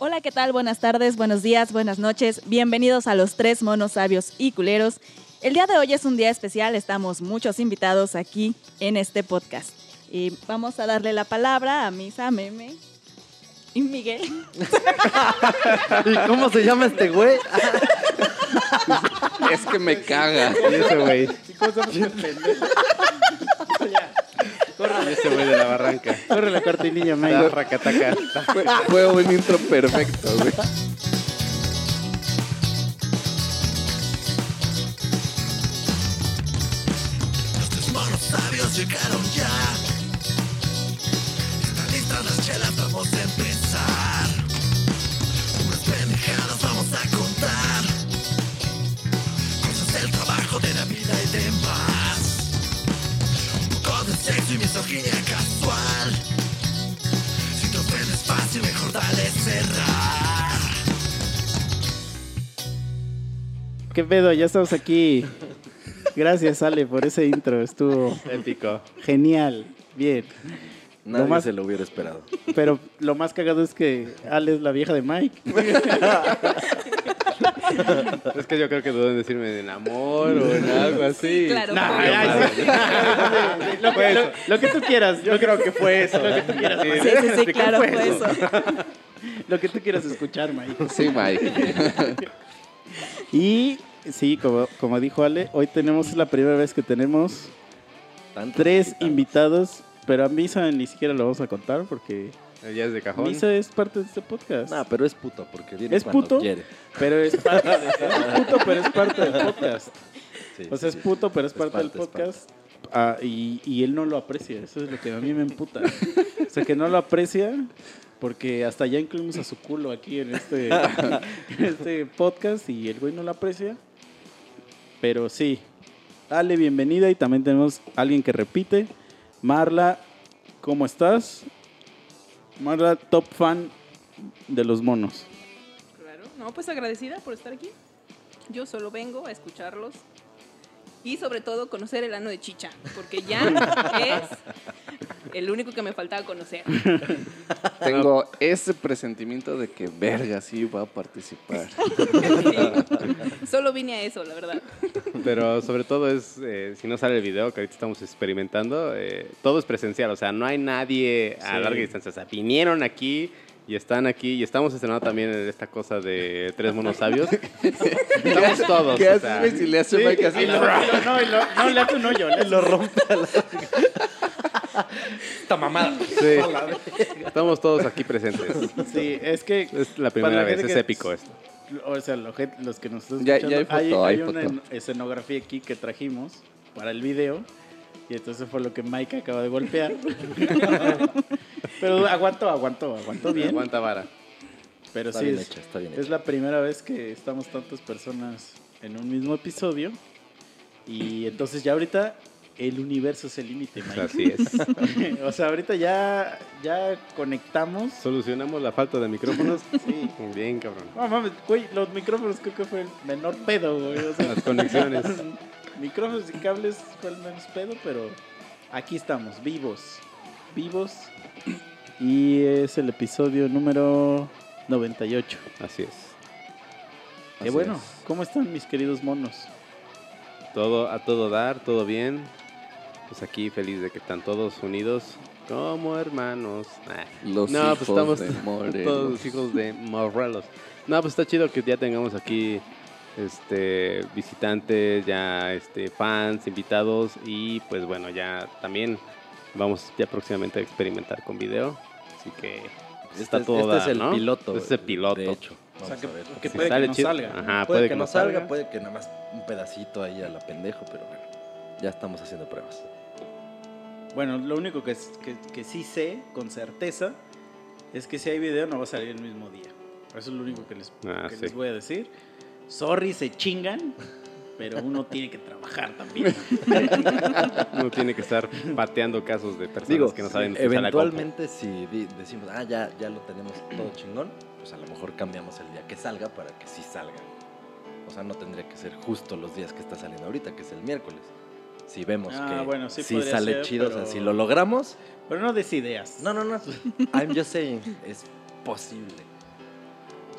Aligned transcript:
Hola, 0.00 0.20
¿qué 0.20 0.30
tal? 0.30 0.52
Buenas 0.52 0.78
tardes, 0.78 1.16
buenos 1.16 1.42
días, 1.42 1.72
buenas 1.72 1.98
noches. 1.98 2.42
Bienvenidos 2.46 3.08
a 3.08 3.16
los 3.16 3.34
tres 3.34 3.64
monos 3.64 3.92
sabios 3.92 4.32
y 4.38 4.52
culeros. 4.52 5.00
El 5.42 5.54
día 5.54 5.66
de 5.66 5.76
hoy 5.76 5.92
es 5.92 6.04
un 6.04 6.16
día 6.16 6.30
especial, 6.30 6.76
estamos 6.76 7.20
muchos 7.20 7.58
invitados 7.58 8.14
aquí 8.14 8.54
en 8.78 8.96
este 8.96 9.24
podcast. 9.24 9.70
Y 10.08 10.38
vamos 10.46 10.78
a 10.78 10.86
darle 10.86 11.12
la 11.12 11.24
palabra 11.24 11.84
a 11.84 11.90
Misa, 11.90 12.30
Meme 12.30 12.76
y 13.74 13.82
Miguel. 13.82 14.22
¿Y 16.06 16.14
cómo 16.28 16.48
se 16.48 16.64
llama 16.64 16.86
este 16.86 17.08
güey? 17.08 17.36
Es 19.50 19.66
que 19.66 19.80
me 19.80 20.00
caga. 20.00 20.54
Y 20.70 20.74
ese 20.74 20.96
güey. 20.96 21.24
Y 21.24 21.28
ese 25.08 25.28
güey 25.28 25.46
de 25.46 25.56
la 25.56 25.64
barranca. 25.64 26.16
Corre 26.28 26.50
la 26.50 26.60
cortinilla, 26.60 27.16
Da, 27.16 27.16
Mike. 27.16 27.48
racataca. 27.48 28.16
Fue, 28.52 28.64
fue 28.88 29.06
un 29.06 29.32
intro 29.32 29.58
perfecto, 29.58 30.28
güey. 30.38 30.52
Llegaron 38.74 39.22
ya. 39.34 39.48
Están 41.64 41.90
listas 41.92 42.24
las 42.24 42.46
chelas, 42.46 42.76
vamos 42.76 43.08
a 43.12 43.20
misoginia 54.88 55.24
casual. 55.24 56.10
Si 57.60 57.70
te 57.70 57.78
ofendes 57.78 58.22
fácil, 58.24 58.62
mejor 58.62 58.92
dale 58.92 59.22
cerrar. 59.30 60.58
¿Qué 63.94 64.04
pedo? 64.04 64.32
Ya 64.32 64.46
estamos 64.46 64.72
aquí. 64.72 65.24
Gracias, 66.16 66.62
Ale, 66.62 66.86
por 66.86 67.04
ese 67.04 67.26
intro. 67.26 67.62
Estuvo 67.62 68.18
Épico. 68.30 68.80
genial. 69.02 69.66
Bien. 69.96 70.24
Nadie 71.04 71.26
más- 71.26 71.44
se 71.44 71.52
lo 71.52 71.64
hubiera 71.64 71.82
esperado. 71.82 72.22
Pero 72.54 72.78
lo 73.00 73.14
más 73.14 73.32
cagado 73.32 73.62
es 73.62 73.72
que 73.74 74.14
Ale 74.30 74.54
es 74.56 74.60
la 74.60 74.72
vieja 74.72 74.92
de 74.92 75.02
Mike. 75.02 75.42
Es 78.36 78.46
que 78.46 78.58
yo 78.58 78.68
creo 78.68 78.82
que 78.82 78.90
duden 78.90 79.16
decirme 79.16 79.48
de 79.48 79.70
amor 79.70 80.30
o 80.30 80.54
en 80.54 80.68
algo 80.70 81.02
así. 81.04 81.46
Claro. 81.48 81.74
Nah, 81.74 81.88
Fue 81.96 82.06
ay, 82.14 82.50
sí. 82.56 82.62
lo, 83.82 83.92
que, 83.94 84.14
lo- 84.14 84.30
lo 84.46 84.60
que 84.60 84.68
tú 84.68 84.80
quieras. 84.80 85.22
Yo 85.22 85.38
creo 85.38 85.58
que 85.62 85.72
fue 85.72 86.04
eso. 86.04 86.18
Lo 86.18 86.34
que 86.34 86.42
tú 86.42 86.52
quieras. 86.58 86.82
Sí, 86.82 86.88
Sí, 87.02 87.08
sí, 87.20 87.28
sí, 87.38 87.46
¿qué 87.46 87.52
claro, 87.52 87.78
fue 87.78 87.88
fue 87.92 88.08
eso. 88.08 88.24
Lo 89.48 89.58
que 89.58 89.68
tú 89.68 89.80
quieras 89.80 90.04
escuchar, 90.04 90.52
Mike. 90.52 90.86
Sí, 90.90 91.08
Mike. 91.14 91.52
Y 93.32 93.78
sí, 94.10 94.36
como, 94.40 94.66
como 94.80 94.98
dijo 95.00 95.22
Ale, 95.22 95.48
hoy 95.52 95.66
tenemos 95.66 96.08
es 96.08 96.16
la 96.16 96.26
primera 96.26 96.56
vez 96.56 96.72
que 96.72 96.82
tenemos 96.82 97.48
Tantos 98.34 98.56
tres 98.56 98.94
invitados. 99.00 99.08
invitados, 99.08 99.80
pero 100.06 100.24
a 100.24 100.28
Misa 100.28 100.70
ni 100.70 100.86
siquiera 100.86 101.12
lo 101.14 101.24
vamos 101.24 101.40
a 101.40 101.46
contar 101.46 101.82
porque 101.88 102.30
Ya 102.62 102.84
es 102.86 102.92
de 102.92 103.02
cajón. 103.02 103.24
Misa 103.24 103.54
es 103.54 103.68
parte 103.68 104.00
de 104.00 104.06
este 104.06 104.20
podcast. 104.20 104.70
Nah, 104.70 104.84
pero 104.84 105.06
es 105.06 105.14
puto, 105.14 105.46
porque 105.52 105.76
viene 105.76 105.94
¿Es 105.96 106.02
cuando 106.04 106.22
puto? 106.22 106.38
quiere. 106.40 106.64
Pero 106.98 107.16
es 107.22 107.36
parte, 107.42 107.68
de- 107.68 107.86
es 107.86 108.40
puto, 108.40 108.56
pero 108.64 108.80
es 108.80 108.90
parte 108.90 109.20
del 109.30 109.44
podcast. 109.44 109.88
Sí, 110.56 110.62
O 110.70 110.76
sea, 110.76 110.88
es 110.88 110.96
puto, 110.96 111.30
pero 111.30 111.46
es 111.46 111.52
Es 111.52 111.58
parte, 111.58 111.78
del 111.78 111.90
parte, 111.90 111.98
podcast. 111.98 112.50
Ah, 112.92 113.16
y, 113.22 113.60
y 113.64 113.84
él 113.84 113.94
no 113.94 114.04
lo 114.04 114.16
aprecia. 114.16 114.60
Eso 114.60 114.82
es 114.82 114.90
lo 114.90 115.00
que 115.00 115.12
a 115.12 115.18
mí 115.20 115.32
me 115.32 115.42
emputa. 115.42 115.80
O 115.84 116.50
sea, 116.50 116.64
que 116.64 116.74
no 116.74 116.88
lo 116.88 116.98
aprecia 116.98 117.52
porque 118.18 118.64
hasta 118.64 118.86
ya 118.86 118.98
incluimos 118.98 119.36
a 119.36 119.44
su 119.44 119.56
culo 119.56 119.92
aquí 119.92 120.18
en 120.18 120.34
este, 120.34 120.68
en 121.58 121.64
este 121.64 122.06
podcast 122.06 122.68
y 122.68 122.88
el 122.88 122.98
güey 122.98 123.12
no 123.12 123.22
lo 123.22 123.30
aprecia. 123.30 123.76
Pero 125.00 125.28
sí. 125.28 125.60
Ale, 126.28 126.56
bienvenida. 126.56 127.08
Y 127.08 127.14
también 127.14 127.44
tenemos 127.44 127.80
a 127.94 128.00
alguien 128.00 128.22
que 128.22 128.32
repite. 128.32 128.88
Marla, 129.42 130.00
¿cómo 130.60 130.84
estás? 130.86 131.42
Marla, 132.60 132.96
top 132.96 133.24
fan 133.24 133.70
de 134.48 134.64
los 134.64 134.82
monos. 134.82 135.26
Claro, 136.00 136.24
no, 136.38 136.52
pues 136.52 136.68
agradecida 136.68 137.18
por 137.20 137.34
estar 137.34 137.52
aquí. 137.52 137.70
Yo 138.48 138.66
solo 138.66 138.90
vengo 138.90 139.26
a 139.26 139.30
escucharlos 139.30 139.94
y 141.04 141.16
sobre 141.16 141.40
todo 141.40 141.68
conocer 141.68 142.04
el 142.04 142.14
ano 142.14 142.30
de 142.30 142.38
Chicha, 142.40 142.70
porque 142.94 143.22
ya 143.22 143.40
es 143.98 144.28
el 145.34 145.50
único 145.50 145.72
que 145.72 145.82
me 145.82 145.92
faltaba 145.92 146.24
conocer. 146.26 146.62
Tengo 147.80 148.28
ese 148.40 148.74
presentimiento 148.74 149.56
de 149.58 149.68
que 149.68 149.88
verga 149.88 150.40
sí 150.40 150.64
va 150.64 150.82
a 150.82 150.86
participar. 150.86 151.68
Sí. 151.70 153.46
Solo 153.50 153.72
vine 153.72 153.94
a 153.94 154.02
eso, 154.02 154.24
la 154.24 154.34
verdad. 154.34 154.62
Pero 155.24 155.60
sobre 155.62 155.84
todo 155.84 156.08
es, 156.10 156.38
eh, 156.42 156.74
si 156.80 156.86
no 156.88 156.96
sale 156.98 157.16
el 157.16 157.22
video, 157.22 157.52
que 157.52 157.60
ahorita 157.60 157.74
estamos 157.74 158.00
experimentando, 158.02 158.94
eh, 158.96 159.30
todo 159.42 159.58
es 159.58 159.64
presencial. 159.64 160.10
O 160.10 160.16
sea, 160.16 160.32
no 160.32 160.46
hay 160.46 160.58
nadie 160.58 161.36
a 161.42 161.56
Sí. 161.56 161.62
larga 161.62 161.80
distancia. 161.80 162.10
O 162.10 162.14
sea, 162.14 162.24
vinieron 162.24 162.82
aquí 162.82 163.30
y 163.68 163.76
están 163.76 164.06
aquí. 164.08 164.32
Y 164.34 164.42
estamos 164.42 164.74
estrenando 164.74 165.04
también 165.06 165.30
esta 165.30 165.66
cosa 165.68 166.00
de 166.00 166.52
tres 166.56 166.74
monos 166.74 166.96
sabios. 166.96 167.28
estamos 168.24 168.58
todos. 168.66 168.98
¿Qué 168.98 169.08
o 169.08 169.10
haces, 169.12 169.22
sea, 169.22 169.38
güey, 169.38 169.50
si 169.52 169.66
le 169.66 169.78
hace 169.78 169.98
Mike 169.98 170.26
así? 170.26 170.40
Y 170.40 170.46
lo- 170.46 170.54
y 170.56 170.58
lo- 170.58 171.00
no, 171.04 171.22
y 171.22 171.26
lo- 171.26 171.54
no, 171.54 171.70
le 171.70 171.80
hace 171.80 171.94
un 171.96 172.06
hoyo. 172.06 172.28
le 172.30 172.44
Lo 172.48 172.60
rompe 172.62 173.00
a 173.08 173.16
la... 173.16 173.28
Esta 175.42 175.56
mamada. 175.56 175.96
sí. 176.00 176.38
estamos 177.26 177.60
todos 177.60 177.84
aquí 177.84 178.04
presentes. 178.04 178.46
Sí, 178.92 179.18
es 179.22 179.44
que 179.44 179.62
Es 179.72 179.98
la 179.98 180.10
primera 180.10 180.36
la 180.36 180.42
vez, 180.44 180.60
es 180.60 180.72
que- 180.72 180.78
épico 180.80 181.12
esto. 181.12 181.30
O 181.84 182.00
sea, 182.00 182.16
los 182.16 182.34
que 182.34 182.48
nos 182.88 183.04
están 183.04 183.24
Ya- 183.24 183.36
escuchando, 183.36 183.68
ya 183.68 183.76
hay 183.76 183.90
foto, 183.90 184.04
hay 184.06 184.16
una 184.22 184.40
foto. 184.42 184.54
en- 184.54 184.62
escenografía 184.70 185.38
aquí 185.38 185.60
que 185.60 185.76
trajimos 185.76 186.32
para 186.74 186.90
el 186.90 187.02
video. 187.02 187.42
Y 188.08 188.14
entonces 188.14 188.48
fue 188.50 188.60
lo 188.62 188.72
que 188.72 188.82
Mike 188.82 189.18
acaba 189.18 189.42
de 189.42 189.48
golpear. 189.48 189.92
Pero 191.80 192.06
aguantó, 192.06 192.48
aguantó, 192.48 192.96
aguantó 192.96 193.32
bien. 193.32 193.48
Aguanta 193.48 193.80
vara. 193.80 194.06
Pero 194.92 195.10
Está 195.10 195.20
sí, 195.20 195.26
bien 195.26 195.38
es, 195.38 195.50
hecha, 195.50 195.60
está 195.60 195.78
bien 195.78 195.92
es 195.96 196.08
la 196.08 196.22
primera 196.22 196.60
vez 196.60 196.82
que 196.82 197.12
estamos 197.12 197.46
tantas 197.48 197.80
personas 197.80 198.54
en 198.82 198.98
un 198.98 199.08
mismo 199.08 199.34
episodio. 199.34 199.92
Y 200.86 201.26
entonces 201.26 201.62
ya 201.62 201.72
ahorita 201.72 202.14
el 202.58 202.80
universo 202.80 203.28
es 203.28 203.38
el 203.38 203.48
límite, 203.48 203.82
Mike. 203.82 204.00
Así 204.00 204.24
es. 204.24 205.20
o 205.22 205.30
sea, 205.32 205.46
ahorita 205.46 205.76
ya, 205.76 206.38
ya 206.62 206.98
conectamos. 207.16 207.92
Solucionamos 207.92 208.60
la 208.60 208.72
falta 208.72 208.98
de 208.98 209.08
micrófonos. 209.08 209.60
Sí. 209.86 210.08
Bien, 210.34 210.58
cabrón. 210.58 210.84
No 210.96 211.08
mames, 211.08 211.32
güey, 211.46 211.66
los 211.72 211.88
micrófonos 211.90 212.38
creo 212.40 212.54
que 212.54 212.64
fue 212.64 212.80
el 212.82 212.88
menor 213.06 213.36
pedo, 213.36 213.78
güey. 213.78 213.98
O 213.98 214.14
sea, 214.14 214.34
Las 214.34 214.42
conexiones. 214.42 215.04
micrófonos 215.80 216.28
y 216.28 216.32
cables 216.38 216.76
fue 217.00 217.10
el 217.10 217.18
menos 217.18 217.44
pedo, 217.54 217.74
pero 217.84 218.10
aquí 218.72 218.96
estamos, 218.96 219.42
vivos. 219.42 219.98
Vivos. 220.54 220.92
Y 222.00 222.42
es 222.42 222.78
el 222.78 222.88
episodio 222.88 223.48
número 223.48 224.28
98. 224.68 225.38
Así 225.60 225.82
es. 225.82 225.88
Qué 227.38 227.44
Así 227.44 227.50
bueno. 227.50 227.74
es. 227.76 228.04
¿Cómo 228.06 228.22
están 228.22 228.52
mis 228.52 228.64
queridos 228.64 229.02
monos? 229.02 229.46
Todo 230.54 230.90
a 230.90 230.98
todo 231.04 231.30
dar, 231.30 231.60
todo 231.60 231.84
bien. 231.84 232.22
Pues 233.08 233.22
aquí 233.22 233.50
feliz 233.50 233.80
de 233.80 233.90
que 233.90 233.98
están 233.98 234.20
todos 234.22 234.62
unidos 234.62 235.16
como 235.48 235.96
hermanos. 235.96 236.66
Ah, 236.88 237.04
Los 237.24 237.50
no, 237.50 237.58
hijos 237.72 237.78
pues 237.78 237.88
estamos 237.88 238.20
de 238.20 238.30
Morelos. 238.42 238.84
todos 238.84 239.10
los 239.12 239.26
hijos 239.26 239.54
de 239.54 239.72
Morelos. 239.72 240.44
No, 240.86 241.00
pues 241.00 241.12
está 241.12 241.24
chido 241.26 241.50
que 241.50 241.62
ya 241.62 241.76
tengamos 241.76 242.14
aquí 242.14 242.60
este 243.16 244.02
visitantes, 244.14 245.04
ya 245.06 245.52
este 245.52 245.88
fans, 245.88 246.46
invitados 246.46 247.12
y 247.24 247.60
pues 247.60 247.84
bueno, 247.84 248.10
ya 248.10 248.48
también 248.60 248.98
vamos 249.54 249.92
ya 249.98 250.06
próximamente 250.06 250.58
a 250.58 250.62
experimentar 250.62 251.22
con 251.24 251.38
video. 251.38 251.76
Así 252.20 252.30
que 252.40 252.62
pues, 253.08 253.20
está 253.20 253.38
Este, 253.38 253.46
todo 253.46 253.58
este 253.60 253.70
dar, 253.72 253.80
es 253.82 253.86
el 253.88 253.98
¿no? 253.98 254.10
piloto. 254.12 254.52
Este 254.56 254.64
es 254.66 254.70
el 254.72 254.80
piloto. 254.80 255.20
De 255.20 255.30
hecho. 255.32 255.54
O 255.80 255.86
sea, 255.86 255.88
Vamos 255.96 256.00
que, 256.00 256.06
a 256.06 256.10
ver. 256.10 256.24
que 256.40 256.48
Si 256.48 256.56
puede 256.56 256.68
que 256.68 256.74
sale 256.74 256.86
no 256.88 256.94
chido- 256.94 257.06
salga. 257.08 257.32
Ajá, 257.38 257.66
puede, 257.66 257.88
que, 257.88 257.96
no 257.96 258.06
salga, 258.06 258.46
puede 258.48 258.68
que 258.68 258.78
nada 258.78 258.90
más 258.90 259.08
un 259.32 259.46
pedacito 259.46 260.02
ahí 260.02 260.22
a 260.22 260.28
la 260.28 260.40
pendejo, 260.40 260.84
pero 260.90 261.04
bueno, 261.06 261.22
ya 261.80 261.90
estamos 261.90 262.20
haciendo 262.20 262.48
pruebas. 262.48 262.82
Bueno, 264.14 264.38
lo 264.38 264.56
único 264.56 264.82
que, 264.82 264.92
es- 264.92 265.12
que, 265.24 265.36
que 265.52 265.62
sí 265.64 265.84
sé 265.84 266.20
con 266.34 266.50
certeza 266.50 267.12
es 267.92 268.06
que 268.08 268.18
si 268.18 268.30
hay 268.30 268.38
video 268.38 268.66
no 268.66 268.78
va 268.78 268.84
a 268.84 268.86
salir 268.86 269.08
el 269.10 269.20
mismo 269.20 269.48
día. 269.50 269.68
Eso 270.10 270.18
es 270.18 270.28
lo 270.28 270.42
único 270.42 270.66
que 270.66 270.74
les, 270.74 270.92
Ah, 271.06 271.26
que 271.28 271.36
sí. 271.36 271.42
les 271.42 271.54
voy 271.54 271.68
a 271.68 271.72
decir. 271.72 272.10
Sorry, 272.66 273.12
se 273.12 273.30
chingan, 273.30 273.94
pero 274.58 274.82
uno 274.82 275.06
tiene 275.06 275.30
que 275.30 275.38
trabajar 275.38 275.96
también. 275.96 276.34
Uno 277.74 277.90
tiene 277.90 278.14
que 278.14 278.22
estar 278.22 278.48
pateando 278.76 279.24
casos 279.24 279.58
de 279.58 279.66
personas 279.68 279.88
Digo, 279.88 280.12
que 280.12 280.22
no 280.22 280.28
saben 280.28 280.52
usar 280.52 280.64
la 280.64 280.66
eventualmente 280.78 281.48
si 281.48 281.86
decimos, 282.18 282.48
ah, 282.52 282.64
ya, 282.64 282.90
ya 282.98 283.08
lo 283.08 283.20
tenemos 283.20 283.52
todo 283.76 283.90
chingón, 283.94 284.30
pues 284.58 284.72
a 284.72 284.76
lo 284.76 284.86
mejor 284.88 285.14
cambiamos 285.14 285.58
el 285.60 285.70
día 285.72 285.86
que 285.86 285.96
salga 285.96 286.28
para 286.28 286.50
que 286.58 286.66
sí 286.66 286.82
salga. 286.82 287.16
O 288.06 288.10
sea, 288.10 288.22
no 288.24 288.34
tendría 288.34 288.68
que 288.68 288.76
ser 288.76 288.94
justo 288.94 289.36
los 289.36 289.54
días 289.54 289.72
que 289.72 289.80
está 289.80 289.94
saliendo 289.94 290.26
ahorita, 290.26 290.56
que 290.56 290.62
es 290.62 290.72
el 290.72 290.82
miércoles. 290.82 291.20
Si 291.86 292.04
vemos 292.04 292.34
Ah, 292.36 292.56
que 292.58 292.64
bueno, 292.66 292.90
sí 292.90 293.02
podría 293.14 293.30
sale 293.30 293.52
ser, 293.54 293.62
chido, 293.62 293.86
o 293.86 293.90
pero- 293.90 294.04
sea, 294.04 294.12
si 294.12 294.20
lo 294.20 294.32
logramos, 294.32 294.96
Pero 295.28 295.40
no 295.40 295.52
des 295.52 295.72
ideas. 295.72 296.18
no, 296.22 296.34
no, 296.34 296.42
no, 296.44 296.60
I'm 297.14 297.34
just 297.34 297.52
saying, 297.52 297.80
es 298.06 298.24
posible. 298.64 299.14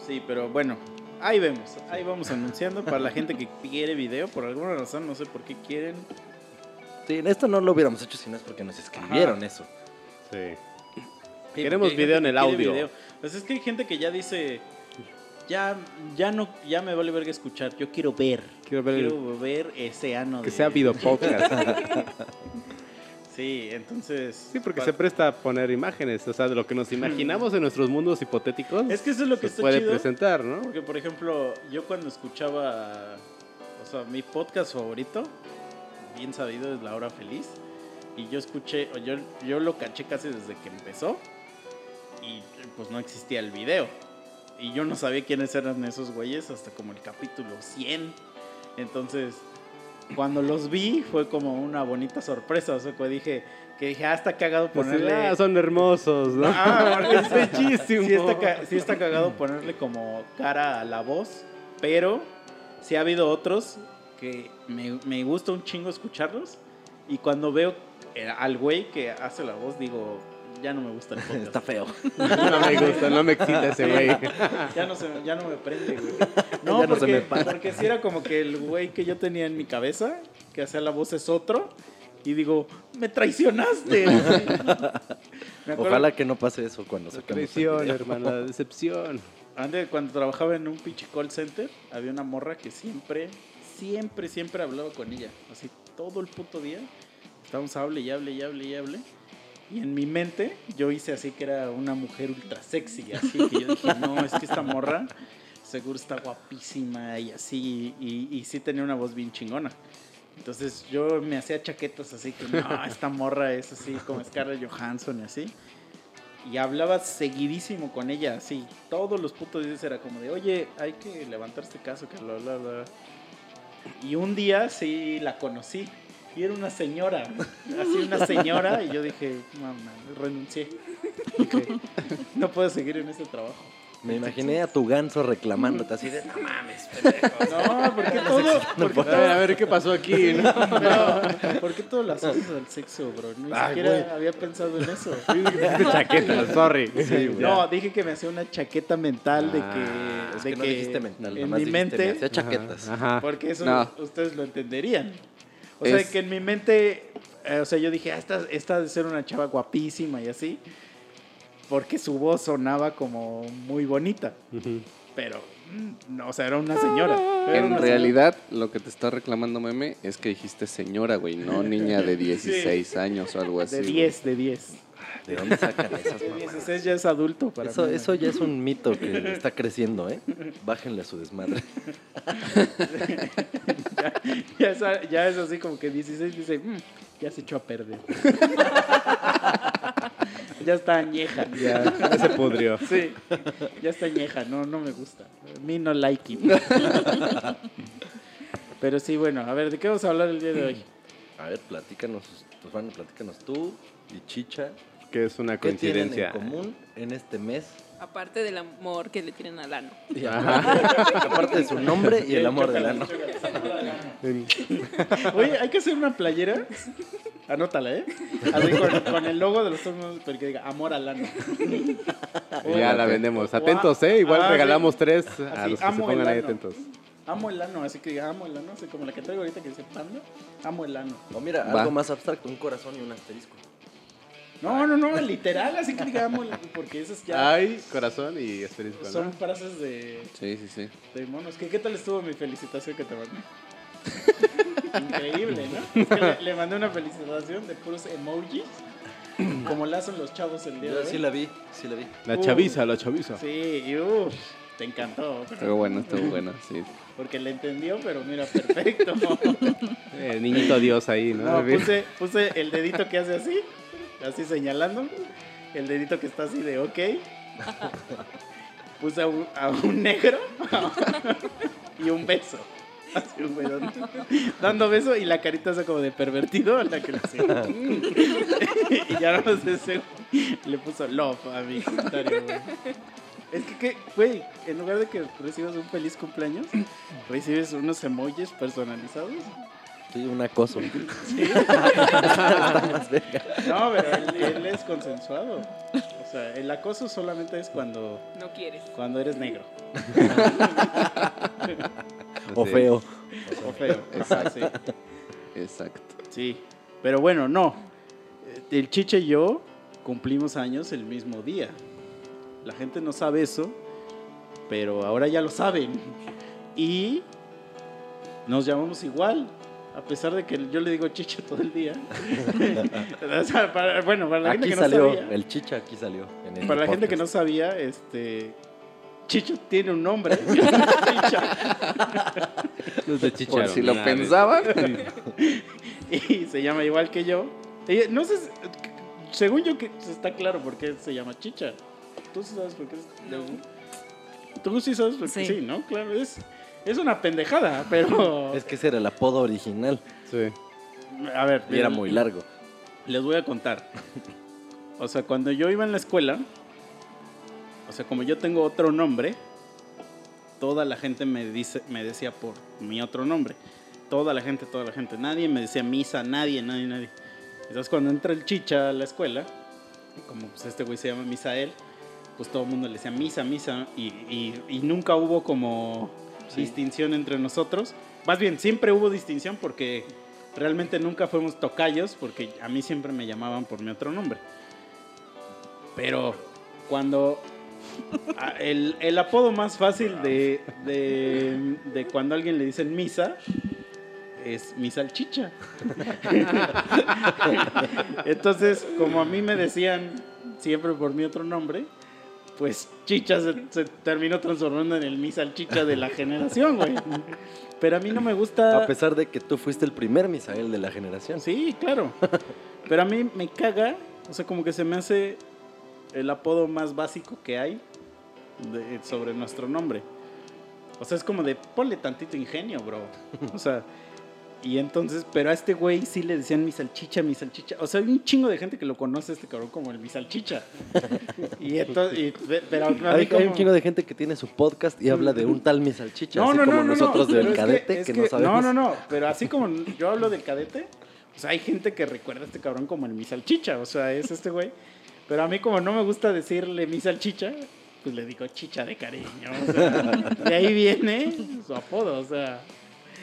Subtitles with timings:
[0.06, 0.78] Sí, pero bueno,
[1.22, 1.78] ahí vemos.
[1.90, 4.28] Ahí vamos anunciando para la gente que quiere video.
[4.28, 5.96] Por alguna razón, no sé por qué quieren.
[7.08, 9.66] Sí, esto no lo hubiéramos hecho si no es porque nos escribieron eso.
[10.32, 10.38] Sí.
[11.56, 12.72] Sí, Queremos video en el audio.
[12.74, 12.90] video.
[13.20, 14.60] Pues es que hay gente que ya dice,
[15.50, 15.76] ya,
[16.16, 18.42] ya no, ya me vale verga escuchar, yo quiero ver.
[18.68, 21.52] Quiero ver el- Quiero ver ese ano Que de- sea video podcast.
[23.40, 24.50] Sí, entonces.
[24.52, 27.62] Sí, porque se presta a poner imágenes, o sea, de lo que nos imaginamos en
[27.62, 28.84] nuestros mundos hipotéticos.
[28.90, 29.92] Es que eso es lo que se está puede chido.
[29.92, 30.62] presentar, ¿no?
[30.62, 33.16] Porque, por ejemplo, yo cuando escuchaba,
[33.82, 35.24] o sea, mi podcast favorito,
[36.18, 37.48] bien sabido, es La Hora Feliz.
[38.18, 39.16] Y yo escuché, o yo,
[39.48, 41.18] yo lo caché casi desde que empezó.
[42.22, 42.42] Y
[42.76, 43.88] pues no existía el video.
[44.60, 48.14] Y yo no sabía quiénes eran esos güeyes hasta como el capítulo 100.
[48.76, 49.34] Entonces,
[50.16, 52.76] cuando los vi, fue como una bonita sorpresa.
[52.76, 53.44] O sea, que dije,
[53.78, 55.14] que dije, ah, está cagado Pues, ponerle.
[55.14, 56.48] ah, son hermosos, ¿no?
[56.48, 58.08] Ah, porque es bellísimo.
[58.08, 61.44] Sí está, sí está cagado ponerle como cara a la voz,
[61.82, 62.22] pero
[62.82, 63.78] sí ha habido otros
[64.20, 66.58] que me, me gusta un chingo escucharlos
[67.08, 67.74] y cuando veo
[68.16, 70.20] eh, al güey que hace la voz digo,
[70.62, 71.46] ya no me gusta el podcast.
[71.46, 71.86] Está feo.
[72.18, 74.08] No me gusta, no me excita ese güey.
[74.76, 76.14] ya, no se, ya no me prende, güey.
[76.20, 77.46] Ya No, no se porque, me para.
[77.46, 80.20] porque sí era como que el güey que yo tenía en mi cabeza,
[80.54, 81.70] que hacía la voz es otro,
[82.26, 82.68] y digo,
[82.98, 84.06] me traicionaste.
[85.66, 89.22] Me Ojalá que no pase eso cuando el traición, hermano, la decepción.
[89.56, 93.30] Antes, cuando trabajaba en un pinche call center, había una morra que siempre,
[93.78, 95.30] siempre, siempre hablaba con ella.
[95.52, 96.80] Así todo el puto día.
[97.44, 99.00] Estábamos hable y hable y hable y hable.
[99.72, 103.12] Y en mi mente yo hice así que era una mujer ultra sexy.
[103.14, 105.08] Así que yo dije, no, es que esta morra
[105.64, 107.94] seguro está guapísima y así.
[108.00, 109.72] Y, y sí tenía una voz bien chingona.
[110.40, 115.20] Entonces yo me hacía chaquetas así que, no, esta morra es así como Scarlett Johansson
[115.20, 115.54] y así.
[116.50, 118.66] Y hablaba seguidísimo con ella, así.
[118.90, 122.36] Todos los putos días era como de, oye, hay que levantar este caso, que bla,
[122.38, 122.86] bla, bla.
[124.02, 125.88] Y un día sí la conocí.
[126.40, 127.24] Y era una señora,
[127.82, 128.82] así una señora.
[128.82, 130.70] Y yo dije, mamá, renuncié.
[131.38, 131.68] Dije,
[132.36, 133.56] no puedo seguir en este trabajo.
[134.04, 137.28] Me imaginé a tu ganso reclamándote así de, no mames, pendejo.
[137.84, 138.62] No, ¿por qué todo?
[138.78, 140.54] ¿Por qué A ver, a ver qué pasó aquí, ¿no?
[140.54, 143.34] todo- ¿Por qué todo lo haces del sexo, bro?
[143.38, 144.04] Ni Ay, siquiera güey.
[144.10, 145.14] había pensado en eso.
[145.92, 146.90] Chaqueta, sorry.
[147.38, 149.66] No, dije que me hacía una chaqueta mental de que.
[149.66, 152.06] Ah, es de que no dijiste mental, en nomás mi dijiste, mente.
[152.06, 152.88] me hacía chaquetas.
[152.88, 153.20] Ajá.
[153.20, 153.92] Porque eso No.
[153.98, 155.12] ustedes lo entenderían.
[155.80, 157.04] O sea, que en mi mente,
[157.46, 160.58] eh, o sea, yo dije, ah, esta, esta de ser una chava guapísima y así.
[161.70, 164.34] Porque su voz sonaba como muy bonita.
[165.16, 165.40] Pero,
[165.72, 167.16] mm, no, o sea, era una señora.
[167.48, 171.36] Era En una realidad, lo que te está reclamando Meme es que dijiste señora, güey,
[171.36, 173.76] no niña de 16 años o algo así.
[173.76, 173.94] De güey.
[173.94, 174.74] 10, de 10.
[175.28, 176.54] ¿De dónde sacan esas De mamadas?
[176.54, 177.94] 16 ya es adulto para Eso, mí.
[177.94, 180.20] eso ya es un mito que está creciendo, ¿eh?
[180.66, 181.62] Bájenle a su desmadre.
[184.60, 184.80] Ya, es,
[185.10, 186.78] ya es así como que 16 dice, "Mm,
[187.20, 188.00] ya se echó a perder.
[190.66, 191.46] ya está añeja.
[191.52, 192.78] Ya, ya se pudrió.
[192.78, 193.14] Sí,
[193.82, 195.26] ya está añeja, no, no me gusta.
[195.26, 196.40] A mí no like it.
[198.82, 200.84] Pero sí, bueno, a ver, ¿de qué vamos a hablar el día de hoy?
[201.38, 202.24] A ver, platícanos,
[202.62, 203.74] pues bueno, platícanos tú
[204.16, 204.70] y Chicha.
[205.12, 206.28] Que es una ¿Qué tienen coincidencia.
[206.28, 207.66] en común en este mes?
[208.00, 209.90] Aparte del amor que le tienen al ano.
[211.16, 213.06] Aparte, de su nombre y el amor del ano.
[215.36, 216.66] Oye, hay que hacer una playera.
[217.48, 218.06] Anótala, ¿eh?
[218.54, 221.28] Así con, con el logo de los tornos, pero que diga amor al ano.
[222.78, 223.54] Ya la vendemos.
[223.54, 224.20] Atentos, ¿eh?
[224.20, 224.52] Igual Ah, sí.
[224.54, 226.48] regalamos tres a Así, los que se amo el pongan ahí ano.
[226.48, 226.76] atentos.
[227.26, 229.62] Amo el ano, así que diga amo el ano, así como la que traigo ahorita
[229.62, 230.20] que dice panda.
[230.64, 231.16] Amo el ano.
[231.34, 231.82] O mira, Va.
[231.82, 233.56] algo más abstracto, un corazón y un asterisco.
[234.62, 238.64] No, no, no, literal, así que diga amo el porque esas ya Ay, corazón y
[238.64, 239.10] asterisco, ¿no?
[239.10, 240.90] son frases de, Sí, sí, sí.
[241.18, 241.56] de monos.
[241.56, 243.30] ¿Qué, ¿Qué tal estuvo mi felicitación que te mandé?
[245.00, 246.02] Increíble, ¿no?
[246.02, 248.64] Es que le, le mandé una felicitación de puros emojis,
[249.68, 251.08] como la hacen los chavos el día de Yo hoy.
[251.12, 252.06] sí la vi, sí la vi.
[252.26, 252.42] La Uh.
[252.44, 253.38] chaviza, la chaviza.
[253.38, 254.34] Sí, y uff,
[254.78, 255.46] te encantó.
[255.50, 256.84] Estuvo bueno, estuvo bueno, sí.
[257.16, 259.14] Porque le entendió, pero mira, perfecto.
[260.22, 261.62] Eh, niñito Dios ahí, ¿no?
[261.62, 263.58] No, puse, puse el dedito que hace así,
[264.26, 265.08] así señalando.
[265.74, 267.00] El dedito que está así de ok.
[269.02, 269.48] Puse a un,
[269.84, 270.38] un negro
[272.00, 272.58] y un beso.
[273.14, 273.92] Así, güey, dando,
[274.62, 277.66] dando beso y la carita esa como de pervertido la que le hacía.
[279.10, 280.02] y ya no sé güey
[280.66, 282.44] le puso love a mi comentario.
[283.52, 286.68] Es que, güey, en lugar de que recibas un feliz cumpleaños,
[287.30, 289.32] recibes unos emojis personalizados.
[290.14, 290.80] Sí, un acoso.
[293.68, 295.62] No, pero él, él es consensuado.
[295.94, 298.82] O sea, el acoso solamente es cuando, No quieres.
[298.96, 299.62] cuando eres negro
[302.56, 303.02] O feo.
[303.68, 303.98] o feo.
[304.54, 304.62] Sí.
[305.56, 306.02] Exacto.
[306.30, 306.58] Sí,
[307.04, 307.76] pero bueno, no.
[308.72, 309.62] El Chiche y yo
[310.04, 311.70] cumplimos años el mismo día.
[312.66, 313.70] La gente no sabe eso,
[314.70, 315.92] pero ahora ya lo saben.
[316.76, 317.22] Y
[318.48, 319.48] nos llamamos igual,
[320.00, 321.94] a pesar de que yo le digo Chiche todo el día.
[323.40, 325.96] O sea, para- bueno, para la gente Aquí que no salió, sabía, el chicha aquí
[325.96, 326.26] salió.
[326.48, 328.54] en este para la gente que no sabía, este
[329.28, 330.38] Chicho tiene un nombre.
[330.48, 331.76] Chicha.
[333.06, 334.64] Los de Por Chicharo, si lo nada pensaban.
[336.12, 337.46] y se llama igual que yo.
[337.88, 338.36] Ella- no sé,
[339.32, 341.74] según yo que está claro por qué se llama Chicha.
[342.34, 342.96] ¿Tú sí sabes por qué?
[342.96, 343.40] es- No.
[344.64, 345.54] Tú sí sabes por qué, Sí.
[345.56, 345.86] sí, ¿no?
[345.86, 346.38] Claro, es,
[346.86, 348.54] es una pendejada, pero...
[348.56, 350.48] Es que ese era el apodo original Sí.
[351.36, 352.42] A ver, y era muy largo.
[353.08, 353.90] Les voy a contar.
[355.00, 356.40] O sea, cuando yo iba en la escuela,
[357.90, 359.36] o sea, como yo tengo otro nombre,
[360.60, 363.56] toda la gente me, dice, me decía por mi otro nombre.
[364.10, 365.18] Toda la gente, toda la gente.
[365.18, 367.10] Nadie me decía misa, nadie, nadie, nadie.
[367.68, 369.46] Entonces cuando entra el chicha a la escuela,
[370.28, 371.72] como pues este güey se llama Misael,
[372.38, 376.10] pues todo el mundo le decía misa, misa, y, y- y nunca hubo como
[376.56, 377.94] distinción entre nosotros.
[378.26, 380.06] Más bien, siempre hubo distinción porque
[380.56, 384.40] realmente nunca fuimos tocayos, porque a mí siempre me llamaban por mi otro nombre.
[385.96, 386.36] Pero
[386.90, 387.42] cuando
[388.60, 393.38] el, el apodo más fácil de, de, de cuando a alguien le dicen misa
[394.46, 395.52] es mi salchicha.
[398.26, 400.12] Entonces, como a mí me decían
[400.60, 401.86] siempre por mi otro nombre,
[402.60, 406.94] pues chicha se, se terminó transformando en el mi salchicha de la generación, güey.
[407.80, 408.84] Pero a mí no me gusta...
[408.84, 411.40] A pesar de que tú fuiste el primer Misael de la generación.
[411.40, 412.12] Sí, claro.
[412.90, 413.96] Pero a mí me caga,
[414.30, 415.38] o sea, como que se me hace
[416.14, 417.80] el apodo más básico que hay
[418.74, 420.04] de- sobre nuestro nombre.
[421.00, 423.00] O sea, es como de ponle tantito ingenio, bro.
[423.54, 423.84] O sea,
[424.62, 427.78] y entonces, pero a este güey sí le decían mi salchicha, mi salchicha.
[427.80, 430.00] O sea, hay un chingo de gente que lo conoce a este cabrón como el
[430.00, 430.64] mi salchicha.
[431.60, 432.34] Y entonces, y-
[432.70, 435.82] pero Hay, un chingo de gente que tiene su podcast y habla de un tal
[435.82, 438.28] Misalchicha, no, así no, como no, no, nosotros no, del es cadete, es que, no
[438.28, 438.64] sabemos.
[438.64, 440.88] No, no, no, pero así como yo hablo del cadete,
[441.36, 444.14] o sea, hay gente que recuerda a este cabrón como el mi salchicha, o sea,
[444.14, 444.72] es este güey.
[445.28, 447.54] Pero a mí como no me gusta decirle mi salchicha,
[448.04, 449.28] pues le digo chicha de cariño,
[449.68, 449.90] o sea,
[450.46, 451.34] de ahí viene
[451.66, 452.62] su apodo, o sea,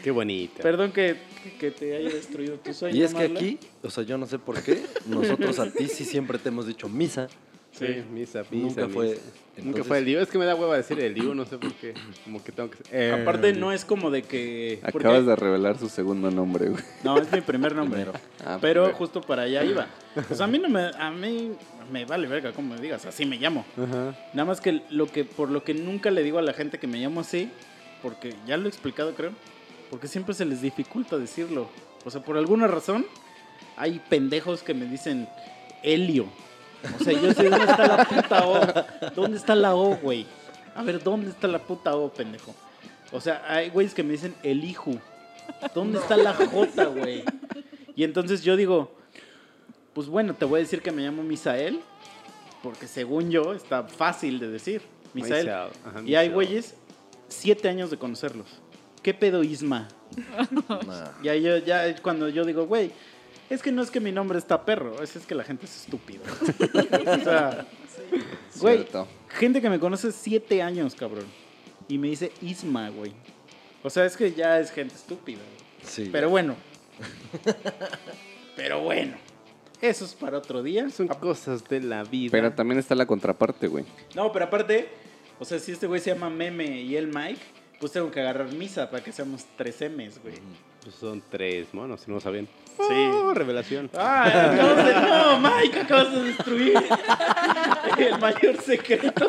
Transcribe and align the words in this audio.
Qué 0.07 0.13
bonito. 0.13 0.63
perdón 0.63 0.93
que, 0.93 1.17
que 1.59 1.73
te 1.73 1.97
haya 1.97 2.09
destruido 2.11 2.55
tu 2.59 2.73
sueño. 2.73 2.95
Y 2.97 3.03
es 3.03 3.13
que 3.13 3.23
Marla. 3.29 3.41
aquí, 3.41 3.59
o 3.83 3.91
sea, 3.91 4.05
yo 4.05 4.17
no 4.17 4.25
sé 4.27 4.39
por 4.39 4.63
qué, 4.63 4.81
nosotros 5.07 5.59
a 5.59 5.69
ti 5.69 5.89
sí 5.89 6.05
siempre 6.05 6.39
te 6.39 6.51
hemos 6.51 6.65
dicho 6.65 6.89
misa. 6.89 7.27
Sí, 7.73 8.05
misa, 8.13 8.45
misa. 8.49 8.83
Nunca 8.83 8.89
fue-. 8.89 9.19
Nunca 9.61 9.83
fue 9.83 9.99
el 9.99 10.05
Diu. 10.05 10.21
Es 10.21 10.29
que 10.29 10.39
me 10.39 10.45
da 10.45 10.55
hueva 10.55 10.77
decir 10.77 11.01
el 11.01 11.13
Diu, 11.13 11.35
no 11.35 11.45
sé 11.45 11.59
por 11.59 11.73
qué. 11.75 11.93
Como 12.23 12.41
que 12.45 12.53
tengo 12.53 12.71
que. 12.71 12.79
eh, 12.93 13.19
Aparte 13.21 13.53
no 13.55 13.73
es 13.73 13.85
como 13.85 14.13
de 14.13 14.23
que... 14.23 14.79
porque- 14.93 14.99
Acabas 15.09 15.27
de 15.27 15.35
revelar 15.35 15.77
su 15.77 15.89
segundo 15.89 16.31
nombre, 16.31 16.69
güey. 16.69 16.85
No, 17.03 17.19
es 17.19 17.31
mi 17.33 17.41
primer 17.41 17.75
nombre. 17.75 18.03
Primero. 18.05 18.21
Ah, 18.45 18.59
Pero 18.61 18.83
primero. 18.85 18.97
justo 18.99 19.21
para 19.23 19.43
allá 19.43 19.65
iba. 19.65 19.89
Pues 20.29 20.41
a 20.41 20.47
mí 20.47 20.61
no 20.61 20.69
me, 20.69 20.85
a 20.97 21.11
mí 21.11 21.51
me 21.91 22.05
vale 22.05 22.29
verga 22.29 22.53
como 22.53 22.77
me 22.77 22.81
digas, 22.81 23.05
así 23.07 23.27
me 23.27 23.39
llamo. 23.39 23.67
Ajá. 23.77 24.17
Nada 24.35 24.45
más 24.45 24.61
que 24.61 24.83
lo 24.89 25.09
que 25.09 25.25
por 25.25 25.51
lo 25.51 25.65
que 25.65 25.75
nunca 25.75 26.13
le 26.13 26.23
digo 26.23 26.39
a 26.39 26.43
la 26.43 26.53
gente 26.53 26.79
que 26.79 26.87
me 26.87 26.99
llamo 26.99 27.23
así, 27.23 27.51
porque 28.03 28.35
ya 28.47 28.57
lo 28.57 28.67
he 28.67 28.69
explicado 28.69 29.15
creo, 29.17 29.33
porque 29.91 30.09
siempre 30.09 30.35
se 30.35 30.45
les 30.45 30.61
dificulta 30.63 31.19
decirlo. 31.19 31.69
O 32.05 32.11
sea, 32.11 32.23
por 32.23 32.37
alguna 32.37 32.67
razón 32.67 33.07
hay 33.77 34.01
pendejos 34.09 34.63
que 34.63 34.75
me 34.75 34.87
dicen 34.87 35.29
Helio. 35.83 36.27
O 36.99 37.05
sea, 37.05 37.13
yo 37.13 37.33
sé 37.33 37.49
dónde 37.49 37.67
está 37.67 37.87
la 37.87 38.05
puta 38.05 38.47
O. 38.47 39.11
¿Dónde 39.15 39.37
está 39.39 39.55
la 39.55 39.75
O, 39.75 39.97
güey? 39.97 40.27
A 40.75 40.83
ver, 40.83 41.03
¿dónde 41.03 41.31
está 41.31 41.49
la 41.49 41.59
puta 41.59 41.97
O, 41.97 42.13
pendejo? 42.13 42.55
O 43.13 43.21
sea, 43.21 43.43
hay 43.49 43.71
güeyes 43.71 43.95
que 43.95 44.03
me 44.03 44.13
dicen 44.13 44.35
Elihu. 44.43 44.99
¿Dónde 45.75 45.99
está 45.99 46.17
la 46.17 46.35
J, 46.35 46.85
güey? 46.87 47.25
Y 47.95 48.05
entonces 48.05 48.43
yo 48.43 48.57
digo, 48.57 48.95
pues 49.95 50.09
bueno, 50.09 50.35
te 50.35 50.45
voy 50.45 50.61
a 50.61 50.63
decir 50.63 50.83
que 50.83 50.93
me 50.93 51.03
llamo 51.03 51.23
Misael, 51.23 51.81
porque 52.63 52.87
según 52.87 53.31
yo 53.31 53.55
está 53.55 53.85
fácil 53.85 54.39
de 54.39 54.49
decir. 54.49 54.83
Misael. 55.15 55.47
Misael, 55.47 55.71
ajá, 55.85 56.03
Y 56.05 56.15
hay 56.15 56.29
güeyes, 56.29 56.75
siete 57.29 57.69
años 57.69 57.91
de 57.91 57.97
conocerlos. 57.97 58.61
¿Qué 59.07 59.15
pedo 59.15 59.45
Isma? 59.45 59.87
Nah. 60.69 61.11
Y 61.23 61.29
ahí 61.29 61.41
yo, 61.41 61.59
ya 61.59 61.95
cuando 62.03 62.29
yo 62.29 62.45
digo, 62.45 62.67
güey, 62.67 62.91
es 63.49 63.63
que 63.63 63.71
no 63.71 63.81
es 63.81 63.93
que 63.93 64.01
mi 64.01 64.11
nombre 64.11 64.37
está 64.37 64.65
perro, 64.65 65.01
es, 65.01 65.15
es 65.15 65.25
que 65.25 65.37
la 65.37 65.45
gente 65.45 65.67
es 65.67 65.83
estúpida. 65.83 66.25
o 67.07 67.19
sea, 67.23 67.67
güey, 68.59 68.79
Cierto. 68.79 69.07
gente 69.29 69.63
que 69.63 69.71
me 69.71 69.79
conoce 69.79 70.11
siete 70.11 70.61
años, 70.61 70.97
cabrón. 70.97 71.27
Y 71.87 71.99
me 71.99 72.09
dice 72.09 72.33
Isma, 72.43 72.89
güey. 72.89 73.13
O 73.85 73.91
sea, 73.91 74.05
es 74.07 74.17
que 74.17 74.33
ya 74.33 74.59
es 74.59 74.73
gente 74.73 74.97
estúpida. 74.97 75.39
güey. 75.39 75.89
Sí. 75.89 76.09
Pero 76.11 76.29
bueno. 76.29 76.57
Pero 78.57 78.81
bueno. 78.81 79.17
Eso 79.81 80.05
es 80.05 80.15
para 80.15 80.39
otro 80.39 80.65
día. 80.65 80.91
Son 80.91 81.07
cosas 81.07 81.63
de 81.69 81.81
la 81.81 82.03
vida. 82.03 82.33
Pero 82.33 82.53
también 82.55 82.81
está 82.81 82.97
la 82.97 83.07
contraparte, 83.07 83.69
güey. 83.69 83.85
No, 84.17 84.33
pero 84.33 84.47
aparte, 84.47 84.89
o 85.39 85.45
sea, 85.45 85.61
si 85.61 85.71
este 85.71 85.87
güey 85.87 86.01
se 86.01 86.11
llama 86.13 86.29
Meme 86.29 86.83
y 86.83 86.97
el 86.97 87.07
Mike, 87.07 87.41
pues 87.81 87.93
tengo 87.93 88.11
que 88.11 88.21
agarrar 88.21 88.53
misa 88.53 88.91
para 88.91 89.03
que 89.03 89.13
seamos 89.13 89.45
tres 89.57 89.81
M's, 89.83 90.21
güey. 90.23 90.35
Pues 90.83 90.95
son 90.95 91.23
tres 91.31 91.67
monos, 91.73 92.01
si 92.01 92.11
no 92.11 92.15
lo 92.15 92.21
sabían. 92.21 92.47
Sí. 92.77 93.11
Oh, 93.13 93.35
revelación. 93.35 93.91
¡Ay, 93.97 94.31
acabas 94.35 94.85
de... 94.85 94.95
No, 94.95 95.41
Mike, 95.41 95.81
acabas 95.81 96.13
de 96.13 96.23
destruir 96.25 96.79
el 97.99 98.19
mayor 98.19 98.61
secreto 98.63 99.27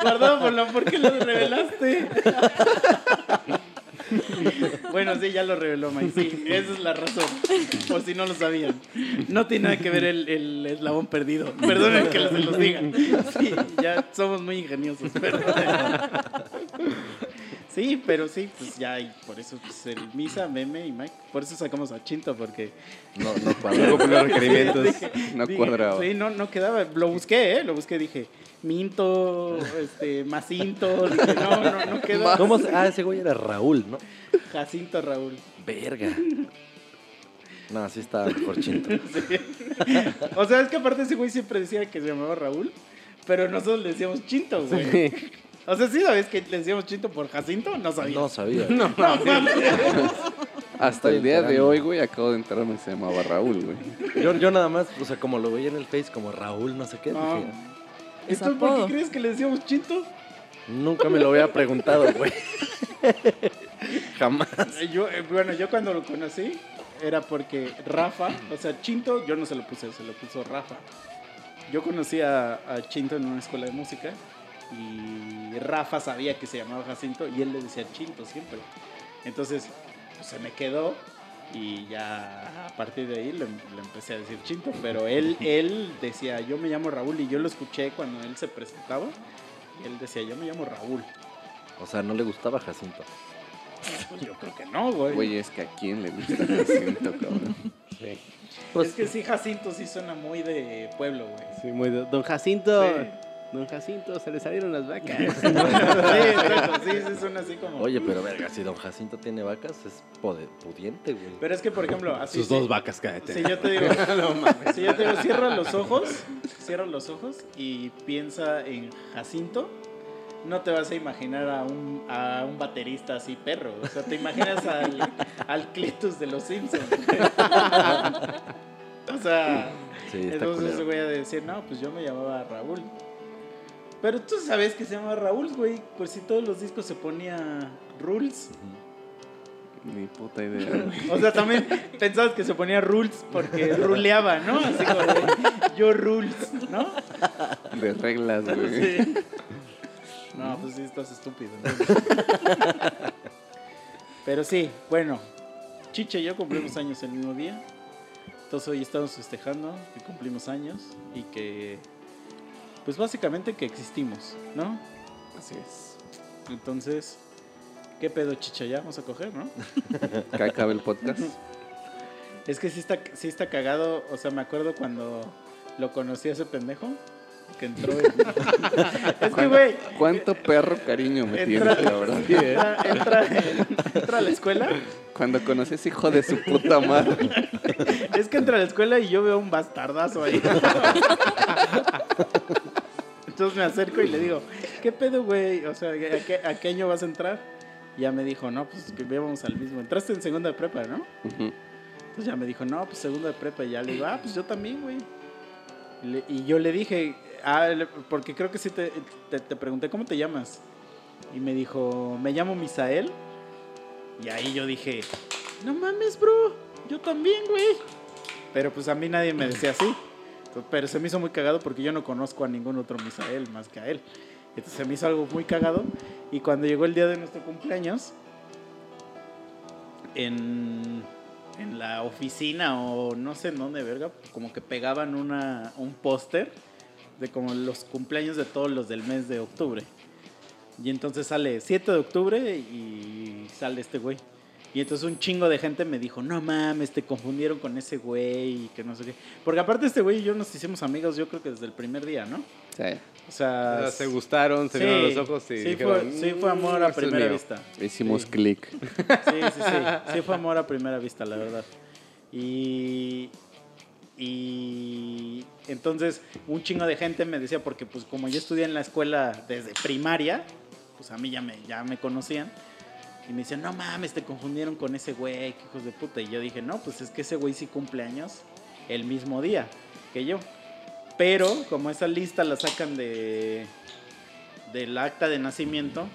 guardado 0.00 0.40
por 0.40 0.52
la... 0.52 0.66
¿Por 0.66 0.84
qué 0.84 0.98
lo 0.98 1.10
revelaste? 1.10 2.08
Bueno, 4.92 5.14
sí, 5.20 5.32
ya 5.32 5.42
lo 5.42 5.56
reveló 5.56 5.90
Mike. 5.90 6.12
Sí, 6.14 6.44
esa 6.46 6.72
es 6.72 6.78
la 6.80 6.94
razón. 6.94 7.26
Por 7.88 8.02
si 8.02 8.14
no 8.14 8.24
lo 8.26 8.34
sabían. 8.34 8.74
No 9.28 9.46
tiene 9.46 9.64
nada 9.64 9.76
que 9.76 9.90
ver 9.90 10.04
el, 10.04 10.28
el 10.28 10.66
eslabón 10.66 11.06
perdido. 11.06 11.52
Perdonen 11.52 12.08
que 12.08 12.18
se 12.28 12.38
los 12.38 12.58
diga. 12.58 12.80
Sí, 13.38 13.54
ya 13.82 14.08
somos 14.12 14.40
muy 14.40 14.58
ingeniosos. 14.58 15.10
Perdonen. 15.12 16.00
Sí, 17.78 18.02
pero 18.04 18.26
sí, 18.26 18.50
pues 18.58 18.76
ya 18.76 18.94
hay. 18.94 19.12
Por 19.24 19.38
eso 19.38 19.56
pues, 19.62 19.86
el 19.86 19.98
Misa, 20.14 20.48
Meme 20.48 20.84
y 20.86 20.90
Mike. 20.90 21.12
Por 21.32 21.44
eso 21.44 21.54
sacamos 21.54 21.92
a 21.92 22.02
Chinto, 22.02 22.34
porque 22.36 22.72
No, 23.16 23.32
no 23.34 23.38
Luego 23.44 23.58
cuadra. 23.60 23.90
por 23.96 24.08
los 24.08 24.22
requerimientos. 24.24 24.86
No 25.36 25.46
Dije, 25.46 25.56
cuadraba. 25.58 26.00
Sí, 26.02 26.12
no, 26.14 26.30
no 26.30 26.50
quedaba. 26.50 26.84
Lo 26.92 27.08
busqué, 27.08 27.52
¿eh? 27.58 27.64
Lo 27.64 27.74
busqué, 27.74 27.98
dije, 27.98 28.26
Minto, 28.62 29.58
este, 29.80 30.24
Macinto. 30.24 31.08
Dije, 31.08 31.34
no, 31.34 31.60
no, 31.62 31.86
no 31.86 32.00
quedó. 32.00 32.34
¿Cómo 32.36 32.58
se- 32.58 32.74
Ah, 32.74 32.88
ese 32.88 33.04
güey 33.04 33.20
era 33.20 33.32
Raúl, 33.34 33.84
¿no? 33.88 33.98
Jacinto 34.52 35.00
Raúl. 35.00 35.36
Verga. 35.64 36.08
No, 37.70 37.80
así 37.84 38.00
está 38.00 38.24
mejor 38.24 38.58
chinto. 38.58 38.88
Sí. 39.12 39.36
O 40.36 40.44
sea, 40.46 40.62
es 40.62 40.68
que 40.68 40.76
aparte 40.78 41.02
ese 41.02 41.14
güey 41.16 41.28
siempre 41.28 41.60
decía 41.60 41.84
que 41.84 42.00
se 42.00 42.06
llamaba 42.06 42.34
Raúl. 42.34 42.72
pero 43.26 43.46
nosotros 43.46 43.80
le 43.80 43.90
decíamos 43.90 44.24
Chinto, 44.26 44.64
güey. 44.66 45.12
O 45.70 45.76
sea, 45.76 45.86
¿sí 45.88 46.00
sabes 46.00 46.26
que 46.26 46.40
le 46.40 46.58
decíamos 46.58 46.86
Chinto 46.86 47.10
por 47.10 47.28
Jacinto? 47.28 47.76
No 47.76 47.92
sabía. 47.92 48.14
No 48.18 48.28
sabía. 48.28 48.66
No 48.70 48.88
mames. 48.96 49.54
Hasta 50.78 51.10
el 51.10 51.22
día 51.22 51.42
de 51.42 51.60
hoy, 51.60 51.80
güey, 51.80 52.00
acabo 52.00 52.30
de 52.30 52.36
enterarme 52.38 52.74
que 52.74 52.78
se 52.84 52.90
llamaba 52.92 53.22
Raúl, 53.22 53.64
güey. 53.64 54.22
Yo, 54.24 54.32
yo 54.34 54.50
nada 54.50 54.68
más, 54.68 54.86
o 55.00 55.04
sea, 55.04 55.16
como 55.20 55.38
lo 55.38 55.50
veía 55.50 55.68
en 55.68 55.76
el 55.76 55.84
Face 55.86 56.06
como 56.12 56.32
Raúl, 56.32 56.76
no 56.78 56.86
sé 56.86 56.98
qué, 57.02 57.12
No. 57.12 57.36
dije, 57.36 57.48
Es 58.28 58.38
¿Entonces 58.40 58.58
por 58.58 58.68
apodo. 58.70 58.86
qué 58.86 58.92
crees 58.94 59.10
que 59.10 59.20
le 59.20 59.28
decíamos 59.30 59.64
Chinto? 59.66 60.04
nunca 60.68 61.08
me 61.08 61.18
lo 61.18 61.30
había 61.30 61.52
preguntado, 61.52 62.10
güey. 62.14 62.32
Jamás. 64.18 64.48
Eh, 64.80 64.88
Yo, 64.92 65.08
eh, 65.08 65.22
bueno, 65.28 65.52
yo 65.52 65.68
cuando 65.70 65.92
lo 65.94 66.02
conocí 66.04 66.58
era 67.02 67.20
porque 67.20 67.70
Rafa, 67.86 68.28
o 68.52 68.56
sea, 68.56 68.80
Chinto, 68.80 69.24
yo 69.26 69.36
no 69.36 69.46
se 69.46 69.54
lo 69.54 69.66
puse, 69.66 69.92
se 69.92 70.02
lo 70.04 70.12
puso 70.12 70.42
Rafa. 70.44 70.76
Yo 71.72 71.82
conocí 71.82 72.20
a, 72.20 72.54
a 72.68 72.82
Chinto 72.88 73.16
en 73.16 73.26
una 73.26 73.38
escuela 73.38 73.66
de 73.66 73.72
música 73.72 74.10
y 74.72 75.58
Rafa 75.58 76.00
sabía 76.00 76.38
que 76.38 76.46
se 76.46 76.58
llamaba 76.58 76.84
Jacinto 76.84 77.26
y 77.28 77.42
él 77.42 77.52
le 77.52 77.62
decía 77.62 77.84
Chinto 77.92 78.24
siempre. 78.24 78.58
Entonces, 79.24 79.66
pues, 80.16 80.26
se 80.28 80.38
me 80.38 80.50
quedó 80.52 80.94
y 81.54 81.86
ya 81.86 82.66
a 82.66 82.76
partir 82.76 83.08
de 83.08 83.20
ahí 83.20 83.32
le, 83.32 83.46
le 83.46 83.80
empecé 83.82 84.14
a 84.14 84.18
decir 84.18 84.38
Chinto, 84.44 84.70
pero 84.82 85.06
él, 85.06 85.36
él 85.40 85.92
decía, 86.00 86.40
yo 86.40 86.58
me 86.58 86.68
llamo 86.68 86.90
Raúl 86.90 87.18
y 87.20 87.28
yo 87.28 87.38
lo 87.38 87.48
escuché 87.48 87.90
cuando 87.92 88.22
él 88.22 88.36
se 88.36 88.48
presentaba 88.48 89.06
y 89.82 89.86
él 89.86 89.98
decía, 89.98 90.22
yo 90.22 90.36
me 90.36 90.46
llamo 90.46 90.64
Raúl. 90.64 91.02
O 91.80 91.86
sea, 91.86 92.02
no 92.02 92.12
le 92.14 92.24
gustaba 92.24 92.58
Jacinto. 92.60 93.02
Pues 94.08 94.20
yo 94.20 94.34
creo 94.34 94.54
que 94.54 94.66
no, 94.66 94.92
güey. 94.92 95.14
Güey, 95.14 95.36
es 95.36 95.50
que 95.50 95.62
a 95.62 95.66
quién 95.76 96.02
le 96.02 96.10
gusta 96.10 96.34
Jacinto, 96.36 97.12
cabrón. 97.12 97.54
Sí, 97.98 98.18
Pues, 98.72 98.88
es 98.88 98.94
que 98.94 99.06
sí, 99.06 99.22
Jacinto 99.22 99.70
sí 99.72 99.86
suena 99.86 100.14
muy 100.14 100.42
de 100.42 100.90
pueblo, 100.98 101.26
güey. 101.26 101.44
sí, 101.62 101.68
muy 101.68 101.88
de- 101.90 102.04
Don 102.06 102.22
Jacinto. 102.24 102.82
Sí. 102.82 102.94
Don 103.50 103.66
Jacinto, 103.66 104.20
se 104.20 104.30
le 104.30 104.40
salieron 104.40 104.72
las 104.72 104.86
vacas. 104.86 105.16
sí, 105.18 106.90
sí, 106.90 106.98
sí 107.06 107.14
suena 107.18 107.40
así 107.40 107.56
como. 107.56 107.80
Oye, 107.80 107.98
pero 108.00 108.22
verga, 108.22 108.50
si 108.50 108.62
don 108.62 108.74
Jacinto 108.74 109.16
tiene 109.16 109.42
vacas, 109.42 109.72
es 109.86 110.02
pode- 110.22 110.48
pudiente, 110.62 111.14
güey. 111.14 111.30
Pero 111.40 111.54
es 111.54 111.62
que, 111.62 111.70
por 111.70 111.86
ejemplo, 111.86 112.14
así. 112.14 112.38
Sus 112.38 112.48
sí- 112.48 112.54
dos 112.54 112.68
vacas, 112.68 113.00
cállate. 113.00 113.32
Si 113.32 113.42
yo 113.42 113.58
te 113.58 113.70
digo, 113.70 113.86
si 114.74 114.82
yo 114.82 114.94
te 114.94 115.06
digo, 115.08 115.22
cierra 115.22 115.56
los 115.56 115.72
ojos, 115.72 116.24
cierra 116.58 116.84
los 116.84 117.08
ojos 117.08 117.38
y 117.56 117.88
piensa 118.04 118.60
en 118.66 118.90
Jacinto, 119.14 119.70
no 120.44 120.60
te 120.60 120.70
vas 120.70 120.90
a 120.90 120.94
imaginar 120.94 121.48
a 121.48 121.62
un, 121.64 122.04
a 122.10 122.44
un 122.46 122.58
baterista 122.58 123.14
así 123.16 123.34
perro. 123.34 123.72
O 123.82 123.86
sea, 123.86 124.02
te 124.02 124.16
imaginas 124.16 124.66
al, 124.66 125.10
al 125.46 125.72
Cletus 125.72 126.18
de 126.20 126.26
los 126.26 126.42
Simpsons. 126.42 126.84
o 129.14 129.18
sea, 129.22 129.70
Sí, 130.12 130.28
entonces 130.32 130.82
voy 130.84 130.96
a 130.96 131.04
decir, 131.04 131.42
no, 131.42 131.62
pues 131.66 131.80
yo 131.80 131.90
me 131.90 132.02
llamaba 132.02 132.44
Raúl. 132.44 132.82
Pero 134.00 134.20
tú 134.22 134.36
sabes 134.38 134.74
que 134.74 134.84
se 134.84 134.94
llama 134.94 135.14
Raúl, 135.14 135.48
güey. 135.54 135.80
Pues 135.96 136.10
si 136.10 136.20
todos 136.20 136.44
los 136.46 136.60
discos 136.60 136.86
se 136.86 136.94
ponía 136.94 137.70
Rules. 138.00 138.50
Ni 139.84 140.06
puta 140.06 140.42
idea, 140.44 140.84
güey. 140.84 141.10
O 141.10 141.18
sea, 141.18 141.32
también 141.32 141.66
pensabas 141.98 142.32
que 142.32 142.44
se 142.44 142.54
ponía 142.54 142.80
Rules 142.80 143.24
porque 143.32 143.74
ruleaba, 143.74 144.38
¿no? 144.40 144.58
Así 144.58 144.84
como 144.84 145.00
de, 145.00 145.76
yo 145.76 145.92
Rules, 145.92 146.52
¿no? 146.70 146.90
De 147.80 147.92
reglas, 147.94 148.44
güey. 148.44 148.98
Sí. 148.98 149.14
No, 150.36 150.56
pues 150.58 150.76
sí, 150.76 150.82
estás 150.82 151.10
estúpido. 151.10 151.50
entonces. 151.64 151.96
Pero 154.24 154.44
sí, 154.44 154.70
bueno. 154.88 155.18
Chiche 155.90 156.20
y 156.20 156.24
yo 156.24 156.36
cumplimos 156.36 156.76
años 156.76 157.02
el 157.02 157.10
mismo 157.10 157.34
día. 157.34 157.64
Entonces 158.44 158.68
hoy 158.68 158.82
estamos 158.82 159.12
festejando 159.12 159.74
que 159.94 160.00
cumplimos 160.04 160.48
años 160.48 160.80
y 161.14 161.22
que, 161.24 161.78
pues 162.88 162.96
básicamente 162.96 163.52
que 163.52 163.66
existimos, 163.66 164.34
¿no? 164.54 164.80
Así 165.36 165.54
es. 165.54 165.98
Entonces, 166.48 167.18
¿qué 168.00 168.08
pedo, 168.08 168.32
Chicha? 168.32 168.64
Ya 168.64 168.78
vamos 168.78 168.98
a 168.98 169.02
coger, 169.02 169.30
¿no? 169.34 169.50
Que 170.34 170.42
acabe 170.42 170.72
el 170.72 170.80
podcast. 170.80 171.20
Es 172.46 172.58
que 172.58 172.70
sí 172.70 172.80
está, 172.80 172.98
sí 173.12 173.28
está 173.28 173.50
cagado. 173.50 174.06
O 174.10 174.16
sea, 174.16 174.30
me 174.30 174.40
acuerdo 174.40 174.74
cuando 174.74 175.20
lo 175.76 175.92
conocí 175.92 176.30
a 176.30 176.32
ese 176.32 176.46
pendejo. 176.46 176.88
Que 177.60 177.66
entró 177.66 177.92
en... 177.92 178.06
es 179.20 179.34
que, 179.34 179.46
güey, 179.46 179.76
¿Cuánto 179.98 180.34
perro 180.34 180.78
cariño 180.86 181.26
me 181.26 181.42
entra, 181.42 181.76
tienes, 181.76 181.92
la 181.92 181.98
verdad? 181.98 182.18
entra, 182.18 182.76
entra, 182.86 183.26
entra 183.92 184.18
a 184.18 184.20
la 184.22 184.30
escuela. 184.30 184.70
Cuando 185.12 185.44
conoces 185.44 185.84
hijo 185.84 186.10
de 186.10 186.22
su 186.22 186.42
puta 186.42 186.80
madre. 186.80 187.50
Es 188.16 188.28
que 188.28 188.38
entra 188.38 188.56
a 188.56 188.60
la 188.60 188.64
escuela 188.64 188.98
y 188.98 189.08
yo 189.08 189.22
veo 189.22 189.38
un 189.38 189.50
bastardazo 189.50 190.24
ahí. 190.24 190.40
Entonces 193.38 193.56
me 193.56 193.62
acerco 193.62 194.02
y 194.02 194.08
le 194.08 194.18
digo, 194.18 194.42
¿qué 194.82 194.90
pedo, 194.90 195.22
güey? 195.22 195.64
O 195.64 195.72
sea, 195.72 195.90
¿a 195.90 195.92
qué, 195.94 196.40
a 196.42 196.58
qué 196.58 196.68
año 196.70 196.88
vas 196.88 197.04
a 197.04 197.06
entrar? 197.06 197.38
Y 197.96 198.00
ya 198.00 198.10
me 198.10 198.24
dijo, 198.24 198.50
no, 198.50 198.68
pues 198.68 198.92
que 198.96 199.04
íbamos 199.04 199.44
al 199.44 199.54
mismo. 199.54 199.78
Entraste 199.78 200.12
en 200.12 200.20
segunda 200.20 200.50
de 200.50 200.56
prepa, 200.56 200.82
¿no? 200.82 201.06
Entonces 201.22 202.24
ya 202.24 202.34
me 202.34 202.46
dijo, 202.46 202.64
no, 202.64 202.84
pues 202.86 202.98
segunda 202.98 203.28
de 203.28 203.34
prepa. 203.34 203.62
Y 203.62 203.70
ya 203.70 203.82
le 203.84 203.92
digo, 203.92 204.06
ah, 204.06 204.18
pues 204.20 204.34
yo 204.34 204.42
también, 204.42 204.82
güey. 204.82 204.98
Y, 206.26 206.46
yo 206.46 206.58
le 206.58 206.72
dije, 206.72 207.14
ah, 207.44 207.68
porque 208.10 208.34
creo 208.34 208.50
que 208.50 208.58
sí 208.58 208.70
te, 208.70 208.90
te, 209.30 209.38
te 209.38 209.54
pregunté, 209.54 209.88
¿cómo 209.88 210.04
te 210.04 210.16
llamas? 210.16 210.60
Y 211.32 211.38
me 211.38 211.54
dijo, 211.54 212.18
me 212.20 212.32
llamo 212.32 212.56
Misael. 212.56 213.08
Y 214.20 214.30
ahí 214.30 214.52
yo 214.52 214.66
dije, 214.66 215.02
no 215.64 215.74
mames, 215.74 216.18
bro, 216.18 216.56
yo 216.88 216.98
también, 216.98 217.44
güey. 217.48 217.76
Pero 218.52 218.72
pues 218.72 218.88
a 218.88 218.96
mí 218.96 219.08
nadie 219.08 219.32
me 219.32 219.46
decía 219.46 219.70
así. 219.70 219.94
Pero 220.70 220.88
se 220.88 220.98
me 220.98 221.08
hizo 221.08 221.20
muy 221.20 221.30
cagado 221.30 221.60
porque 221.60 221.82
yo 221.82 221.92
no 221.92 222.04
conozco 222.04 222.44
a 222.44 222.48
ningún 222.48 222.78
otro 222.78 222.96
Misael 223.04 223.48
más 223.50 223.68
que 223.68 223.80
a 223.80 223.88
él. 223.88 224.00
Entonces 224.56 224.72
se 224.72 224.84
me 224.84 224.94
hizo 224.94 225.06
algo 225.06 225.26
muy 225.32 225.44
cagado. 225.44 225.84
Y 226.32 226.40
cuando 226.40 226.66
llegó 226.66 226.84
el 226.84 226.94
día 226.94 227.06
de 227.06 227.16
nuestro 227.16 227.44
cumpleaños, 227.44 228.12
en, 230.14 231.02
en 231.58 231.78
la 231.78 232.02
oficina 232.02 232.82
o 232.82 233.14
no 233.14 233.34
sé 233.34 233.48
en 233.48 233.58
dónde, 233.58 233.82
verga, 233.82 234.10
como 234.32 234.52
que 234.52 234.60
pegaban 234.60 235.14
una, 235.14 235.72
un 235.76 235.92
póster 235.92 236.52
de 237.20 237.28
como 237.28 237.54
los 237.54 237.84
cumpleaños 237.84 238.36
de 238.36 238.44
todos 238.44 238.70
los 238.70 238.88
del 238.88 239.02
mes 239.04 239.28
de 239.28 239.40
octubre. 239.40 239.82
Y 240.82 240.90
entonces 240.90 241.26
sale 241.26 241.60
7 241.60 241.90
de 241.90 241.98
octubre 241.98 242.56
y 242.56 243.46
sale 243.52 243.80
este 243.80 243.98
güey. 243.98 244.16
Y 244.74 244.80
entonces 244.82 245.06
un 245.06 245.18
chingo 245.18 245.48
de 245.48 245.58
gente 245.58 245.84
me 245.84 245.98
dijo, 245.98 246.22
no 246.22 246.40
mames, 246.42 246.90
te 246.90 247.02
confundieron 247.02 247.58
con 247.58 247.76
ese 247.78 247.96
güey 247.96 248.64
y 248.66 248.70
que 248.76 248.84
no 248.84 248.94
sé 248.94 249.04
qué. 249.06 249.14
Porque 249.44 249.60
aparte 249.60 249.86
este 249.86 250.02
güey 250.02 250.18
y 250.18 250.22
yo 250.22 250.34
nos 250.34 250.54
hicimos 250.54 250.82
amigos 250.82 251.16
yo 251.16 251.26
creo 251.28 251.42
que 251.42 251.50
desde 251.50 251.64
el 251.66 251.72
primer 251.72 252.04
día, 252.04 252.26
¿no? 252.26 252.38
Sí. 252.76 252.82
O 253.28 253.32
sea... 253.32 253.76
O 253.78 253.80
sea, 253.82 253.90
se 253.90 254.06
gustaron, 254.06 254.68
se 254.68 254.78
sí, 254.78 254.84
vieron 254.84 255.02
los 255.04 255.16
ojos 255.16 255.44
y 255.50 255.56
sí, 255.58 255.64
dijeron, 255.70 256.00
fue, 256.00 256.12
sí 256.12 256.34
fue 256.38 256.50
amor 256.50 256.82
a 256.82 256.88
"Mm, 256.88 256.90
es 256.90 256.96
primera 256.96 257.24
mío". 257.24 257.32
vista. 257.32 257.62
Hicimos 257.80 258.22
Sí. 258.22 258.28
clic. 258.28 258.68
Sí, 258.70 259.40
sí, 259.54 259.62
sí. 259.64 260.12
Sí 260.14 260.20
fue 260.22 260.34
amor 260.34 260.56
a 260.58 260.66
primera 260.66 260.98
vista, 260.98 261.24
la 261.24 261.36
verdad. 261.36 261.64
Y... 262.32 263.30
Y 264.20 265.44
entonces 265.68 266.20
un 266.48 266.62
chingo 266.62 266.84
de 266.86 266.96
gente 266.96 267.24
me 267.24 267.38
decía, 267.38 267.62
porque 267.62 267.86
pues 267.86 268.04
como 268.04 268.28
yo 268.28 268.38
estudié 268.38 268.64
en 268.64 268.74
la 268.74 268.80
escuela 268.80 269.44
desde 269.48 269.72
primaria, 269.82 270.44
pues 270.96 271.10
a 271.12 271.18
mí 271.18 271.30
ya 271.30 271.40
me, 271.40 271.54
ya 271.68 271.84
me 271.84 271.98
conocían. 271.98 272.50
Y 273.28 273.32
me 273.32 273.38
decían, 273.38 273.60
no 273.60 273.72
mames, 273.72 274.14
te 274.14 274.22
confundieron 274.22 274.74
con 274.74 274.94
ese 274.94 275.12
güey, 275.12 275.52
qué 275.52 275.64
hijos 275.70 275.84
de 275.84 275.92
puta. 275.92 276.20
Y 276.20 276.28
yo 276.28 276.40
dije, 276.40 276.62
no, 276.62 276.78
pues 276.78 277.00
es 277.02 277.10
que 277.10 277.20
ese 277.20 277.36
güey 277.36 277.52
sí 277.52 277.66
cumple 277.66 278.02
años 278.02 278.40
el 278.88 279.04
mismo 279.04 279.42
día 279.42 279.66
que 280.12 280.24
yo. 280.24 280.38
Pero 281.18 281.64
como 281.68 281.90
esa 281.90 282.08
lista 282.08 282.44
la 282.44 282.56
sacan 282.56 282.96
de 282.96 283.66
del 284.72 284.96
acta 284.98 285.28
de 285.28 285.38
nacimiento, 285.38 286.06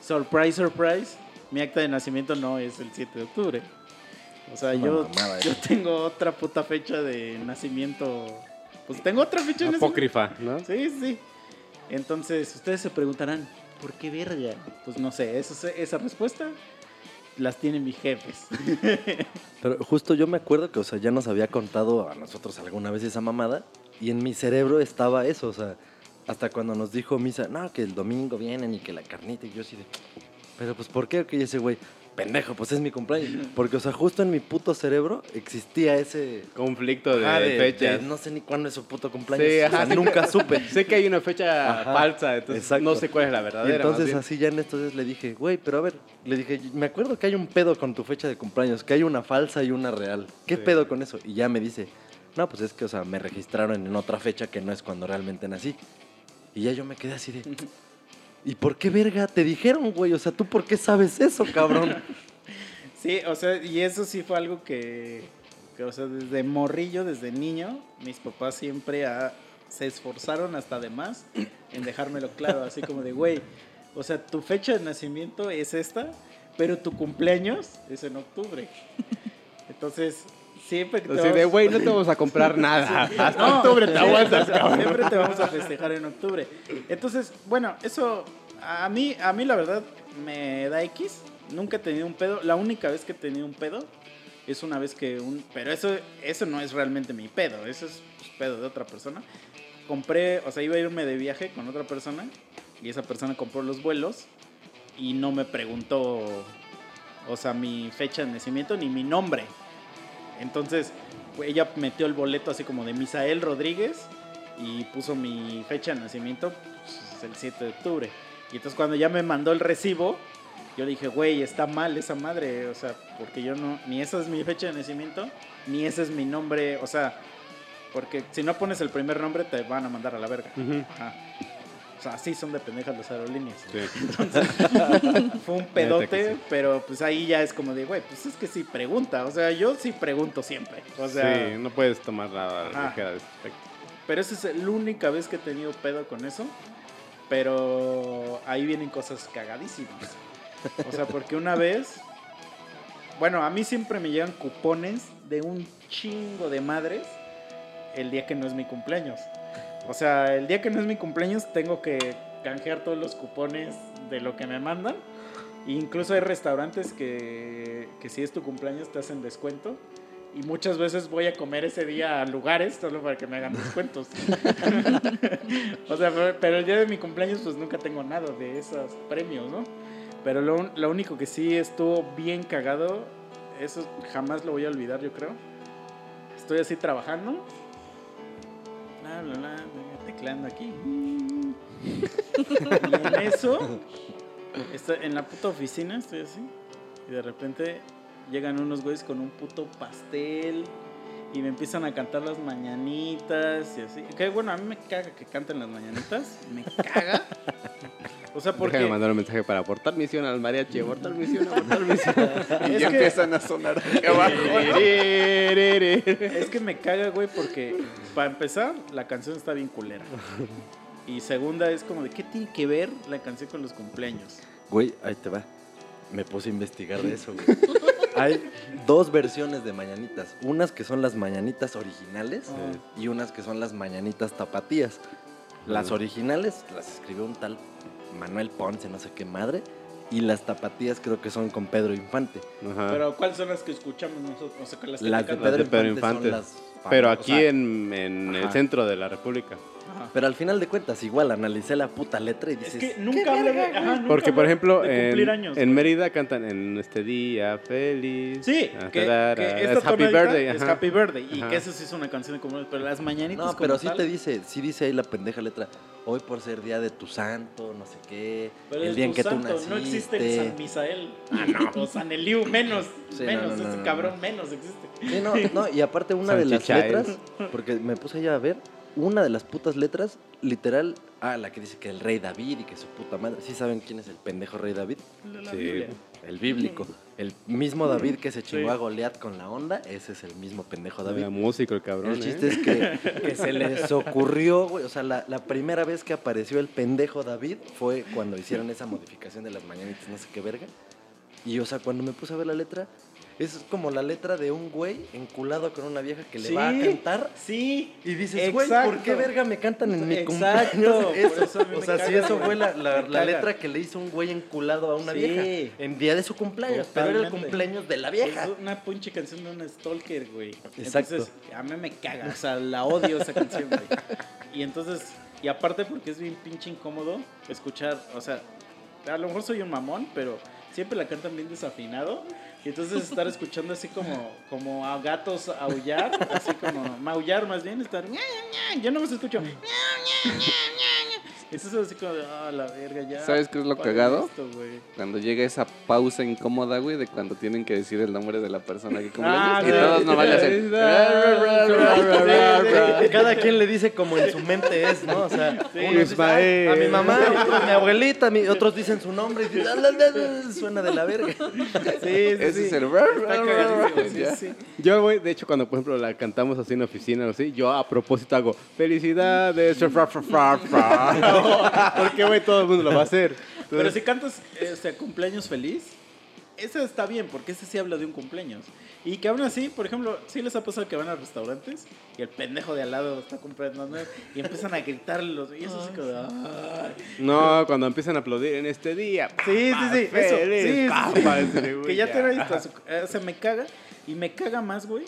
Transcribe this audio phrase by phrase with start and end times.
[0.00, 1.16] surprise, surprise,
[1.50, 3.62] mi acta de nacimiento no es el 7 de octubre.
[4.52, 5.10] O sea, yo,
[5.42, 8.26] yo tengo otra puta fecha de nacimiento.
[8.86, 9.86] Pues tengo otra fecha de nacimiento.
[9.86, 10.58] Apócrifa, ¿no?
[10.60, 11.18] Sí, sí.
[11.90, 13.48] Entonces, ustedes se preguntarán,
[13.80, 14.54] ¿por qué verga?
[14.84, 16.50] Pues no sé, esa, respuesta
[17.36, 18.46] las tienen mis jefes.
[19.62, 22.90] Pero justo yo me acuerdo que, o sea, ya nos había contado a nosotros alguna
[22.90, 23.64] vez esa mamada
[24.00, 25.76] y en mi cerebro estaba eso, o sea,
[26.26, 29.52] hasta cuando nos dijo Misa, no, que el domingo vienen y que la carnita y
[29.52, 29.84] yo así de,
[30.58, 31.24] pero pues ¿por qué?
[31.24, 31.78] Que ese güey,
[32.18, 33.46] pendejo, pues es mi cumpleaños.
[33.54, 36.42] Porque, o sea, justo en mi puto cerebro existía ese...
[36.54, 38.00] Conflicto de, Ah, de- fechas.
[38.00, 39.48] de no sé ni cuándo es su puto cumpleaños.
[39.48, 39.86] Sí, o ajá.
[39.86, 40.60] sea, nunca supe.
[40.68, 42.84] Sé que hay una fecha Ajá, falsa, entonces exacto.
[42.84, 43.76] no sé cuál es la Y verdadera.
[43.76, 44.18] entonces más bien.
[44.18, 47.16] así ya en estos días le dije, güey, pero a ver, le dije, me acuerdo
[47.18, 49.92] que hay un pedo con tu fecha de cumpleaños, que hay una falsa y una
[49.92, 50.26] real.
[50.44, 50.62] ¿Qué Sí.
[50.64, 51.18] pedo con eso?
[51.24, 51.86] Y ya me dice,
[52.36, 55.06] no, pues es que, o sea, me registraron en otra fecha que no es cuando
[55.06, 55.76] realmente nací.
[56.54, 57.42] Y ya yo me quedé así de.
[58.48, 60.14] ¿Y por qué verga te dijeron, güey?
[60.14, 62.02] O sea, ¿tú por qué sabes eso, cabrón?
[63.00, 65.22] Sí, o sea, y eso sí fue algo que,
[65.78, 69.04] o sea, desde morrillo, desde niño, mis papás siempre
[69.68, 71.24] se esforzaron hasta de más
[71.72, 73.40] en dejármelo claro, así como de, güey,
[73.94, 76.10] o sea, tu fecha de nacimiento es esta,
[76.56, 78.68] pero tu cumpleaños es en octubre.
[79.68, 80.24] Entonces,
[80.68, 83.04] siempre que te Así de, vamos- güey, no te vamos a comprar nada.
[83.04, 84.80] Hasta No, octubre te sí, aguantas, cabrón.
[84.80, 86.46] Siempre te vamos a festejar en octubre.
[86.88, 88.24] Entonces, bueno, eso
[88.62, 89.82] a mí, a mí la verdad
[90.24, 91.20] me da X.
[91.52, 92.40] Nunca he tenido un pedo.
[92.42, 93.84] La única vez que he tenido un pedo
[94.46, 95.42] es una vez que un...
[95.54, 97.64] Pero eso, eso no es realmente mi pedo.
[97.66, 99.22] Eso es pues, pedo de otra persona.
[99.86, 102.26] Compré, o sea, iba a irme de viaje con otra persona
[102.82, 104.26] y esa persona compró los vuelos
[104.98, 106.20] y no me preguntó,
[107.28, 109.44] o sea, mi fecha de nacimiento ni mi nombre.
[110.40, 110.92] Entonces,
[111.44, 114.06] ella metió el boleto así como de Misael Rodríguez
[114.58, 118.10] y puso mi fecha de nacimiento pues, el 7 de octubre.
[118.52, 120.18] Y entonces cuando ya me mandó el recibo,
[120.76, 124.20] yo le dije, güey, está mal esa madre, o sea, porque yo no, ni esa
[124.20, 125.28] es mi fecha de nacimiento,
[125.66, 127.18] ni ese es mi nombre, o sea,
[127.92, 130.50] porque si no pones el primer nombre te van a mandar a la verga.
[131.98, 133.56] O sea, así son de pendejas las aerolíneas.
[133.72, 133.78] Sí.
[135.44, 136.40] Fue un pedote, sí.
[136.48, 139.24] pero pues ahí ya es como de, güey, pues es que sí pregunta.
[139.24, 140.82] O sea, yo sí pregunto siempre.
[140.98, 142.88] O sea, sí, no puedes tomar nada Ajá.
[142.90, 143.58] ligera de aspecto.
[144.06, 146.46] pero esa es la única vez que he tenido pedo con eso.
[147.28, 150.16] Pero ahí vienen cosas cagadísimas.
[150.88, 152.00] O sea, porque una vez,
[153.18, 157.06] bueno, a mí siempre me llegan cupones de un chingo de madres
[157.96, 159.20] el día que no es mi cumpleaños.
[159.88, 163.74] O sea, el día que no es mi cumpleaños tengo que canjear todos los cupones
[164.10, 164.96] de lo que me mandan.
[165.66, 169.76] E incluso hay restaurantes que, que si es tu cumpleaños te hacen descuento.
[170.34, 173.54] Y muchas veces voy a comer ese día a lugares solo para que me hagan
[173.54, 174.08] descuentos.
[175.88, 179.50] o sea, pero- el día de mi cumpleaños pues nunca tengo nada de esos premios,
[179.50, 179.64] ¿no?
[180.22, 183.04] Pero lo, lo único que sí estuvo bien cagado,
[183.58, 185.30] eso jamás lo voy a olvidar yo creo.
[186.36, 187.44] Estoy así trabajando.
[189.08, 189.56] Bla, bla, bla,
[190.04, 190.72] tecleando aquí.
[192.38, 193.80] Y en eso,
[194.72, 196.40] estoy en la puta oficina, estoy así.
[197.08, 197.80] Y de repente
[198.30, 200.64] llegan unos güeyes con un puto pastel.
[201.32, 204.02] Y me empiezan a cantar las mañanitas y así.
[204.16, 206.38] Que bueno, a mí me caga que canten las mañanitas.
[206.52, 207.26] Me caga.
[208.38, 208.76] O sea, porque.
[208.76, 212.14] Déjame mandar un mensaje para aportar misión al mariachi, aportar misión, aportar misión.
[212.70, 214.32] Y Es ya que- empiezan a sonar abajo.
[214.78, 217.76] Es que me caga, güey, porque
[218.14, 220.04] para empezar, la canción está bien culera.
[221.06, 224.38] Y segunda es como de, ¿qué tiene que ver la canción con los cumpleaños?
[224.70, 225.42] Güey, ahí te va.
[226.12, 227.58] Me puse a investigar de eso, güey.
[228.16, 228.50] Hay
[228.86, 230.36] dos versiones de mañanitas.
[230.42, 232.44] Unas que son las mañanitas originales
[232.96, 235.00] y unas que son las mañanitas tapatías.
[235.66, 237.58] Las originales las escribió un tal
[238.18, 239.62] Manuel Ponce, no sé qué madre.
[240.10, 242.40] Y las tapatías creo que son con Pedro Infante.
[242.70, 242.88] Ajá.
[242.90, 244.52] Pero ¿cuáles son las que escuchamos nosotros?
[244.62, 245.36] O sea, que las que Las de.
[245.36, 246.30] Pedro, de Pedro Infante, Infante.
[246.30, 246.30] son
[246.80, 249.56] las Pero aquí O sea, en, en el centro de la República.
[249.88, 250.10] Ajá.
[250.12, 252.80] Pero al final de cuentas, igual analicé la puta letra y Es dices...
[252.80, 253.62] que "¿Qué nunca habla de.
[253.62, 255.72] ajá, nunca Porque, por ejemplo, en, años, en.
[255.74, 258.38] Mérida cantan en este día feliz.
[258.42, 260.46] Sí, ah, que, tarara, que es Happy Birthday.
[260.46, 260.62] Es.
[260.62, 261.28] Happy Birthday.
[261.32, 261.50] Y Ajá.
[261.50, 262.68] que eso sí es una canción de cumpleaños.
[262.70, 263.38] Pero las mañanitas.
[263.44, 265.68] No, como pero sí te dice, sí dice ahí la pendeja letra,
[266.06, 269.12] hoy por ser día de tu santo, no sé qué, Pero el es día en
[269.14, 269.70] que tú santo, naciste.
[269.70, 271.10] No existe el San Misael.
[271.30, 271.82] Ah, no.
[271.82, 272.86] O San Eliu, menos.
[273.10, 273.50] Sí, menos.
[273.50, 274.88] no, no, ese no, cabrón menos existe.
[275.00, 277.18] Sí, no, no, y aparte una San de las letras,
[277.52, 278.56] porque me puse ya a ver,
[278.98, 282.64] una de las putas letras, literal, ah, la que dice que el rey David y
[282.64, 284.98] que su puta madre, ¿sí saben quién es el pendejo rey David?
[285.32, 285.56] La- la Sí.
[285.56, 285.88] Biblia.
[286.26, 286.86] El bíblico.
[287.16, 288.74] El mismo David que se chingó Sí.
[288.74, 291.20] a Goliat con la onda, ese es el mismo pendejo David.
[291.20, 292.12] Era músico el cabrón.
[292.12, 292.22] El ¿eh?
[292.22, 294.84] chiste es que, que se les ocurrió, güey.
[294.84, 298.84] O sea, la, la primera vez que apareció el pendejo David fue cuando hicieron esa
[298.86, 300.66] modificación de las mañanitas, no sé qué verga.
[301.46, 302.88] Y, o sea, cuando me puse a ver la letra,
[303.38, 306.54] es como la letra de un güey enculado con una vieja que le Sí.
[306.54, 307.30] va a cantar.
[307.36, 307.94] Sí.
[308.04, 309.00] Y dices, güey, ¿por Exacto.
[309.04, 310.30] qué verga me cantan en mi Exacto,
[310.72, 311.16] cumpleaños?
[311.42, 314.30] Eso, mí o sea, si eso fue la, la- letra que le hizo un güey
[314.30, 315.18] enculado a una Sí.
[315.18, 318.44] vieja en día de su cumpleaños, pero era el cumpleaños de la vieja.
[318.44, 320.50] Es una pinche canción de un stalker, güey.
[320.76, 321.14] Exacto.
[321.16, 322.26] Entonces, a mí me caga.
[322.32, 323.80] O sea, la odio esa canción, güey.
[324.52, 325.02] Y entonces,
[325.42, 328.40] y aparte porque es bien pinche incómodo escuchar, o sea,
[329.06, 330.38] a lo mejor soy un mamón, pero
[330.72, 332.24] siempre la cantan bien desafinado.
[332.68, 337.80] Y entonces estar escuchando así como, como a gatos aullar, así como maullar más bien,
[337.80, 338.04] estar...
[338.82, 339.40] Yo no me escucho...
[341.50, 341.78] "ña, ña, ña, ña, ña".
[341.78, 343.20] Entonces así como de, ah, la verga, ya.
[343.24, 344.26] ¿Sabes qué es lo cagado?
[344.26, 344.46] esto.
[344.96, 348.58] Cuando llega esa pausa incómoda, güey, de cuando tienen que decir el nombre de la
[348.60, 350.70] persona que cumple Ah, y todos nomás le hacen...
[353.10, 355.22] Cada quien le dice como en su mente es, ¿no?
[355.24, 356.68] O sea, uno dice, Ismael.
[356.68, 357.18] "Ah, a mi mamá,
[357.62, 360.82] a mi abuelita, mi- otros dicen su nombre y dicen, "Ah, la, la, la", suena
[360.82, 361.32] de la verga.
[361.32, 361.46] Sí,
[362.02, 362.64] sí, Ese sí.
[362.66, 362.84] es el...
[362.84, 363.42] Está
[364.78, 364.88] sí, sí.
[364.88, 367.70] Yo, güey, de hecho, cuando, por ejemplo, la cantamos así en oficina o así, yo
[367.72, 371.94] a propósito hago felicidades, fra, fra, fra, fra".
[371.98, 373.34] porque, güey, todo el mundo lo va a hacer.
[373.70, 375.84] Pero Entonces, si cantas este, cumpleaños feliz,
[376.56, 378.64] ese está bien, porque ese sí habla de un cumpleaños.
[379.04, 381.86] Y que aún así, por ejemplo, sí les ha pasado que van a restaurantes
[382.18, 383.96] y el pendejo de al lado está comprando ¿no?
[384.34, 385.50] y empiezan a gritarlos.
[385.58, 386.94] Y eso sí como, de, "Ay".
[387.20, 389.28] No, cuando empiezan a aplaudir en este día.
[389.44, 391.48] Sí, sí, sí, eso, feliz, sí, sí, papá, sí.
[391.58, 393.66] ese, güey, Que ya te visto, su- eh, o sea, me caga
[394.08, 395.04] y me caga más, güey,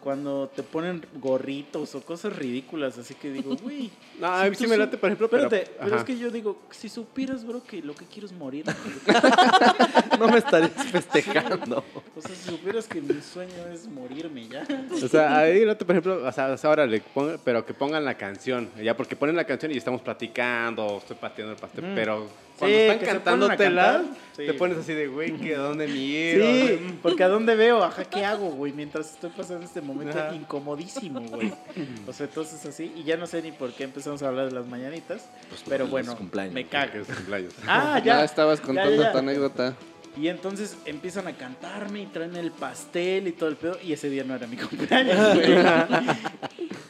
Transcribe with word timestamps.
cuando 0.00 0.48
te 0.54 0.62
ponen 0.62 1.02
gorritos 1.14 1.94
o 1.94 2.02
cosas 2.02 2.36
ridículas, 2.36 2.98
así 2.98 3.14
que 3.14 3.32
digo, 3.32 3.56
güey. 3.56 3.90
No, 4.20 4.26
a 4.28 4.44
mí 4.44 4.54
si 4.54 4.64
sí 4.64 4.70
me 4.70 4.76
late, 4.76 4.96
por 4.98 5.08
ejemplo, 5.08 5.28
pero... 5.30 5.44
Espérate, 5.44 5.72
pero, 5.80 5.96
es 5.96 6.04
que 6.04 6.18
yo 6.18 6.30
digo, 6.30 6.60
si 6.70 6.88
supieras, 6.90 7.44
bro, 7.44 7.64
que 7.64 7.80
lo 7.82 7.94
que 7.94 8.04
quiero 8.04 8.26
es 8.26 8.32
morir. 8.32 8.64
No 10.18 10.28
me 10.28 10.38
estarías 10.38 10.70
festejando. 10.92 11.82
O 12.16 12.20
sea, 12.20 12.34
si 12.34 12.50
supieras 12.50 12.86
que 12.86 13.00
mi 13.00 13.20
sueño 13.20 13.66
es 13.72 13.88
morirme 13.88 14.46
ya. 14.46 14.64
O 14.92 15.08
sea, 15.08 15.38
ahí 15.38 15.64
otro, 15.64 15.86
por 15.86 15.96
ejemplo, 15.96 16.24
o 16.26 16.32
sea, 16.32 16.52
o 16.52 16.56
sea, 16.56 16.70
ahora 16.70 16.86
le 16.86 17.00
pongan, 17.00 17.38
pero 17.44 17.66
que 17.66 17.74
pongan 17.74 18.04
la 18.04 18.14
canción, 18.16 18.70
ya, 18.80 18.96
porque 18.96 19.16
ponen 19.16 19.34
la 19.36 19.44
canción 19.44 19.72
y 19.72 19.76
estamos 19.78 20.02
platicando, 20.02 20.98
estoy 20.98 21.16
pateando 21.16 21.54
el 21.54 21.58
pastel, 21.58 21.84
Mm. 21.84 21.94
pero 21.96 22.28
cuando 22.58 22.76
Sí, 22.76 22.82
están 22.82 22.98
que 22.98 23.04
se 23.06 23.10
cantándotela, 23.12 23.56
ponen 23.58 23.78
a 23.78 24.04
cantar. 24.08 24.24
Sí. 24.36 24.46
te 24.46 24.54
pones 24.54 24.78
así 24.78 24.92
de, 24.94 25.06
güey, 25.08 25.32
¿que 25.38 25.54
dónde 25.56 25.86
miro? 25.88 26.44
Sí, 26.44 26.98
porque 27.02 27.24
a 27.24 27.28
dónde 27.28 27.54
veo, 27.56 27.82
ajá, 27.82 28.04
¿qué 28.04 28.24
hago, 28.24 28.50
güey? 28.50 28.72
Mientras 28.72 29.12
estoy 29.12 29.30
pasando 29.30 29.64
este 29.64 29.80
momento 29.80 30.18
Ajá. 30.18 30.34
incomodísimo, 30.34 31.20
güey. 31.20 31.52
O 32.06 32.12
sea, 32.12 32.26
entonces 32.26 32.64
así, 32.66 32.92
y 32.96 33.04
ya 33.04 33.16
no 33.16 33.26
sé 33.26 33.42
ni 33.42 33.52
por 33.52 33.72
qué 33.72 33.84
empezamos 33.84 34.22
a 34.22 34.28
hablar 34.28 34.46
de 34.46 34.52
las 34.52 34.66
mañanitas, 34.66 35.24
pero 35.68 35.84
los 35.84 35.90
bueno, 35.90 36.12
me 36.12 36.18
cumpleaños. 36.18 37.06
Ah, 37.66 37.98
Ya, 38.04 38.18
ya. 38.18 38.24
estabas 38.24 38.60
Ya, 38.60 38.66
contando 38.66 38.96
ya, 38.96 39.02
ya. 39.02 39.12
tu 39.12 39.18
anécdota. 39.18 39.74
Y 40.16 40.28
entonces 40.28 40.76
empiezan 40.84 41.26
a 41.26 41.36
cantarme 41.36 42.02
y 42.02 42.06
traen 42.06 42.36
el 42.36 42.52
pastel 42.52 43.26
y 43.26 43.32
todo 43.32 43.48
el 43.48 43.56
pedo. 43.56 43.78
Y 43.82 43.92
ese 43.92 44.08
día 44.10 44.22
no 44.22 44.36
era 44.36 44.46
mi 44.46 44.56
cumpleaños, 44.58 45.34
güey. 45.34 45.56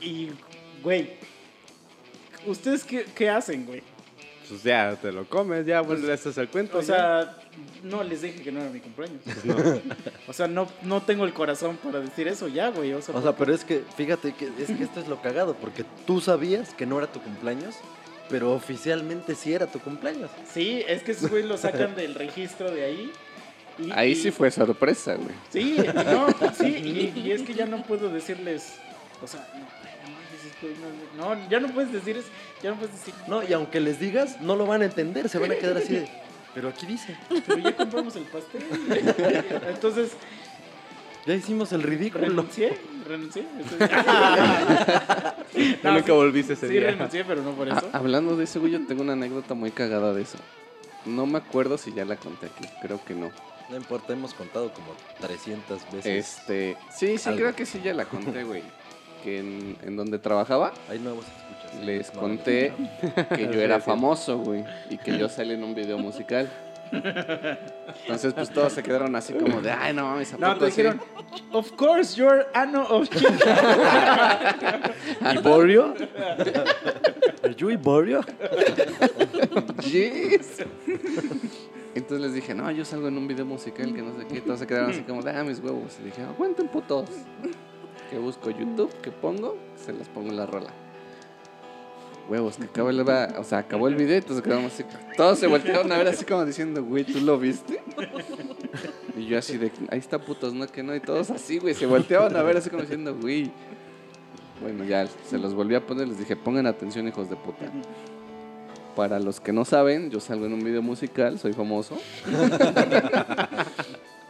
y, 0.01 0.31
güey, 0.83 1.11
¿ustedes 2.47 2.85
qué, 2.85 3.07
qué 3.15 3.31
hacen, 3.31 3.65
güey? 3.65 3.83
Pues 4.49 4.63
ya, 4.63 4.97
te 5.01 5.11
lo 5.13 5.25
comes, 5.29 5.65
ya, 5.67 5.83
pues 5.83 6.01
le 6.01 6.13
haces 6.13 6.37
el 6.39 6.49
cuento. 6.49 6.79
O 6.79 6.81
ya. 6.81 6.87
sea, 6.87 7.37
no 7.83 8.03
les 8.05 8.23
dije 8.23 8.43
que 8.43 8.53
no 8.53 8.61
era 8.61 8.71
mi 8.71 8.81
cumpleaños. 8.81 9.21
Pues 9.25 9.45
no. 9.45 9.57
O 10.29 10.33
sea, 10.33 10.47
no, 10.49 10.69
no 10.83 11.03
tengo 11.03 11.25
el 11.25 11.33
corazón 11.33 11.77
para 11.83 12.01
decir 12.01 12.29
eso 12.29 12.49
ya, 12.49 12.69
güey. 12.71 12.93
O 12.93 13.03
sea, 13.03 13.15
O 13.17 13.23
sea, 13.23 13.35
pero 13.37 13.55
es 13.55 13.65
que, 13.65 13.83
fíjate 13.97 14.35
que 14.35 14.47
es 14.59 14.67
que 14.77 14.85
esto 14.85 15.01
es 15.01 15.09
lo 15.09 15.21
cagado, 15.23 15.55
porque 15.55 15.85
tú 16.07 16.21
sabías 16.21 16.75
que 16.75 16.87
no 16.87 16.99
era 16.99 17.07
tu 17.11 17.21
cumpleaños, 17.21 17.75
pero 18.29 18.53
oficialmente 18.53 19.35
sí 19.35 19.53
era 19.53 19.67
tu 19.67 19.79
cumpleaños. 19.81 20.31
sí, 20.53 20.83
es 20.89 21.03
que 21.03 21.13
esos 21.13 21.31
güey 21.31 21.43
lo 21.43 21.57
sacan 21.57 21.95
del 21.95 22.15
registro 22.15 22.71
de 22.71 22.85
ahí. 22.85 23.13
y- 23.79 23.91
Ahí 23.93 24.13
y- 24.13 24.15
sí 24.17 24.31
fue 24.31 24.51
sorpresa, 24.51 25.15
güey. 25.15 25.35
Sí, 25.51 25.77
no, 26.07 26.27
sí, 26.57 26.67
y, 26.67 27.21
y 27.21 27.33
es 27.33 27.43
que 27.43 27.55
ya 27.55 27.67
no 27.67 27.83
puedo 27.83 28.09
decirles, 28.09 28.75
o 29.23 29.27
sea, 29.27 29.47
no, 29.55 29.67
no 31.17 31.49
ya 31.49 31.61
no 31.61 31.69
puedes 31.69 31.93
decir 31.93 32.17
eso, 32.17 32.29
ya 32.63 32.71
no 32.71 32.77
puedes 32.77 32.93
decir, 32.95 33.15
No, 33.27 33.43
y 33.43 33.53
aunque 33.53 33.81
les 33.81 33.99
digas, 34.01 34.41
no 34.41 34.57
lo 34.57 34.67
van 34.67 34.83
a 34.83 34.87
entender, 34.87 35.29
se 35.29 35.39
van 35.39 35.53
a 35.53 35.57
quedar 35.57 35.77
así 35.77 35.95
de, 35.95 36.09
pero 36.55 36.69
aquí 36.69 36.87
dice, 36.87 37.17
pero 37.47 37.59
ya 37.59 37.77
compramos 37.77 38.15
el 38.17 38.25
pastel. 38.25 38.63
Entonces, 39.69 40.13
ya 41.27 41.35
hicimos 41.35 41.73
el 41.73 41.83
ridículo. 41.83 42.27
renuncié, 42.27 42.79
renuncié. 43.09 43.45
No, 45.83 45.93
nunca 45.93 46.07
sí, 46.07 46.13
volviste 46.13 46.53
ese 46.55 46.67
Sí, 46.69 46.73
día. 46.75 46.91
renuncié, 46.91 47.25
pero 47.25 47.43
no 47.43 47.53
por 47.53 47.71
Ah, 47.71 47.77
eso. 47.79 47.91
hablando 47.93 48.37
de 48.37 48.45
eso, 48.45 48.61
güey, 48.61 48.73
yo 48.73 48.87
tengo 48.87 49.03
una 49.03 49.15
anécdota 49.15 49.55
muy 49.55 49.71
cagada 49.71 50.13
de 50.13 50.23
eso. 50.23 50.39
No 51.07 51.27
me 51.27 51.39
acuerdo 51.39 51.77
si 51.79 51.93
ya 51.93 52.05
la 52.05 52.17
conté 52.17 52.47
aquí, 52.47 52.67
creo 52.83 53.03
que 53.05 53.15
no. 53.15 53.31
No 53.71 53.77
importa, 53.77 54.13
hemos 54.13 54.35
contado 54.35 54.73
como 54.75 54.95
300 55.21 55.83
veces. 55.93 56.07
Este, 56.39 56.77
sí, 56.95 57.17
sí, 57.19 57.29
Algo. 57.29 57.41
creo 57.41 57.57
que 57.57 57.67
sí 57.67 57.81
ya 57.83 57.95
la 57.95 58.05
conté, 58.05 58.45
güey. 58.45 58.63
Que 59.25 59.39
en, 59.39 59.77
en 59.83 59.97
donde 59.97 60.19
trabajaba, 60.19 60.73
Hay 60.89 60.99
nuevos 60.99 61.25
escuchas. 61.25 61.85
les 61.85 62.15
No, 62.15 62.21
conté 62.21 62.73
que 63.37 63.45
yo 63.51 63.61
era 63.61 63.81
famoso, 63.81 64.39
güey, 64.39 64.65
y 64.91 64.99
que 64.99 65.17
yo 65.19 65.29
salí 65.31 65.55
en 65.55 65.65
un 65.65 65.75
video 65.75 65.99
musical. 65.99 66.49
Entonces, 66.93 68.35
pues 68.35 68.51
todos 68.51 68.73
se 68.73 68.83
quedaron 68.83 69.17
así 69.17 69.33
como 69.33 69.61
de, 69.63 69.71
ay, 69.73 69.95
no 69.95 70.05
mames, 70.05 70.33
¿a 70.35 70.37
No, 70.37 70.57
te 70.57 70.71
sí?" 70.71 70.83
dijeron, 70.83 71.01
of 71.53 71.73
course, 71.73 72.15
you're 72.15 72.47
Anno 72.55 72.83
of 72.83 73.09
¿Iborio? 75.35 75.95
¿Are 77.43 77.55
you 77.57 77.71
Iborio? 77.71 78.21
Yes. 79.83 80.63
Entonces 81.95 82.21
les 82.27 82.35
dije, 82.35 82.55
no, 82.55 82.71
yo 82.71 82.85
salgo 82.85 83.09
en 83.09 83.17
un 83.17 83.27
video 83.27 83.45
musical 83.47 83.93
que 83.95 84.03
no 84.03 84.17
sé 84.19 84.27
qué. 84.27 84.41
Todos 84.41 84.61
se 84.61 84.67
quedaron 84.67 84.91
así 84.91 85.01
como, 85.03 85.23
de, 85.23 85.31
ah, 85.31 85.43
mis 85.45 85.61
huevos. 85.61 85.97
Y 86.01 86.05
dije, 86.05 86.23
aguanten 86.23 86.69
putos. 86.69 87.09
Que 88.11 88.19
busco 88.19 88.51
YouTube, 88.51 88.93
que 89.01 89.11
pongo, 89.11 89.57
se 89.77 89.93
las 89.93 90.09
pongo 90.09 90.31
en 90.31 90.37
la 90.37 90.47
rola. 90.47 90.71
Huevos, 92.29 92.57
que 92.57 92.65
acabó 92.65 92.89
el, 92.89 93.01
o 93.01 93.45
sea, 93.45 93.59
acabó 93.59 93.87
el 93.89 93.97
video 93.97 94.19
y 94.19 94.23
todos 94.23 94.37
se 94.37 94.43
quedaron 94.43 94.65
así. 94.65 94.85
Todos 95.17 95.39
se 95.39 95.47
voltearon 95.47 95.93
a 95.93 95.99
ver 95.99 96.09
así 96.09 96.25
como 96.25 96.45
diciendo, 96.45 96.83
güey, 96.83 97.05
¿tú 97.05 97.21
lo 97.21 97.39
viste? 97.39 97.83
Y 99.17 99.27
yo 99.27 99.39
así 99.39 99.59
de, 99.59 99.71
ahí 99.91 99.99
está 99.99 100.19
putos, 100.19 100.55
¿no? 100.55 100.67
Que 100.67 100.83
no. 100.83 100.95
Y 100.95 101.01
todos 101.01 101.31
así, 101.31 101.59
güey, 101.59 101.75
se 101.75 101.87
volteaban 101.87 102.35
a 102.37 102.43
ver 102.43 102.57
así 102.57 102.71
como 102.71 102.83
diciendo, 102.83 103.15
güey. 103.15 103.51
Bueno, 104.61 104.85
ya 104.85 105.07
se 105.29 105.37
los 105.37 105.55
volví 105.55 105.75
a 105.75 105.85
poner, 105.85 106.09
les 106.09 106.19
dije, 106.19 106.37
pongan 106.37 106.67
atención, 106.67 107.07
hijos 107.07 107.29
de 107.29 107.37
puta. 107.37 107.71
Para 108.97 109.19
los 109.19 109.41
que 109.41 109.53
no 109.53 109.65
saben, 109.65 110.11
yo 110.11 110.21
salgo 110.21 110.47
en 110.47 110.55
un 110.55 110.65
video 110.65 110.81
musical, 110.81 111.39
soy 111.39 111.53
famoso. 111.53 111.99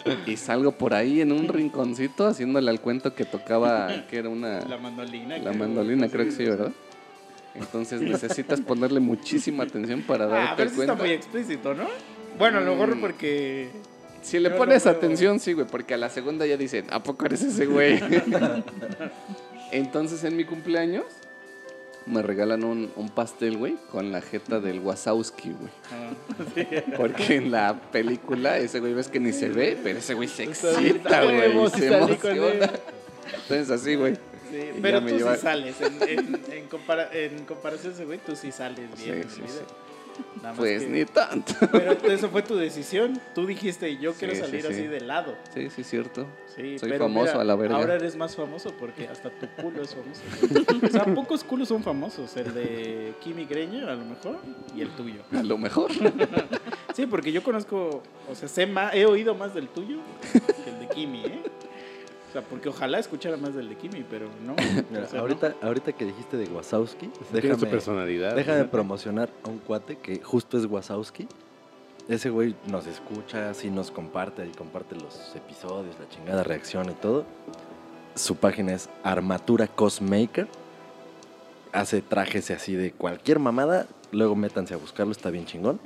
y 0.26 0.36
salgo 0.36 0.72
por 0.72 0.94
ahí 0.94 1.20
en 1.20 1.32
un 1.32 1.48
rinconcito 1.48 2.26
haciéndole 2.26 2.70
al 2.70 2.80
cuento 2.80 3.14
que 3.14 3.24
tocaba, 3.24 3.88
que 4.10 4.18
era 4.18 4.28
una... 4.28 4.60
La 4.60 4.78
mandolina. 4.78 5.38
La 5.38 5.52
mandolina, 5.52 6.08
creo 6.08 6.24
que 6.26 6.32
sí, 6.32 6.44
¿verdad? 6.44 6.72
Entonces 7.54 8.00
necesitas 8.00 8.60
ponerle 8.60 8.98
muchísima 9.00 9.62
atención 9.64 10.02
para 10.02 10.24
Ah, 10.24 10.28
darte 10.28 10.54
pero 10.56 10.70
eso 10.70 10.80
está 10.82 10.86
cuenta. 10.94 11.04
muy 11.04 11.12
explícito, 11.12 11.74
¿no? 11.74 11.84
Bueno, 12.38 12.58
a 12.58 12.60
lo 12.62 12.72
mejor 12.72 12.96
Mm. 12.96 13.00
porque... 13.00 13.70
Si 14.22 14.38
le 14.40 14.50
pones 14.50 14.86
atención, 14.86 15.38
sí, 15.38 15.52
güey, 15.52 15.66
porque 15.66 15.92
a 15.94 15.96
la 15.98 16.08
segunda 16.08 16.46
ya 16.46 16.56
dicen, 16.56 16.86
¿a 16.90 17.02
poco 17.02 17.26
eres 17.26 17.42
ese 17.42 17.66
güey? 17.66 18.00
Entonces 19.72 20.24
en 20.24 20.36
mi 20.36 20.44
cumpleaños 20.44 21.04
me 22.06 22.22
regalan 22.22 22.64
un, 22.64 22.92
un 22.96 23.08
pastel, 23.08 23.56
güey, 23.56 23.76
con 23.90 24.12
la 24.12 24.20
jeta 24.20 24.60
del 24.60 24.80
Wasowski, 24.80 25.52
güey. 25.52 25.70
Ah, 25.92 26.74
Porque 26.96 27.36
en 27.36 27.50
la 27.50 27.74
película 27.90 28.58
ese 28.58 28.80
güey 28.80 28.92
ves 28.94 29.08
que 29.08 29.20
ni 29.20 29.32
se 29.32 29.48
ve, 29.48 29.78
pero 29.82 29.98
ese 29.98 30.14
güey 30.14 30.28
se 30.28 30.44
excita, 30.44 31.24
güey, 31.24 31.40
se 31.70 31.88
emociona. 31.88 32.70
Entonces 33.42 33.70
así, 33.70 33.94
güey. 33.94 34.14
Sí, 34.50 34.70
pero 34.82 35.00
tú 35.00 35.08
lleva- 35.16 35.34
sí 35.36 35.42
sales. 35.42 35.76
En, 35.80 36.02
en, 36.02 36.40
en, 36.52 36.68
compara- 36.68 37.08
en 37.12 37.44
comparación 37.44 37.92
a 37.92 37.94
ese 37.96 38.04
güey, 38.04 38.18
tú 38.24 38.36
sí 38.36 38.52
sales 38.52 38.88
bien. 39.02 39.22
en 39.22 39.30
sí, 39.30 39.40
sí. 39.46 39.60
Nada 40.42 40.54
Pues 40.56 40.82
que- 40.82 40.88
ni 40.88 41.04
tanto. 41.04 41.52
Pero 41.72 41.92
eso 41.92 42.28
fue 42.28 42.42
tu 42.42 42.56
decisión. 42.56 43.20
Tú 43.34 43.46
dijiste, 43.46 43.96
yo 43.98 44.12
quiero 44.14 44.34
Sí, 44.34 44.40
salir 44.40 44.62
sí. 44.62 44.68
así 44.68 44.86
de 44.86 45.00
lado. 45.00 45.34
Sí, 45.54 45.70
sí, 45.70 45.84
cierto. 45.84 46.26
Sí, 46.54 46.78
Soy 46.78 46.88
pero 46.90 47.06
famoso 47.06 47.32
mira, 47.32 47.40
a 47.40 47.44
la 47.44 47.56
verga. 47.56 47.76
Ahora 47.76 47.94
eres 47.96 48.14
más 48.16 48.36
famoso 48.36 48.72
porque 48.78 49.08
hasta 49.08 49.30
tu 49.30 49.46
culo 49.62 49.82
es 49.82 49.94
famoso. 49.94 50.22
o 50.86 50.88
sea, 50.90 51.04
pocos 51.14 51.42
culos 51.44 51.68
son 51.68 51.82
famosos. 51.82 52.36
El 52.36 52.54
de 52.54 53.14
Kimi 53.22 53.44
Greño, 53.44 53.88
a 53.88 53.94
lo 53.94 54.04
mejor, 54.04 54.36
y 54.76 54.82
el 54.82 54.88
tuyo. 54.90 55.22
A 55.32 55.42
lo 55.42 55.58
mejor. 55.58 55.90
Sí, 56.94 57.06
porque 57.06 57.32
yo 57.32 57.42
conozco, 57.42 58.02
o 58.30 58.34
sea, 58.36 58.46
sé 58.48 58.66
más, 58.66 58.94
he 58.94 59.04
oído 59.06 59.34
más 59.34 59.52
del 59.54 59.68
tuyo 59.68 59.96
que 60.32 60.70
el 60.70 60.78
de 60.80 60.88
Kimi, 60.94 61.24
¿eh? 61.24 61.42
Sea, 62.34 62.42
porque 62.42 62.68
ojalá 62.68 62.98
escuchara 62.98 63.36
más 63.36 63.54
del 63.54 63.68
de 63.68 63.76
Kimi, 63.76 64.04
pero 64.10 64.26
no. 64.44 64.56
Mira, 64.90 65.04
o 65.04 65.06
sea, 65.06 65.20
ahorita, 65.20 65.54
ahorita 65.62 65.92
que 65.92 66.04
dijiste 66.04 66.36
de 66.36 66.46
Wazowski, 66.46 67.08
déjame, 67.32 67.64
personalidad. 67.66 68.34
déjame 68.34 68.64
promocionar 68.64 69.30
a 69.44 69.48
un 69.48 69.58
cuate 69.58 69.98
que 69.98 70.18
justo 70.18 70.58
es 70.58 70.66
Wazowski. 70.66 71.28
Ese 72.08 72.30
güey 72.30 72.56
nos 72.66 72.88
escucha, 72.88 73.54
sí 73.54 73.70
nos 73.70 73.92
comparte 73.92 74.44
y 74.44 74.50
comparte 74.50 74.96
los 74.96 75.32
episodios, 75.36 75.94
la 76.00 76.08
chingada 76.08 76.42
reacción 76.42 76.90
y 76.90 76.94
todo. 76.94 77.24
Su 78.16 78.34
página 78.34 78.72
es 78.72 78.90
Armatura 79.04 79.68
Cosmaker. 79.68 80.48
Hace 81.70 82.02
trajes 82.02 82.50
así 82.50 82.74
de 82.74 82.90
cualquier 82.90 83.38
mamada. 83.38 83.86
luego 84.10 84.34
métanse 84.34 84.74
a 84.74 84.76
buscarlo, 84.76 85.12
está 85.12 85.30
bien 85.30 85.46
chingón. 85.46 85.78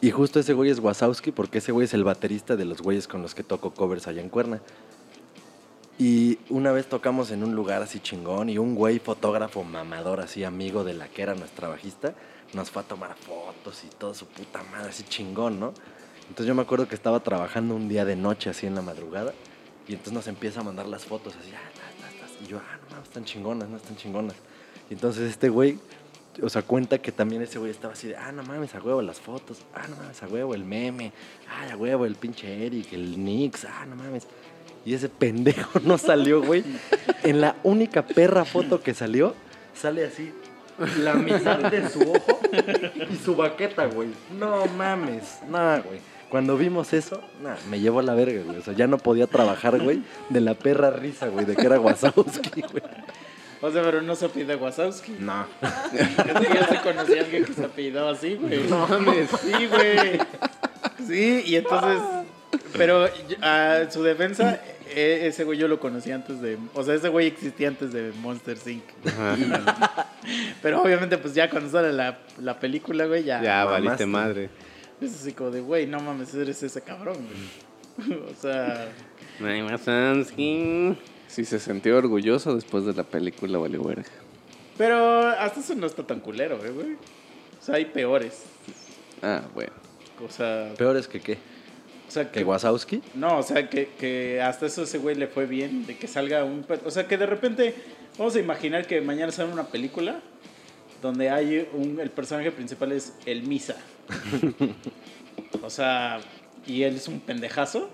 Y 0.00 0.10
justo 0.10 0.40
ese 0.40 0.54
güey 0.54 0.70
es 0.70 0.78
Wasowski, 0.78 1.32
porque 1.32 1.58
ese 1.58 1.72
güey 1.72 1.84
es 1.84 1.92
el 1.92 2.04
baterista 2.04 2.56
de 2.56 2.64
los 2.64 2.80
güeyes 2.80 3.06
con 3.06 3.20
los 3.20 3.34
que 3.34 3.42
toco 3.42 3.74
covers 3.74 4.08
allá 4.08 4.22
en 4.22 4.30
Cuerna. 4.30 4.62
Y 6.00 6.38
una 6.48 6.72
vez 6.72 6.88
tocamos 6.88 7.30
en 7.30 7.44
un 7.44 7.54
lugar 7.54 7.82
así 7.82 8.00
chingón 8.00 8.48
y 8.48 8.56
un 8.56 8.74
güey 8.74 8.98
fotógrafo 8.98 9.64
mamador, 9.64 10.20
así 10.20 10.44
amigo 10.44 10.82
de 10.82 10.94
la 10.94 11.08
que 11.08 11.20
era 11.20 11.34
nuestra 11.34 11.68
bajista, 11.68 12.14
nos 12.54 12.70
fue 12.70 12.80
a 12.80 12.86
tomar 12.86 13.14
fotos 13.16 13.84
y 13.84 13.88
todo 13.94 14.14
su 14.14 14.24
puta 14.24 14.62
madre, 14.72 14.88
así 14.88 15.02
chingón, 15.02 15.60
¿no? 15.60 15.74
Entonces 16.22 16.46
yo 16.46 16.54
me 16.54 16.62
acuerdo 16.62 16.88
que 16.88 16.94
estaba 16.94 17.20
trabajando 17.20 17.74
un 17.74 17.86
día 17.86 18.06
de 18.06 18.16
noche, 18.16 18.48
así 18.48 18.66
en 18.66 18.76
la 18.76 18.80
madrugada, 18.80 19.34
y 19.86 19.92
entonces 19.92 20.14
nos 20.14 20.26
empieza 20.26 20.60
a 20.60 20.62
mandar 20.62 20.86
las 20.86 21.04
fotos, 21.04 21.34
así, 21.38 21.50
ah, 21.54 21.70
y 22.42 22.46
yo, 22.46 22.56
ah, 22.56 22.78
no 22.82 22.90
mames, 22.92 23.08
están 23.08 23.26
chingonas, 23.26 23.68
no 23.68 23.76
están 23.76 23.96
chingonas. 23.96 24.36
Y 24.88 24.94
entonces 24.94 25.30
este 25.30 25.50
güey, 25.50 25.78
o 26.42 26.48
sea, 26.48 26.62
cuenta 26.62 26.96
que 26.96 27.12
también 27.12 27.42
ese 27.42 27.58
güey 27.58 27.70
estaba 27.70 27.92
así 27.92 28.08
de, 28.08 28.16
ah, 28.16 28.32
no 28.32 28.42
mames, 28.42 28.74
a 28.74 28.80
huevo 28.80 29.02
las 29.02 29.20
fotos, 29.20 29.58
ah, 29.74 29.86
no 29.86 29.96
mames, 29.96 30.22
a 30.22 30.28
huevo 30.28 30.54
el 30.54 30.64
meme, 30.64 31.12
ah, 31.46 31.70
a 31.70 31.76
huevo 31.76 32.06
el 32.06 32.14
pinche 32.14 32.64
Eric, 32.64 32.90
el 32.94 33.22
Nix, 33.22 33.66
ah, 33.66 33.84
no 33.84 33.96
mames. 33.96 34.26
Y 34.84 34.94
ese 34.94 35.08
pendejo 35.08 35.80
no 35.80 35.98
salió, 35.98 36.42
güey. 36.42 36.64
En 37.22 37.40
la 37.40 37.56
única 37.62 38.06
perra 38.06 38.44
foto 38.44 38.82
que 38.82 38.94
salió, 38.94 39.34
sale 39.74 40.06
así, 40.06 40.32
la 40.98 41.14
mitad 41.14 41.58
de 41.58 41.88
su 41.88 42.00
ojo 42.00 42.40
y 43.10 43.16
su 43.16 43.36
baqueta, 43.36 43.86
güey. 43.86 44.08
No 44.38 44.66
mames, 44.66 45.40
no, 45.48 45.82
güey. 45.82 46.00
Cuando 46.30 46.56
vimos 46.56 46.92
eso, 46.92 47.20
nah, 47.42 47.56
me 47.68 47.80
llevó 47.80 47.98
a 47.98 48.02
la 48.04 48.14
verga, 48.14 48.42
güey. 48.44 48.58
O 48.58 48.62
sea, 48.62 48.72
ya 48.72 48.86
no 48.86 48.98
podía 48.98 49.26
trabajar, 49.26 49.80
güey, 49.80 50.02
de 50.28 50.40
la 50.40 50.54
perra 50.54 50.90
risa, 50.90 51.26
güey, 51.26 51.44
de 51.44 51.56
que 51.56 51.66
era 51.66 51.80
Wasowski, 51.80 52.62
güey. 52.62 52.84
O 53.60 53.70
sea, 53.70 53.82
pero 53.82 54.00
no 54.00 54.14
se 54.14 54.26
apellida 54.26 54.56
Wasowski. 54.56 55.16
No. 55.18 55.44
Es 55.92 56.08
que 56.38 56.54
yo 56.54 56.60
sí 56.70 56.76
conocí 56.82 57.18
a 57.18 57.20
alguien 57.22 57.44
que 57.44 57.52
se 57.52 57.64
apellidaba 57.64 58.12
así, 58.12 58.36
güey. 58.36 58.62
No 58.68 58.86
mames. 58.86 59.28
Sí, 59.42 59.66
güey. 59.66 60.20
Sí, 61.06 61.42
y 61.44 61.56
entonces. 61.56 62.00
Pero 62.76 63.08
a 63.42 63.90
su 63.90 64.02
defensa, 64.02 64.60
e- 64.94 65.26
ese 65.26 65.44
güey 65.44 65.58
yo 65.58 65.68
lo 65.68 65.78
conocí 65.78 66.10
antes 66.10 66.40
de. 66.40 66.58
O 66.74 66.82
sea, 66.82 66.94
ese 66.94 67.08
güey 67.08 67.26
existía 67.26 67.68
antes 67.68 67.92
de 67.92 68.12
Monster 68.20 68.56
Inc. 68.66 68.82
Pero 70.62 70.82
obviamente, 70.82 71.18
pues 71.18 71.34
ya 71.34 71.48
cuando 71.50 71.70
sale 71.70 71.92
la, 71.92 72.18
la 72.40 72.58
película, 72.58 73.06
güey, 73.06 73.24
ya. 73.24 73.42
Ya, 73.42 73.64
mamaste. 73.64 73.82
valiste 73.82 74.06
madre. 74.06 74.50
Es 75.00 75.14
así 75.14 75.32
como 75.32 75.50
de, 75.50 75.60
güey, 75.60 75.86
no 75.86 76.00
mames, 76.00 76.34
eres 76.34 76.62
ese 76.62 76.82
cabrón, 76.82 77.16
güey. 77.16 78.18
O 78.30 78.34
sea. 78.40 78.88
Sí, 81.28 81.44
se 81.44 81.58
sintió 81.60 81.96
orgulloso 81.96 82.54
después 82.54 82.84
de 82.84 82.92
la 82.94 83.04
película 83.04 83.58
valió 83.58 83.82
verga. 83.84 84.08
Pero 84.76 85.28
hasta 85.28 85.60
eso 85.60 85.74
no 85.74 85.86
está 85.86 86.02
tan 86.06 86.20
culero, 86.20 86.64
eh, 86.64 86.70
güey. 86.70 86.92
O 86.94 87.62
sea, 87.62 87.76
hay 87.76 87.84
peores. 87.84 88.42
Ah, 89.22 89.42
bueno. 89.54 89.72
O 90.26 90.30
sea, 90.30 90.72
Peor 90.76 90.96
es 90.96 91.06
que 91.06 91.20
qué. 91.20 91.38
O 92.10 92.12
sea 92.12 92.32
¿Que 92.32 92.42
Wasowski? 92.42 93.02
No, 93.14 93.38
o 93.38 93.42
sea, 93.44 93.70
que, 93.70 93.90
que 93.96 94.42
hasta 94.42 94.66
eso 94.66 94.82
ese 94.82 94.98
güey 94.98 95.14
le 95.14 95.28
fue 95.28 95.46
bien, 95.46 95.86
de 95.86 95.96
que 95.96 96.08
salga 96.08 96.42
un... 96.42 96.66
O 96.84 96.90
sea, 96.90 97.06
que 97.06 97.16
de 97.16 97.26
repente, 97.26 97.72
vamos 98.18 98.34
a 98.34 98.40
imaginar 98.40 98.84
que 98.88 99.00
mañana 99.00 99.30
sale 99.30 99.52
una 99.52 99.68
película 99.68 100.20
donde 101.00 101.30
hay 101.30 101.68
un... 101.72 102.00
El 102.00 102.10
personaje 102.10 102.50
principal 102.50 102.90
es 102.90 103.14
el 103.26 103.44
Misa. 103.44 103.76
o 105.62 105.70
sea, 105.70 106.18
y 106.66 106.82
él 106.82 106.96
es 106.96 107.06
un 107.06 107.20
pendejazo. 107.20 107.88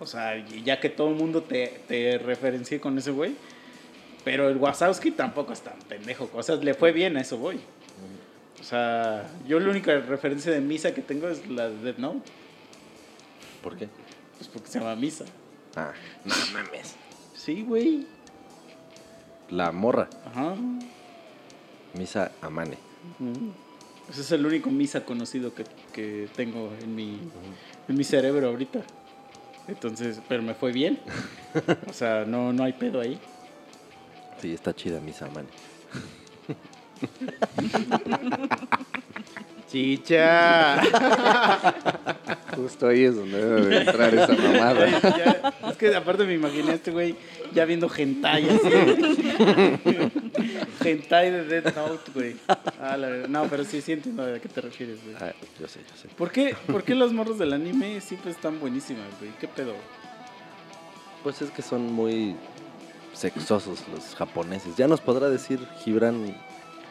O 0.00 0.06
sea, 0.06 0.36
y 0.36 0.64
ya 0.64 0.80
que 0.80 0.90
todo 0.90 1.10
el 1.10 1.14
mundo 1.14 1.44
te, 1.44 1.80
te 1.86 2.18
referencie 2.18 2.80
con 2.80 2.98
ese 2.98 3.12
güey. 3.12 3.36
Pero 4.24 4.48
el 4.48 4.56
Wazowski 4.56 5.12
tampoco 5.12 5.52
es 5.52 5.60
tan 5.60 5.78
pendejo. 5.88 6.28
O 6.34 6.42
sea, 6.42 6.56
le 6.56 6.74
fue 6.74 6.90
bien 6.90 7.16
a 7.16 7.20
eso, 7.20 7.38
güey. 7.38 7.60
O 8.60 8.64
sea, 8.64 9.30
yo 9.46 9.60
la 9.60 9.70
única 9.70 9.96
referencia 10.00 10.50
de 10.50 10.60
Misa 10.60 10.92
que 10.92 11.02
tengo 11.02 11.28
es 11.28 11.46
la 11.48 11.70
de 11.70 11.76
Death 11.84 11.98
Note. 11.98 12.28
¿Por 13.62 13.76
qué? 13.76 13.88
Pues 14.36 14.48
porque 14.48 14.68
se 14.68 14.78
llama 14.78 14.94
Misa. 14.96 15.24
Ah, 15.76 15.92
no 16.24 16.34
mames. 16.52 16.94
Sí, 17.34 17.62
güey. 17.62 18.06
La 19.50 19.72
morra, 19.72 20.08
Ajá. 20.26 20.54
Misa 21.94 22.32
Amane. 22.42 22.76
Ese 24.10 24.20
es 24.20 24.32
el 24.32 24.44
único 24.44 24.70
misa 24.70 25.04
conocido 25.04 25.54
que, 25.54 25.64
que 25.92 26.28
tengo 26.36 26.70
en 26.82 26.94
mi, 26.94 27.18
en 27.88 27.96
mi 27.96 28.04
cerebro 28.04 28.48
ahorita. 28.48 28.80
Entonces, 29.68 30.20
pero 30.28 30.42
me 30.42 30.54
fue 30.54 30.72
bien. 30.72 30.98
O 31.88 31.92
sea, 31.92 32.24
no, 32.26 32.52
no 32.52 32.64
hay 32.64 32.72
pedo 32.74 33.00
ahí. 33.00 33.18
Sí, 34.40 34.52
está 34.52 34.74
chida 34.74 35.00
Misa 35.00 35.26
Amane. 35.26 35.48
Chicha. 39.70 40.80
Justo 42.58 42.88
ahí 42.88 43.04
es 43.04 43.14
donde 43.14 43.38
debe 43.38 43.66
de 43.66 43.76
entrar 43.82 44.12
esa 44.12 44.32
mamada. 44.34 44.88
Ya- 45.00 45.54
es 45.70 45.76
que 45.76 45.94
aparte 45.94 46.24
me 46.24 46.34
imaginé 46.34 46.72
a 46.72 46.74
este 46.74 46.90
güey 46.90 47.14
ya 47.54 47.64
viendo 47.64 47.88
hentai 47.94 48.48
así. 48.48 48.68
hentai 50.84 51.30
de 51.30 51.44
Death 51.44 51.76
Note, 51.76 52.10
güey. 52.12 52.36
Ah, 52.80 52.96
la 52.96 53.08
verdad. 53.08 53.28
no, 53.28 53.44
pero 53.44 53.62
sí, 53.64 53.80
sí 53.80 53.92
entiendo 53.92 54.24
a 54.24 54.38
qué 54.40 54.48
te 54.48 54.60
refieres, 54.60 54.98
güey. 55.04 55.14
Ah, 55.20 55.32
yo 55.60 55.68
sé, 55.68 55.80
yo 55.88 55.96
sé. 55.96 56.08
¿Por 56.16 56.32
qué, 56.32 56.56
¿Por 56.66 56.82
qué 56.82 56.96
los 56.96 57.12
morros 57.12 57.38
del 57.38 57.52
anime 57.52 58.00
siempre 58.00 58.32
están 58.32 58.58
buenísimas, 58.58 59.06
güey? 59.20 59.30
¿Qué 59.40 59.46
pedo? 59.46 59.74
Pues 61.22 61.40
es 61.42 61.50
que 61.50 61.62
son 61.62 61.92
muy 61.92 62.34
sexosos 63.12 63.84
los 63.92 64.14
japoneses. 64.16 64.76
Ya 64.76 64.88
nos 64.88 65.00
podrá 65.00 65.28
decir 65.28 65.60
Gibran 65.84 66.34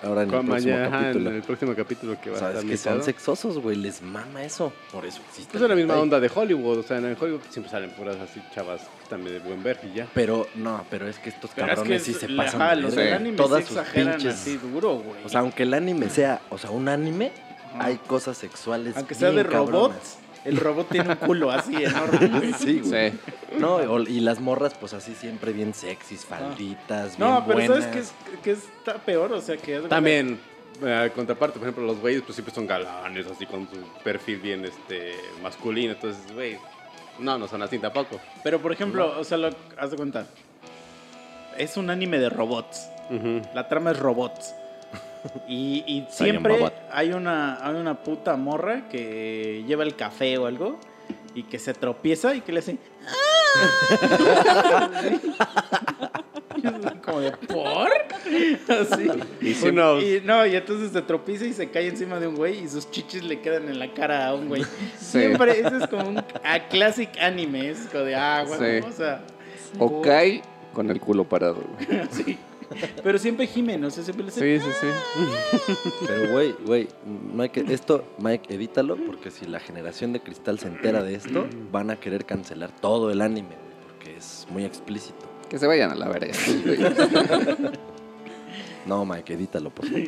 ahora 0.04 0.24
en 0.24 0.30
el 0.30 0.36
Como 0.36 0.50
próximo 0.52 0.76
ya, 0.76 0.86
ajá, 0.86 0.98
en 0.98 1.04
capítulo. 1.06 1.32
el 1.32 1.42
próximo 1.44 1.76
capítulo 1.76 2.22
que 2.22 2.30
va 2.30 2.36
a 2.36 2.40
Sabes 2.40 2.56
estar 2.58 2.70
que 2.72 2.78
son 2.78 3.04
sexosos, 3.04 3.58
güey. 3.60 3.76
Les 3.78 4.02
mama 4.02 4.44
eso. 4.44 4.72
Por 4.92 5.06
eso 5.06 5.22
existe. 5.28 5.52
Pues 5.52 5.64
es 5.64 5.70
la 5.70 5.76
misma 5.76 5.94
hentai. 5.94 6.04
onda 6.04 6.20
de 6.20 6.32
Hollywood, 6.34 6.78
o 6.80 6.84
sea, 6.84 6.98
en 6.98 7.06
el 7.06 7.18
Hollywood 7.20 7.42
siempre 7.50 7.72
salen 7.72 7.90
puras 7.92 8.16
así 8.18 8.42
chavas 8.54 8.82
que 8.82 9.04
están 9.04 9.24
de 9.24 9.40
buen 9.40 9.64
ver 9.64 9.80
y 9.84 9.96
ya. 9.98 10.08
Pero 10.14 10.48
no, 10.56 10.86
pero 10.90 11.08
es 11.08 11.20
que 11.20 11.30
estos 11.30 11.52
Pero 11.56 11.68
es 11.68 11.76
cabrones 11.76 12.04
que 12.04 12.14
sí 12.14 12.20
se 12.20 12.26
es- 12.28 12.32
pasan 12.32 12.62
ajá, 12.62 12.76
los 12.76 12.96
del 12.96 13.14
anime 13.14 13.38
Todas 13.38 13.66
sí 13.66 13.74
sus 13.74 13.84
pinches. 13.88 14.34
así 14.34 14.58
duro, 14.58 14.96
güey. 14.98 15.24
O 15.26 15.30
sea, 15.30 15.40
aunque 15.42 15.64
el 15.64 15.74
anime 15.74 16.10
sea, 16.10 16.42
o 16.50 16.58
sea, 16.58 16.70
un 16.72 16.88
anime, 16.90 17.32
Ajá. 17.74 17.86
hay 17.88 17.98
cosas 17.98 18.38
sexuales. 18.38 18.96
Aunque 18.98 19.16
sea 19.16 19.30
de 19.30 19.36
bien 19.44 19.48
robots. 19.52 20.18
El 20.48 20.58
robot 20.58 20.88
tiene 20.90 21.10
un 21.10 21.16
culo 21.18 21.52
así 21.52 21.76
enorme. 21.76 22.54
Sí, 22.58 22.80
güey. 22.80 23.12
Sí. 23.12 23.18
No, 23.60 24.00
y 24.02 24.22
las 24.22 24.40
morras, 24.40 24.74
pues 24.80 24.94
así 24.94 25.14
siempre 25.14 25.52
bien 25.52 25.74
sexys, 25.74 26.26
falditas, 26.26 27.18
bien 27.18 27.30
No, 27.30 27.44
pero 27.46 27.60
buenas. 27.60 27.84
¿sabes 27.84 27.88
qué, 27.88 28.00
es, 28.00 28.14
qué 28.44 28.52
está 28.52 28.96
peor? 28.96 29.34
O 29.34 29.42
sea, 29.42 29.58
que... 29.58 29.80
También, 29.82 30.40
eh, 30.84 31.12
contraparte, 31.14 31.60
por 31.60 31.68
ejemplo, 31.68 31.86
los 31.86 32.00
güeyes 32.00 32.22
pues 32.22 32.36
siempre 32.36 32.54
son 32.54 32.66
galanes, 32.66 33.28
así 33.28 33.46
con 33.46 33.68
su 33.70 33.78
perfil 34.04 34.40
bien 34.40 34.64
este 34.64 35.16
masculino, 35.44 35.94
entonces, 35.94 36.32
güey, 36.34 36.58
no, 37.20 37.38
no 37.38 37.48
son 37.48 37.62
así 37.62 37.78
tampoco. 37.78 38.20
Pero, 38.44 38.62
por 38.62 38.72
ejemplo, 38.72 39.20
o 39.20 39.24
sea, 39.24 39.38
lo, 39.38 39.50
haz 39.78 39.92
de 39.92 39.98
cuenta. 39.98 40.28
Es 41.58 41.76
un 41.76 41.90
anime 41.90 42.20
de 42.20 42.30
robots. 42.30 42.90
La 43.54 43.68
trama 43.68 43.92
es 43.92 44.00
robots. 44.00 44.54
Y, 45.48 46.06
siempre 46.10 46.56
hay 46.92 47.14
una, 47.14 47.66
hay 47.66 47.76
una 47.76 48.04
puta 48.04 48.36
morra 48.36 48.90
que 48.90 49.64
lleva 49.68 49.84
el 49.84 49.96
café 49.96 50.38
o 50.38 50.46
algo 50.46 50.78
y 51.36 51.44
que 51.44 51.60
se 51.60 51.74
tropieza 51.74 52.36
y 52.36 52.42
que 52.42 52.52
le 52.52 52.60
hace... 52.60 52.78
"Ah". 53.08 54.90
Como 57.04 57.20
de 57.22 57.32
¿por? 57.32 57.90
Así. 58.68 59.08
Y 59.42 59.54
knows? 59.72 60.04
Y, 60.04 60.22
no, 60.26 60.46
y 60.46 60.56
entonces 60.56 60.92
se 60.92 61.02
tropieza 61.02 61.46
y 61.46 61.54
se 61.54 61.70
cae 61.70 61.88
encima 61.88 62.20
de 62.20 62.28
un 62.28 62.36
güey 62.36 62.64
y 62.64 62.68
sus 62.68 62.90
chichis 62.92 63.24
le 63.24 63.40
quedan 63.40 63.70
en 63.70 63.80
la 63.80 63.94
cara 63.94 64.28
a 64.28 64.36
un 64.36 64.50
güey. 64.50 64.64
Siempre, 64.98 65.60
eso 65.60 65.78
es 65.78 65.88
como 65.88 66.10
un 66.10 66.18
a 66.18 66.60
classic 66.70 67.10
anime, 67.22 67.70
es 67.70 67.80
como 67.92 68.04
de, 68.04 68.16
ah, 68.16 68.44
güey, 68.46 68.82
Sí. 68.82 68.88
o 68.88 68.92
sea, 68.92 69.22
O 69.80 70.02
cae 70.02 70.42
con 70.74 70.90
el 70.90 71.00
culo 71.00 71.24
parado, 71.24 71.64
güey. 71.88 72.02
sí. 72.12 72.38
Pero 73.04 73.18
siempre 73.18 73.48
gimen, 73.48 73.84
o 73.84 73.90
sea, 73.90 74.04
siempre 74.04 74.30
Sí, 74.30 74.60
sí, 74.60 74.70
sí. 74.82 74.88
Pero, 76.08 76.32
güey, 76.32 76.56
güey, 76.66 76.88
no 77.34 77.44
hay 77.44 77.50
que... 77.50 77.62
Esto, 77.62 78.04
Mike, 78.20 78.54
edítalo, 78.54 78.98
porque 79.06 79.32
si 79.32 79.46
la 79.46 79.60
generación 79.60 80.14
de 80.14 80.20
cristal 80.20 80.60
se 80.60 80.68
entera 80.68 81.04
de 81.04 81.16
esto, 81.16 81.48
van 81.72 81.90
a 81.90 81.96
querer 81.98 82.26
cancelar 82.26 82.72
todo 82.72 83.12
el 83.12 83.22
anime, 83.22 83.50
güey, 83.50 83.88
porque 83.88 84.18
es 84.18 84.48
muy 84.50 84.66
explícito. 84.66 85.26
Que 85.50 85.58
se 85.58 85.68
vayan 85.68 85.92
a 85.92 85.96
la 85.96 86.08
güey. 86.08 86.32
No, 88.86 89.06
Mike, 89.06 89.34
edítalo, 89.34 89.70
por 89.70 89.86
favor. 89.86 90.08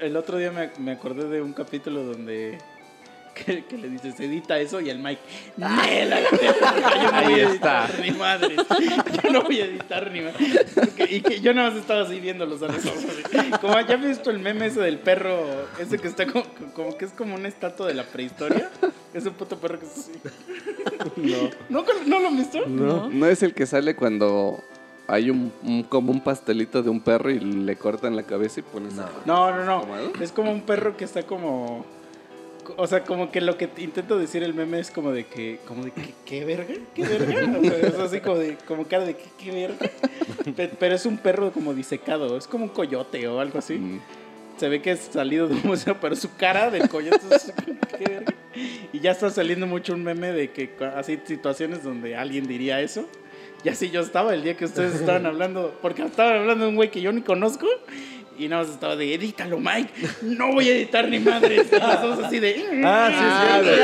El 0.00 0.16
otro 0.16 0.38
día 0.38 0.50
me, 0.50 0.70
me 0.78 0.92
acordé 0.92 1.28
de 1.28 1.40
un 1.40 1.52
capítulo 1.52 2.04
donde 2.04 2.58
que, 3.44 3.64
que 3.64 3.76
le 3.76 3.88
dices, 3.90 4.18
edita 4.18 4.58
eso 4.58 4.80
y 4.80 4.88
el 4.90 4.98
Mike, 4.98 5.20
"Nela, 5.56 6.20
la 6.20 6.30
verga, 6.30 7.02
yo 7.02 7.12
no 7.12 7.22
voy 7.22 7.34
a 7.40 7.48
editar 7.48 7.90
ni 8.00 8.10
madres, 8.12 8.58
yo 9.22 9.30
no 9.30 9.42
voy 9.42 9.60
a 9.60 9.64
editar 9.66 10.10
ni. 10.10 10.20
Porque- 10.74 11.14
Y 11.16 11.20
que 11.20 11.40
yo 11.40 11.52
nada 11.54 11.70
más 11.70 11.78
estaba 11.78 12.02
así 12.02 12.18
viéndolos 12.20 12.62
a 12.62 12.66
los 12.68 12.84
ojos. 12.86 13.04
así. 13.04 13.50
Como 13.60 13.78
ya 13.80 13.94
has 13.94 14.00
visto 14.04 14.30
el 14.30 14.38
meme 14.38 14.66
ese 14.66 14.80
del 14.80 14.98
perro, 14.98 15.38
ese 15.78 15.98
que 15.98 16.08
está 16.08 16.26
como, 16.26 16.44
como 16.74 16.96
que 16.96 17.04
es 17.04 17.12
como 17.12 17.34
una 17.34 17.48
estatua 17.48 17.86
de 17.86 17.94
la 17.94 18.04
prehistoria. 18.04 18.70
Ese 19.14 19.30
puto 19.30 19.56
perro 19.58 19.78
que 19.78 19.86
es 19.86 19.92
así. 19.98 20.12
No. 21.16 21.50
¿No, 21.68 21.84
¿no 22.06 22.18
lo 22.20 22.28
han 22.28 22.36
visto? 22.36 22.66
No 22.66 23.26
es 23.26 23.42
el 23.42 23.54
que 23.54 23.66
sale 23.66 23.94
cuando 23.96 24.62
hay 25.08 25.30
un, 25.30 25.52
un- 25.62 25.82
como 25.84 26.10
un 26.10 26.20
pastelito 26.20 26.82
de 26.82 26.90
un 26.90 27.00
perro 27.00 27.30
y 27.30 27.38
le 27.38 27.76
cortan 27.76 28.16
la 28.16 28.24
cabeza 28.24 28.60
y 28.60 28.62
ponen... 28.64 28.94
No. 28.96 29.04
No, 29.24 29.56
no, 29.56 29.64
no. 29.64 29.86
Es 30.20 30.32
como 30.32 30.50
un 30.50 30.62
perro 30.62 30.96
que 30.96 31.04
está 31.04 31.22
como. 31.22 31.86
O 32.76 32.86
sea, 32.86 33.04
como 33.04 33.30
que 33.30 33.40
lo 33.40 33.56
que 33.56 33.66
te 33.66 33.82
intento 33.82 34.18
decir 34.18 34.42
el 34.42 34.54
meme 34.54 34.78
es 34.80 34.90
como 34.90 35.12
de 35.12 35.24
que. 35.26 35.58
Como 35.66 35.84
de 35.84 35.90
que, 35.92 36.14
¿qué 36.24 36.44
verga? 36.44 36.74
¿Qué 36.94 37.02
verga? 37.02 37.58
O 37.58 37.62
sea, 37.62 37.76
es 37.78 37.94
así 37.98 38.20
como 38.20 38.38
de. 38.38 38.56
Como 38.66 38.84
cara 38.86 39.04
de 39.04 39.16
que, 39.16 39.24
¿qué 39.38 39.50
verga? 39.52 39.90
Pe- 40.56 40.70
Pero 40.78 40.94
es 40.94 41.06
un 41.06 41.18
perro 41.18 41.52
como 41.52 41.74
disecado. 41.74 42.36
Es 42.36 42.46
como 42.46 42.64
un 42.64 42.70
coyote 42.70 43.26
o 43.28 43.40
algo 43.40 43.58
así. 43.58 43.74
Mm. 43.74 44.00
Se 44.56 44.68
ve 44.68 44.80
que 44.80 44.92
es 44.92 45.00
salido 45.12 45.48
de 45.48 45.54
un 45.54 45.62
museo, 45.64 45.96
pero 46.00 46.16
su 46.16 46.34
cara 46.36 46.70
del 46.70 46.88
coyote 46.88 47.20
es. 47.34 47.52
¿Qué 47.98 48.04
verga? 48.04 48.34
Y 48.92 49.00
ya 49.00 49.10
está 49.10 49.28
saliendo 49.30 49.66
mucho 49.66 49.92
un 49.92 50.02
meme 50.02 50.32
de 50.32 50.50
que 50.50 50.70
así 50.96 51.18
situaciones 51.24 51.82
donde 51.82 52.16
alguien 52.16 52.46
diría 52.46 52.80
eso. 52.80 53.06
Y 53.64 53.68
así 53.68 53.90
yo 53.90 54.00
estaba 54.00 54.32
el 54.32 54.42
día 54.44 54.56
que 54.56 54.64
ustedes 54.64 54.94
estaban 54.94 55.26
hablando, 55.26 55.76
porque 55.82 56.02
estaban 56.02 56.36
hablando 56.38 56.64
de 56.64 56.70
un 56.70 56.76
güey 56.76 56.90
que 56.90 57.00
yo 57.00 57.10
ni 57.12 57.20
conozco. 57.22 57.66
Y 58.38 58.48
nada 58.48 58.62
más 58.62 58.72
estaba 58.72 58.96
de, 58.96 59.14
edítalo, 59.14 59.58
Mike. 59.58 59.90
No 60.22 60.52
voy 60.52 60.68
a 60.68 60.72
editar 60.76 61.08
ni 61.08 61.18
madres. 61.20 61.66
Y 61.72 61.74
nosotros 61.76 62.18
así 62.24 62.38
de... 62.38 62.82
Ah, 62.84 63.60
sí, 63.62 63.70
sí. 63.70 63.82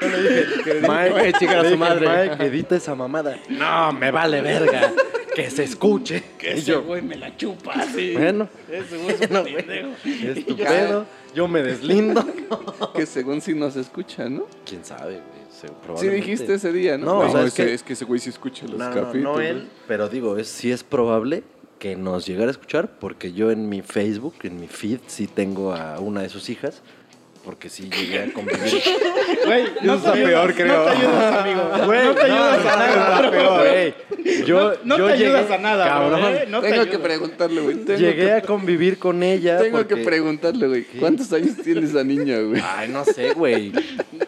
Yo 0.00 0.08
le 0.08 0.22
dije, 0.22 0.80
Mike, 0.88 1.32
chica, 1.38 1.68
su 1.68 1.76
madre. 1.76 2.08
Mike, 2.30 2.44
edita 2.46 2.76
esa 2.76 2.94
mamada. 2.94 3.36
No, 3.48 3.92
me 3.92 4.10
vale 4.10 4.40
verga. 4.40 4.92
Que 5.34 5.50
se 5.50 5.64
escuche. 5.64 6.22
Que 6.38 6.52
ese 6.54 6.72
yo, 6.72 6.82
güey 6.82 7.02
me 7.02 7.16
la 7.16 7.36
chupa 7.36 7.72
así. 7.74 8.14
bueno, 8.14 8.48
Ese 8.70 8.96
güey 8.96 9.14
es 9.14 9.20
un 9.22 9.28
Bueno, 9.28 9.44
pendejo. 9.44 9.88
es 10.04 10.38
Y 10.38 10.42
tu 10.44 10.56
yo- 10.56 10.64
pedo. 10.64 11.06
Yo 11.34 11.46
me 11.48 11.62
deslindo. 11.62 12.24
Que 12.94 13.06
según 13.06 13.40
sí 13.40 13.54
nos 13.54 13.76
escucha, 13.76 14.28
¿no? 14.28 14.46
¿Quién 14.66 14.84
sabe, 14.84 15.14
güey? 15.20 15.40
Se- 15.50 15.68
Sí 16.00 16.08
dijiste 16.08 16.54
ese 16.54 16.72
día, 16.72 16.96
¿no? 16.98 17.06
No, 17.06 17.18
o 17.20 17.30
sea, 17.30 17.44
es 17.44 17.54
que- 17.54 17.74
es 17.74 17.82
que 17.82 17.92
ese 17.92 18.04
güey 18.06 18.18
sí 18.18 18.30
escucha 18.30 18.66
los 18.66 18.78
No, 18.78 18.88
no, 18.88 18.94
capítulos. 18.94 19.36
no 19.36 19.40
él, 19.40 19.68
pero 19.86 20.08
digo, 20.08 20.36
es, 20.38 20.48
sí 20.48 20.72
es 20.72 20.82
probable 20.82 21.42
que 21.80 21.96
nos 21.96 22.26
llegara 22.26 22.46
a 22.48 22.50
escuchar 22.52 22.88
porque 23.00 23.32
yo 23.32 23.50
en 23.50 23.68
mi 23.68 23.82
Facebook, 23.82 24.34
en 24.44 24.60
mi 24.60 24.68
feed, 24.68 24.98
sí 25.08 25.26
tengo 25.26 25.72
a 25.74 25.98
una 25.98 26.22
de 26.22 26.28
sus 26.28 26.48
hijas. 26.50 26.82
Porque 27.42 27.70
sí 27.70 27.88
llegué 27.88 28.24
a 28.24 28.32
convivir. 28.34 28.60
Güey, 29.46 29.64
no 29.80 29.94
está 29.94 30.12
te 30.12 30.18
ayudas, 30.18 30.30
peor, 30.44 30.54
creo. 30.54 30.76
No 30.76 30.84
te 30.84 30.90
ayudas, 30.90 31.36
amigo. 31.40 31.86
Güey, 31.86 32.04
no 32.04 32.14
te 32.14 32.22
ayudas 32.22 32.66
a 32.66 32.76
nada. 32.76 33.56
Güey, 33.56 33.94
yo, 34.44 34.72
no 34.84 34.98
yo 34.98 35.06
te 35.06 35.12
ayudas 35.14 35.42
llegué- 35.48 35.54
a 35.54 35.58
nada, 35.58 35.88
cabrón, 35.88 36.20
¿eh? 36.34 36.44
No 36.50 36.60
te 36.60 36.68
Tengo 36.68 36.82
que 36.84 36.88
ayudas. 36.90 37.00
preguntarle, 37.02 37.60
güey. 37.62 37.76
Tengo 37.76 37.98
Llegué 37.98 38.24
que, 38.26 38.32
a 38.32 38.42
convivir 38.42 38.98
con 38.98 39.22
ella. 39.22 39.56
tengo 39.58 39.78
porque- 39.78 39.94
que 39.94 40.04
preguntarle, 40.04 40.68
güey. 40.68 40.84
¿Cuántos 40.84 41.32
años 41.32 41.56
tiene 41.64 41.86
esa 41.86 42.04
niña, 42.04 42.40
güey? 42.40 42.62
Ay, 42.62 42.90
no 42.90 43.06
sé, 43.06 43.32
güey. 43.32 43.72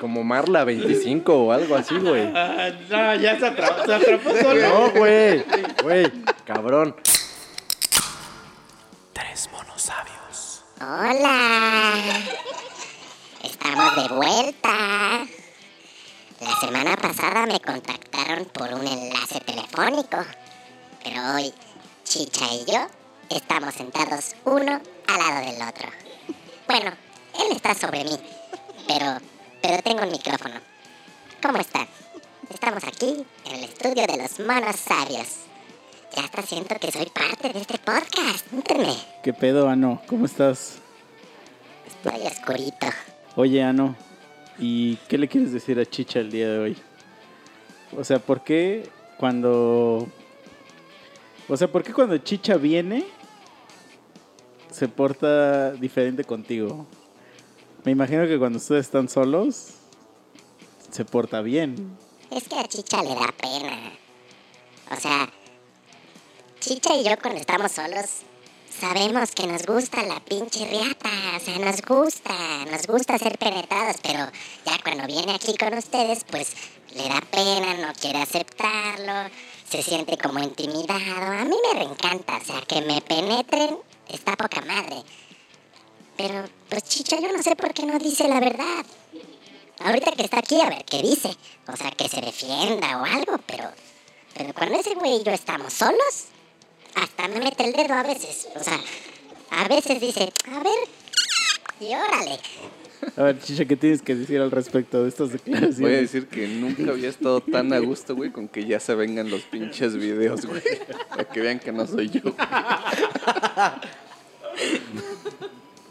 Como 0.00 0.24
Marla 0.24 0.64
25 0.64 1.34
o 1.34 1.52
algo 1.52 1.76
así, 1.76 1.94
güey. 1.98 2.22
Ah, 2.34 2.70
no, 2.88 3.14
ya 3.16 3.38
se 3.38 3.44
atrapó, 3.46 3.84
se 3.84 3.92
atrapó 3.94 4.30
solo. 4.42 4.60
No, 4.68 4.90
güey. 4.92 5.44
Güey, 5.82 6.06
cabrón. 6.46 6.94
Tres. 9.22 9.48
Hola. 10.80 11.94
Estamos 13.44 13.96
de 13.96 14.14
vuelta. 14.14 15.26
La 16.40 16.56
semana 16.60 16.96
pasada 16.96 17.46
me 17.46 17.60
contactaron 17.60 18.46
por 18.46 18.74
un 18.74 18.84
enlace 18.84 19.38
telefónico, 19.40 20.18
pero 21.04 21.34
hoy 21.34 21.54
Chicha 22.02 22.46
y 22.52 22.64
yo 22.64 22.88
estamos 23.30 23.74
sentados 23.74 24.34
uno 24.44 24.80
al 25.06 25.18
lado 25.18 25.46
del 25.46 25.68
otro. 25.68 25.88
Bueno, 26.66 26.90
él 27.38 27.52
está 27.54 27.74
sobre 27.76 28.02
mí, 28.02 28.18
pero, 28.88 29.18
pero 29.62 29.82
tengo 29.84 30.02
un 30.02 30.10
micrófono. 30.10 30.60
¿Cómo 31.40 31.58
están? 31.58 31.86
Estamos 32.50 32.82
aquí 32.82 33.24
en 33.44 33.54
el 33.54 33.64
estudio 33.64 34.04
de 34.04 34.16
los 34.16 34.40
monos 34.40 34.76
sabios. 34.76 35.51
Ya 36.14 36.24
hasta 36.24 36.42
siento 36.42 36.74
que 36.78 36.92
soy 36.92 37.06
parte 37.06 37.52
de 37.52 37.60
este 37.60 37.78
podcast. 37.78 38.46
¿Qué 39.22 39.32
pedo, 39.32 39.68
Ano? 39.68 40.02
¿Cómo 40.06 40.26
estás? 40.26 40.78
Estoy 41.86 42.26
oscurito. 42.26 42.86
Oye, 43.36 43.62
Ano, 43.62 43.96
¿y 44.58 44.96
qué 45.08 45.16
le 45.16 45.28
quieres 45.28 45.52
decir 45.52 45.78
a 45.80 45.86
Chicha 45.86 46.20
el 46.20 46.30
día 46.30 46.50
de 46.50 46.58
hoy? 46.58 46.76
O 47.96 48.04
sea, 48.04 48.18
¿por 48.18 48.42
qué 48.44 48.88
cuando... 49.18 50.06
O 51.48 51.56
sea, 51.56 51.70
¿por 51.70 51.82
qué 51.82 51.92
cuando 51.94 52.18
Chicha 52.18 52.56
viene 52.56 53.04
se 54.70 54.88
porta 54.88 55.72
diferente 55.72 56.24
contigo? 56.24 56.86
Me 57.84 57.92
imagino 57.92 58.26
que 58.26 58.38
cuando 58.38 58.58
ustedes 58.58 58.84
están 58.86 59.08
solos 59.08 59.74
se 60.90 61.04
porta 61.06 61.40
bien. 61.40 61.96
Es 62.30 62.48
que 62.48 62.58
a 62.58 62.64
Chicha 62.64 63.02
le 63.02 63.14
da 63.14 63.32
pena. 63.40 63.92
O 64.90 64.96
sea, 65.00 65.28
Chicha 66.62 66.94
y 66.94 67.02
yo 67.02 67.18
cuando 67.20 67.40
estamos 67.40 67.72
solos 67.72 68.22
sabemos 68.78 69.32
que 69.32 69.48
nos 69.48 69.66
gusta 69.66 70.04
la 70.04 70.20
pinche 70.20 70.64
riata. 70.64 71.10
O 71.36 71.40
sea, 71.40 71.58
nos 71.58 71.82
gusta, 71.82 72.64
nos 72.70 72.86
gusta 72.86 73.18
ser 73.18 73.36
penetrados, 73.36 73.96
pero 74.00 74.30
ya 74.64 74.78
cuando 74.80 75.08
viene 75.08 75.34
aquí 75.34 75.56
con 75.56 75.76
ustedes, 75.76 76.22
pues 76.22 76.52
le 76.94 77.08
da 77.08 77.20
pena, 77.20 77.74
no 77.84 77.92
quiere 77.94 78.22
aceptarlo, 78.22 79.28
se 79.68 79.82
siente 79.82 80.16
como 80.16 80.38
intimidado. 80.38 81.32
A 81.32 81.44
mí 81.44 81.56
me 81.72 81.80
reencanta, 81.80 82.36
o 82.36 82.44
sea, 82.44 82.60
que 82.60 82.80
me 82.82 83.00
penetren 83.00 83.78
está 84.08 84.36
poca 84.36 84.60
madre. 84.60 85.02
Pero, 86.16 86.44
pues 86.68 86.84
Chicha, 86.84 87.18
yo 87.20 87.32
no 87.32 87.42
sé 87.42 87.56
por 87.56 87.74
qué 87.74 87.84
no 87.84 87.98
dice 87.98 88.28
la 88.28 88.38
verdad. 88.38 88.86
Ahorita 89.80 90.12
que 90.12 90.22
está 90.22 90.38
aquí, 90.38 90.60
a 90.60 90.68
ver 90.68 90.84
qué 90.84 91.02
dice. 91.02 91.36
O 91.66 91.76
sea, 91.76 91.90
que 91.90 92.08
se 92.08 92.20
defienda 92.20 92.98
o 92.98 93.04
algo, 93.04 93.38
pero. 93.48 93.68
Pero 94.34 94.54
cuando 94.54 94.78
ese 94.78 94.94
güey 94.94 95.16
y 95.16 95.24
yo 95.24 95.32
estamos 95.32 95.72
solos, 95.72 96.28
hasta 96.94 97.28
me 97.28 97.40
mete 97.40 97.64
el 97.64 97.72
dedo 97.72 97.94
a 97.94 98.02
veces. 98.02 98.48
O 98.54 98.62
sea, 98.62 98.78
a 99.50 99.68
veces 99.68 100.00
dice, 100.00 100.32
a 100.50 100.62
ver, 100.62 100.78
y 101.80 101.86
órale. 101.94 102.38
A 103.16 103.22
ver, 103.24 103.40
Chicha, 103.40 103.64
¿qué 103.64 103.76
tienes 103.76 104.00
que 104.00 104.14
decir 104.14 104.40
al 104.40 104.50
respecto 104.52 105.02
de 105.02 105.08
estas 105.08 105.32
declaraciones? 105.32 105.80
Voy 105.80 105.92
a 105.94 105.96
decir 106.00 106.28
que 106.28 106.46
nunca 106.46 106.92
había 106.92 107.08
estado 107.08 107.40
tan 107.40 107.72
a 107.72 107.78
gusto, 107.80 108.14
güey, 108.14 108.30
con 108.30 108.46
que 108.48 108.64
ya 108.64 108.78
se 108.78 108.94
vengan 108.94 109.28
los 109.28 109.42
pinches 109.42 109.96
videos, 109.96 110.46
güey. 110.46 110.62
Para 111.08 111.24
que 111.24 111.40
vean 111.40 111.58
que 111.58 111.72
no 111.72 111.84
soy 111.86 112.10
yo. 112.10 112.20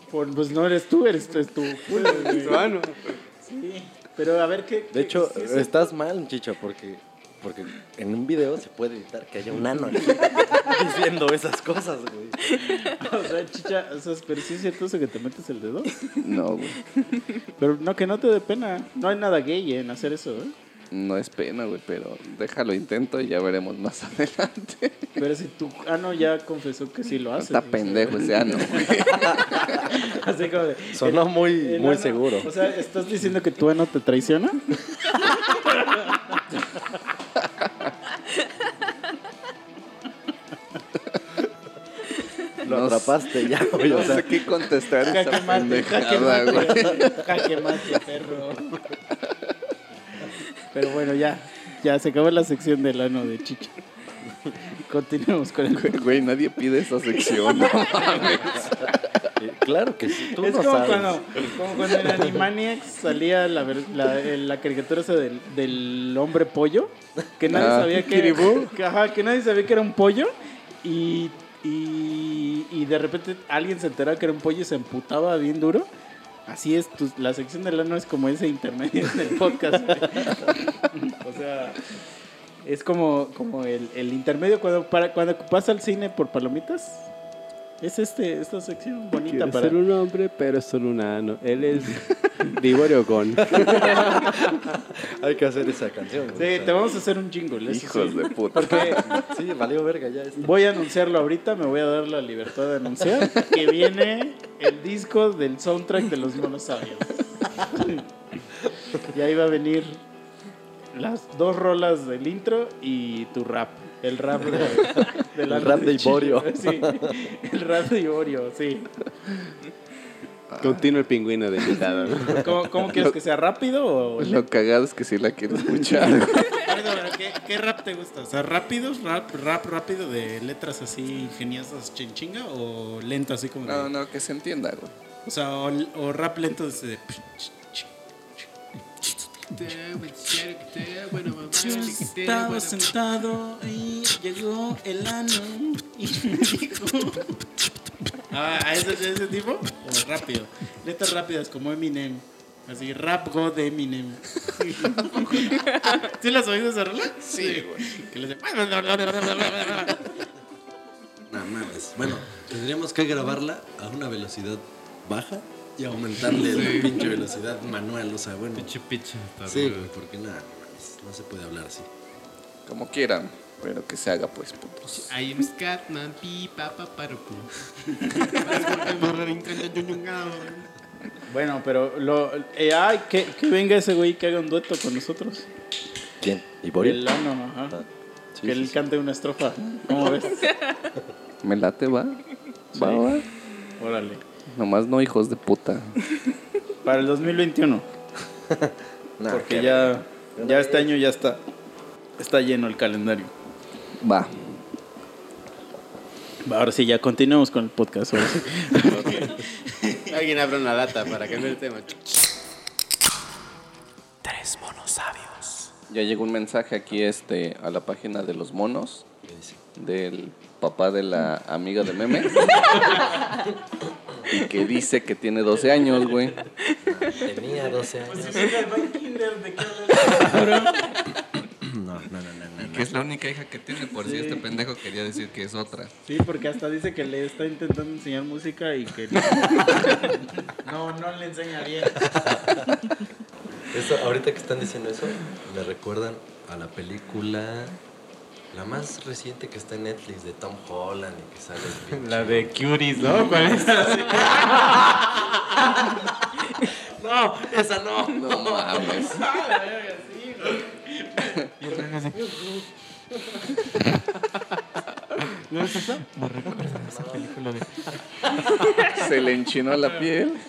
Por- 0.10 0.34
pues 0.34 0.52
no 0.52 0.66
eres 0.66 0.88
tú, 0.90 1.06
eres, 1.08 1.34
es 1.36 1.48
tu 1.54 1.62
güey. 1.90 2.46
Bueno, 2.48 2.82
Sí. 3.48 3.84
Pero 4.16 4.40
a 4.42 4.46
ver 4.46 4.66
qué. 4.66 4.88
De 4.94 5.02
hecho, 5.02 5.32
estás 5.58 5.94
mal, 5.94 6.28
chicha, 6.28 6.54
porque, 6.54 6.96
porque 7.42 7.66
en 7.98 8.14
un 8.14 8.28
video 8.28 8.58
se 8.58 8.70
puede 8.70 8.98
editar 8.98 9.26
que 9.26 9.40
haya 9.40 9.52
un 9.52 9.64
nano 9.64 9.90
diciendo 10.86 11.28
esas 11.34 11.62
cosas, 11.62 12.00
güey. 12.02 12.30
O 13.12 13.28
sea, 13.28 13.46
chicha, 13.46 13.90
o 13.96 14.00
sea, 14.00 14.16
pero 14.28 14.42
sí 14.42 14.56
es 14.56 14.62
cierto 14.62 14.86
eso 14.86 15.00
que 15.00 15.08
te 15.08 15.20
metes 15.20 15.50
el 15.50 15.62
dedo. 15.62 15.84
no, 16.16 16.58
güey. 16.58 16.70
Pero 17.60 17.78
no, 17.80 17.96
que 17.96 18.08
no 18.08 18.20
te 18.20 18.28
dé 18.28 18.42
pena. 18.42 18.86
No 18.96 19.10
hay 19.10 19.18
nada 19.18 19.40
gay 19.40 19.74
en 19.74 19.90
hacer 19.92 20.14
eso, 20.14 20.32
¿eh? 20.32 20.52
No 20.92 21.16
es 21.18 21.30
pena, 21.30 21.64
güey, 21.64 21.80
pero 21.88 22.18
déjalo 22.38 22.74
intento 22.74 23.22
y 23.22 23.28
ya 23.28 23.40
veremos 23.40 23.78
más 23.78 24.04
adelante. 24.04 24.92
Pero 25.14 25.34
si 25.36 25.46
tu 25.46 25.70
ano 25.88 26.12
ya 26.12 26.38
confesó 26.40 26.92
que 26.92 27.04
sí 27.06 27.18
lo 27.18 27.34
hace. 27.34 27.46
Está 27.46 27.62
pendejo 27.62 28.18
ese 28.18 28.36
ano, 28.36 28.58
güey. 28.70 28.86
Así 30.26 30.50
como 30.50 30.64
de, 30.64 30.76
Sonó 30.94 31.26
muy, 31.28 31.52
el 31.54 31.80
muy 31.80 31.92
ano- 31.94 32.02
seguro. 32.02 32.42
O 32.46 32.52
sea, 32.52 32.68
¿estás 32.76 33.08
diciendo 33.10 33.42
que 33.42 33.52
tu 33.52 33.70
ano 33.70 33.86
te 33.86 34.02
traiciona? 34.02 34.52
Lo 42.68 42.80
no 42.80 42.86
atrapaste 42.86 43.48
ya, 43.50 43.60
güey. 43.72 43.92
O 43.92 44.00
No 44.00 44.06
sea, 44.06 44.16
sé 44.18 44.24
qué 44.26 44.46
contestar 44.46 45.02
a 45.10 45.14
Jaque 45.14 45.30
esa 45.36 45.42
mate, 45.42 45.84
jaque 45.84 46.06
pendejada, 46.06 46.44
güey. 46.44 46.56
mate. 46.68 47.12
Jaque 47.26 47.58
mate, 47.58 48.00
perro. 48.06 48.54
Pero 50.74 50.90
bueno, 50.92 51.14
ya. 51.14 51.40
Ya 51.84 51.98
se 52.00 52.10
acabó 52.10 52.30
la 52.30 52.44
sección 52.44 52.84
del 52.84 53.02
ano 53.02 53.26
de 53.26 53.42
Chicha. 53.44 53.70
Continuemos 54.92 55.52
con 55.52 55.66
el 55.66 56.00
Güey, 56.00 56.22
nadie 56.22 56.50
pide 56.50 56.80
esa 56.80 57.00
sección. 57.00 57.58
no 57.58 57.66
mames. 57.94 58.40
eh, 59.42 59.52
claro 59.60 59.98
que 59.98 60.10
sí, 60.10 60.34
tú 60.36 60.46
es 60.46 60.54
no 60.54 60.60
como, 60.60 60.72
sabes. 60.72 60.90
cuando, 60.90 61.22
como 61.58 61.74
cuando 61.76 61.98
en 61.98 62.08
Animaniacs 62.08 62.86
salía 62.86 63.48
la, 63.48 63.64
ver- 63.64 63.84
la, 63.96 64.16
la 64.16 64.60
caricatura 64.60 65.02
esa 65.02 65.16
del, 65.16 65.40
del 65.56 66.16
hombre 66.20 66.46
pollo, 66.46 66.90
que 67.40 67.50
nadie 67.50 67.66
Ah, 67.68 67.80
sabía 67.82 68.04
que, 68.06 68.34
que, 68.76 68.84
ajá, 68.84 69.14
que 69.14 69.24
nadie 69.24 69.42
sabía 69.42 69.66
que 69.66 69.74
era 69.74 69.82
un 69.82 69.94
pollo 69.94 70.28
y, 70.84 71.30
y, 71.64 72.66
y 72.72 72.86
de 72.86 72.98
repente 73.00 73.36
alguien 73.48 73.80
se 73.80 73.88
enteraba 73.88 74.18
que 74.20 74.26
era 74.26 74.34
un 74.34 74.40
pollo 74.42 74.62
y 74.62 74.66
se 74.66 74.76
emputaba 74.76 75.36
bien 75.38 75.60
duro. 75.60 75.88
Así 76.52 76.76
es, 76.76 76.90
tu- 76.90 77.12
la 77.18 77.34
sección 77.34 77.64
del 77.64 77.80
ano 77.80 77.96
es 77.96 78.06
como 78.06 78.28
ese 78.30 78.48
intermedio 78.48 79.08
en 79.14 79.20
el 79.20 79.28
podcast. 79.38 79.84
o 81.26 81.34
sea, 81.38 81.72
es 82.66 82.84
como, 82.84 83.30
como 83.38 83.64
el, 83.66 83.90
el 83.96 84.12
intermedio 84.14 84.60
cuando, 84.60 84.90
para, 84.90 85.14
cuando 85.14 85.38
vas 85.50 85.70
al 85.70 85.82
cine 85.82 86.10
por 86.10 86.30
palomitas. 86.30 86.92
Es 87.82 87.98
este, 87.98 88.40
esta 88.40 88.62
sección 88.62 89.10
bonita 89.10 89.32
Quiere 89.38 89.52
para... 89.52 89.70
ser 89.70 89.76
un 89.76 89.92
hombre, 89.92 90.30
pero 90.30 90.60
es 90.60 90.66
solo 90.66 90.90
un 90.90 91.02
ano. 91.02 91.40
Él 91.44 91.64
es 91.64 91.84
Liborio 92.62 93.04
con. 93.06 93.36
Hay 95.24 95.36
que 95.36 95.46
hacer 95.46 95.68
esa 95.68 95.90
canción. 95.90 96.28
Sí, 96.30 96.34
o 96.36 96.38
sea, 96.38 96.66
te 96.66 96.72
vamos 96.72 96.94
a 96.94 96.98
hacer 97.00 97.18
un 97.18 97.32
jingle. 97.32 97.72
eso 97.72 97.86
Hijos 97.88 98.12
sí. 98.12 98.18
de 98.18 98.30
puta. 98.30 98.54
Porque 98.62 98.96
Sí, 99.38 99.52
valió 99.58 99.84
verga 99.84 100.10
ya 100.10 100.22
esto. 100.22 100.42
voy 100.46 100.64
a 100.66 100.72
anunciarlo 100.72 101.18
ahorita, 101.20 101.56
me 101.56 101.66
voy 101.66 101.80
a 101.80 101.86
dar 101.86 102.08
la 102.08 102.22
libertad 102.22 102.68
de 102.68 102.76
anunciar 102.76 103.30
que 103.52 103.66
viene 103.66 104.34
el 104.60 104.84
disco 104.84 105.32
del 105.32 105.60
soundtrack 105.60 106.04
de 106.06 106.18
los 106.18 106.36
monosaurios. 106.36 106.98
y 109.16 109.22
ahí 109.22 109.34
va 109.34 109.46
a 109.46 109.48
venir 109.48 109.84
las 111.00 111.36
dos 111.38 111.56
rolas 111.56 112.06
del 112.08 112.28
intro 112.28 112.70
y 112.82 113.26
tu 113.26 113.44
rap. 113.44 113.70
El 114.04 114.18
rap 114.18 114.44
de, 114.44 114.58
del 115.38 115.52
El 115.52 115.62
rap 115.62 115.80
de. 115.82 115.94
Iborio. 115.94 116.44
Sí, 116.56 116.82
el 117.52 117.62
rap 117.62 117.86
de 117.90 118.00
Iborio, 118.02 118.52
sí. 118.58 118.82
Continúa 120.62 121.00
el 121.00 121.06
pingüino 121.06 121.50
de 121.50 121.58
invitado. 121.58 122.08
¿no? 122.08 122.44
¿Cómo, 122.44 122.70
cómo 122.70 122.90
quieres 122.90 123.12
que 123.14 123.22
sea 123.22 123.38
rápido 123.38 123.86
o 123.86 124.22
Lo 124.22 124.46
cagado 124.46 124.84
es 124.84 124.94
que 124.94 125.04
sí 125.06 125.18
la 125.18 125.32
quiero 125.32 125.56
escuchar. 125.56 126.28
¿qué, 127.18 127.32
qué 127.48 127.58
rap 127.58 127.84
te 127.84 127.94
gusta? 127.94 128.22
O 128.22 128.26
sea, 128.26 128.42
¿rápido? 128.42 128.92
Rap, 129.04 129.32
rap 129.44 129.66
rápido 129.66 130.10
de 130.10 130.42
letras 130.42 130.82
así 130.82 131.02
ingeniosas 131.32 131.94
chinchinga 131.94 132.46
o 132.48 133.00
lento 133.02 133.34
así 133.34 133.48
como 133.48 133.66
de- 133.66 133.72
No, 133.72 133.88
no, 133.90 134.10
que 134.10 134.20
se 134.20 134.34
entienda, 134.34 134.72
güey. 134.72 134.92
O 135.26 135.32
sea, 135.32 135.52
o, 135.56 135.72
o 135.96 136.12
rap 136.14 136.38
lento 136.40 136.66
desde... 136.66 136.98
Yo 141.64 141.80
estaba 141.80 142.60
sentado 142.60 143.58
y 143.64 144.04
llegó 144.22 144.78
el 144.84 145.08
ano 145.08 145.42
y 145.98 146.08
me 146.24 146.38
dijo... 146.38 146.86
Ah, 148.32 148.60
¿a 148.66 148.74
ese, 148.74 148.96
de 148.96 149.12
ese 149.12 149.28
tipo? 149.28 149.52
O 149.52 149.60
rápido. 150.08 150.48
Letras 150.86 151.12
rápidas 151.12 151.50
como 151.50 151.74
Eminem. 151.74 152.18
Así, 152.68 152.94
rap 152.94 153.34
god 153.34 153.54
de 153.54 153.68
Eminem. 153.68 154.16
¿Sí 156.22 156.32
las 156.32 156.44
has 156.44 156.50
oído 156.50 156.70
esa 156.70 156.84
rola? 156.86 157.04
Sí, 157.20 157.62
güey. 157.62 157.84
Que 158.12 158.20
le 158.20 158.28
No 161.32 161.46
mames. 161.46 161.94
Bueno, 161.98 162.16
tendríamos 162.50 162.94
que 162.94 163.06
grabarla 163.06 163.62
a 163.80 163.88
una 163.90 164.08
velocidad 164.08 164.58
baja 165.10 165.40
y 165.78 165.86
aumentarle 165.86 166.54
la 166.54 166.82
pinche 166.82 167.08
velocidad 167.08 167.62
manual. 167.62 168.14
O 168.14 168.18
sea, 168.18 168.36
bueno. 168.36 168.56
Pinche 168.56 168.80
está 168.80 169.48
Sí, 169.48 169.70
güey, 169.70 169.88
porque 169.94 170.18
nada, 170.18 170.42
no 171.06 171.14
se 171.14 171.24
puede 171.24 171.44
hablar 171.44 171.66
así. 171.68 171.82
Como 172.68 172.90
quieran, 172.90 173.30
pero 173.62 173.86
que 173.86 173.98
se 173.98 174.12
haga, 174.12 174.28
pues, 174.28 174.54
putos. 174.54 175.10
I 175.12 175.34
am 175.34 175.44
Scatman, 175.44 176.14
pi, 176.22 176.50
papa, 176.56 176.86
parupu. 176.86 177.34
Bueno, 181.34 181.62
pero 181.64 181.98
lo, 182.00 182.32
eh, 182.56 182.74
ay, 182.74 183.02
que, 183.10 183.26
que 183.26 183.50
venga 183.50 183.76
ese 183.76 183.94
güey 183.94 184.18
que 184.18 184.28
haga 184.28 184.40
un 184.40 184.50
dueto 184.50 184.76
con 184.82 184.94
nosotros. 184.94 185.46
¿Quién? 186.22 186.44
¿Iborio? 186.62 186.94
El 186.94 187.08
ano, 187.08 187.32
ajá. 187.32 187.70
Ah, 187.72 187.84
sí, 188.34 188.42
que 188.42 188.54
sí, 188.54 188.60
él 188.60 188.68
sí. 188.68 188.74
cante 188.74 188.98
una 188.98 189.12
estrofa. 189.12 189.54
¿Cómo 189.88 190.12
ves? 190.12 190.24
Me 191.44 191.56
late, 191.56 191.88
va. 191.88 192.06
Va, 192.82 192.92
va. 192.92 193.20
Órale. 193.82 194.31
Nomás 194.58 194.88
no 194.88 195.02
hijos 195.02 195.30
de 195.30 195.36
puta. 195.36 195.82
Para 196.86 197.00
el 197.00 197.06
2021. 197.08 197.82
Nah, 199.20 199.34
porque 199.34 199.62
ya, 199.62 200.02
ya 200.48 200.60
este 200.60 200.80
año 200.80 200.96
ya 200.96 201.10
está, 201.10 201.38
está 202.20 202.42
lleno 202.42 202.66
el 202.66 202.76
calendario. 202.76 203.26
Va. 204.10 204.28
Ahora 206.50 206.72
sí, 206.72 206.88
ya 206.88 207.00
continuamos 207.00 207.52
con 207.52 207.66
el 207.66 207.70
podcast. 207.70 208.16
ahora 208.16 208.26
sí. 208.28 210.12
Alguien 210.16 210.40
abre 210.40 210.58
una 210.58 210.74
lata 210.74 211.06
para 211.06 211.28
cambiar 211.28 211.52
el 211.52 211.58
tema. 211.58 211.78
Tres 214.24 214.58
monos 214.60 214.90
sabios. 214.90 215.72
Ya 215.94 216.02
llegó 216.02 216.24
un 216.24 216.32
mensaje 216.32 216.76
aquí 216.76 217.04
este, 217.04 217.56
a 217.62 217.70
la 217.70 217.82
página 217.82 218.24
de 218.24 218.34
los 218.34 218.54
monos 218.54 219.06
¿Qué 219.22 219.36
dice? 219.36 219.56
del 219.76 220.32
papá 220.62 220.92
de 220.92 221.04
la 221.04 221.42
amiga 221.48 221.84
de 221.84 221.92
Meme. 221.92 222.22
y 224.32 224.46
que 224.46 224.66
dice 224.66 225.04
que 225.04 225.16
tiene 225.16 225.42
12 225.42 225.72
años, 225.72 226.08
güey. 226.08 226.34
Tenía 227.36 227.68
12 227.70 228.00
años. 228.00 228.18
No, 231.74 231.94
no, 231.94 232.00
no, 232.02 232.22
no, 232.22 232.68
no. 232.68 232.74
Que 232.74 232.82
es 232.84 232.92
la 232.92 233.00
única 233.02 233.30
hija 233.30 233.46
que 233.46 233.58
tiene, 233.58 233.88
por 233.88 234.04
si 234.06 234.12
Sí. 234.12 234.18
este 234.18 234.36
pendejo 234.36 234.76
quería 234.76 235.04
decir 235.06 235.30
que 235.30 235.44
es 235.44 235.56
otra. 235.56 235.88
Sí, 236.06 236.18
porque 236.26 236.50
hasta 236.50 236.70
dice 236.70 236.94
que 236.94 237.06
le 237.06 237.26
está 237.26 237.46
intentando 237.46 237.90
enseñar 237.94 238.24
música 238.24 238.76
y 238.76 238.84
que 238.86 239.08
no, 240.72 240.92
no 241.00 241.16
le 241.18 241.26
enseña 241.28 241.62
bien. 241.62 241.84
Eso, 243.76 243.98
ahorita 244.04 244.32
que 244.34 244.38
están 244.38 244.60
diciendo 244.60 244.90
eso, 244.90 245.06
me 245.56 245.64
recuerdan 245.64 246.14
a 246.50 246.58
la 246.58 246.68
película, 246.68 247.66
la 248.56 248.66
más 248.66 249.06
reciente 249.06 249.48
que 249.48 249.58
está 249.58 249.76
en 249.76 249.84
Netflix 249.84 250.24
de 250.24 250.34
Tom 250.34 250.56
Holland 250.70 251.16
y 251.18 251.36
que 251.36 251.42
sale 251.42 251.62
el 251.92 252.10
La 252.14 252.24
de 252.24 252.50
Cuties, 252.50 252.98
¿no? 252.98 253.28
¿Cuál 253.28 253.48
es? 253.48 253.66
No, 257.04 257.34
esa 257.52 257.80
no. 257.80 258.08
No 258.08 258.44
mames. 258.44 259.10
¿No 265.52 265.62
es 265.62 265.76
esa? 265.76 266.00
Me 266.16 266.30
recuerda 266.30 266.64
a 266.64 266.88
esa 266.88 267.04
película 267.12 267.52
de... 267.52 267.60
Se 269.08 269.20
le 269.20 269.34
enchinó 269.34 269.76
la 269.76 270.00
piel. 270.00 270.40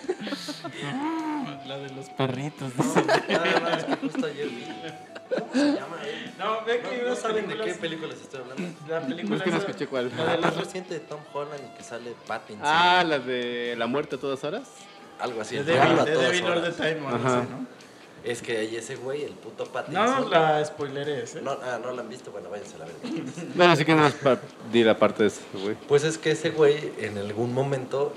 La 1.65 1.77
de 1.77 1.89
los 1.89 2.09
perritos, 2.11 2.71
dice. 2.77 3.03
Nada 3.29 3.59
más 3.59 3.83
que 3.83 3.97
justo 3.97 4.25
ayer 4.25 4.47
vi. 4.47 4.63
Se 5.53 5.59
llama 5.73 5.97
No, 6.37 6.65
ve 6.65 6.81
que 6.81 7.01
No, 7.03 7.09
no 7.09 7.15
saben 7.15 7.47
de 7.47 7.57
qué 7.57 7.73
películas- 7.75 8.17
estoy 8.21 8.41
hablando. 8.41 8.63
La 8.87 9.01
película 9.01 9.37
Es 9.37 9.43
que 9.43 9.49
no 9.51 9.57
esa- 9.57 9.65
escuché 9.67 9.87
cuál. 9.87 10.11
La 10.17 10.31
de 10.33 10.37
la 10.39 10.49
reciente 10.51 10.93
de 10.95 10.99
Tom 11.01 11.19
Holland 11.33 11.61
y 11.73 11.77
que 11.77 11.83
sale 11.83 12.13
Pattinson. 12.27 12.65
Ah, 12.67 13.03
la 13.07 13.19
de 13.19 13.75
La 13.77 13.87
muerte 13.87 14.15
a 14.15 14.19
todas 14.19 14.43
horas. 14.43 14.67
Algo 15.19 15.41
así. 15.41 15.55
de 15.57 15.63
Devil, 15.63 15.99
All 16.45 16.61
the. 16.63 16.71
Time 16.71 17.01
o 17.05 17.09
algo 17.09 17.27
así, 17.27 17.47
¿no? 17.49 17.65
Es 18.23 18.41
que 18.41 18.57
ahí 18.57 18.75
ese 18.75 18.95
güey, 18.95 19.23
el 19.23 19.33
puto 19.33 19.65
Pattinson. 19.65 20.05
No 20.23 20.29
la 20.29 20.63
spoileres, 20.65 21.35
¿eh? 21.35 21.41
No, 21.41 21.51
ah, 21.51 21.77
no 21.81 21.91
la 21.91 22.01
han 22.01 22.09
visto, 22.09 22.31
bueno, 22.31 22.49
váyanse 22.49 22.75
a 22.75 22.79
la 22.79 22.85
verga. 22.85 22.99
Bueno, 23.55 23.73
así 23.73 23.83
que 23.85 23.93
nada 23.93 24.09
más 24.09 24.13
para 24.15 24.39
di 24.71 24.83
la 24.83 24.97
parte 24.97 25.23
de 25.23 25.27
eso, 25.29 25.41
güey. 25.61 25.75
Pues 25.87 26.03
es 26.03 26.17
que 26.17 26.31
ese 26.31 26.49
güey, 26.51 26.93
en 26.99 27.17
algún 27.17 27.53
momento, 27.53 28.13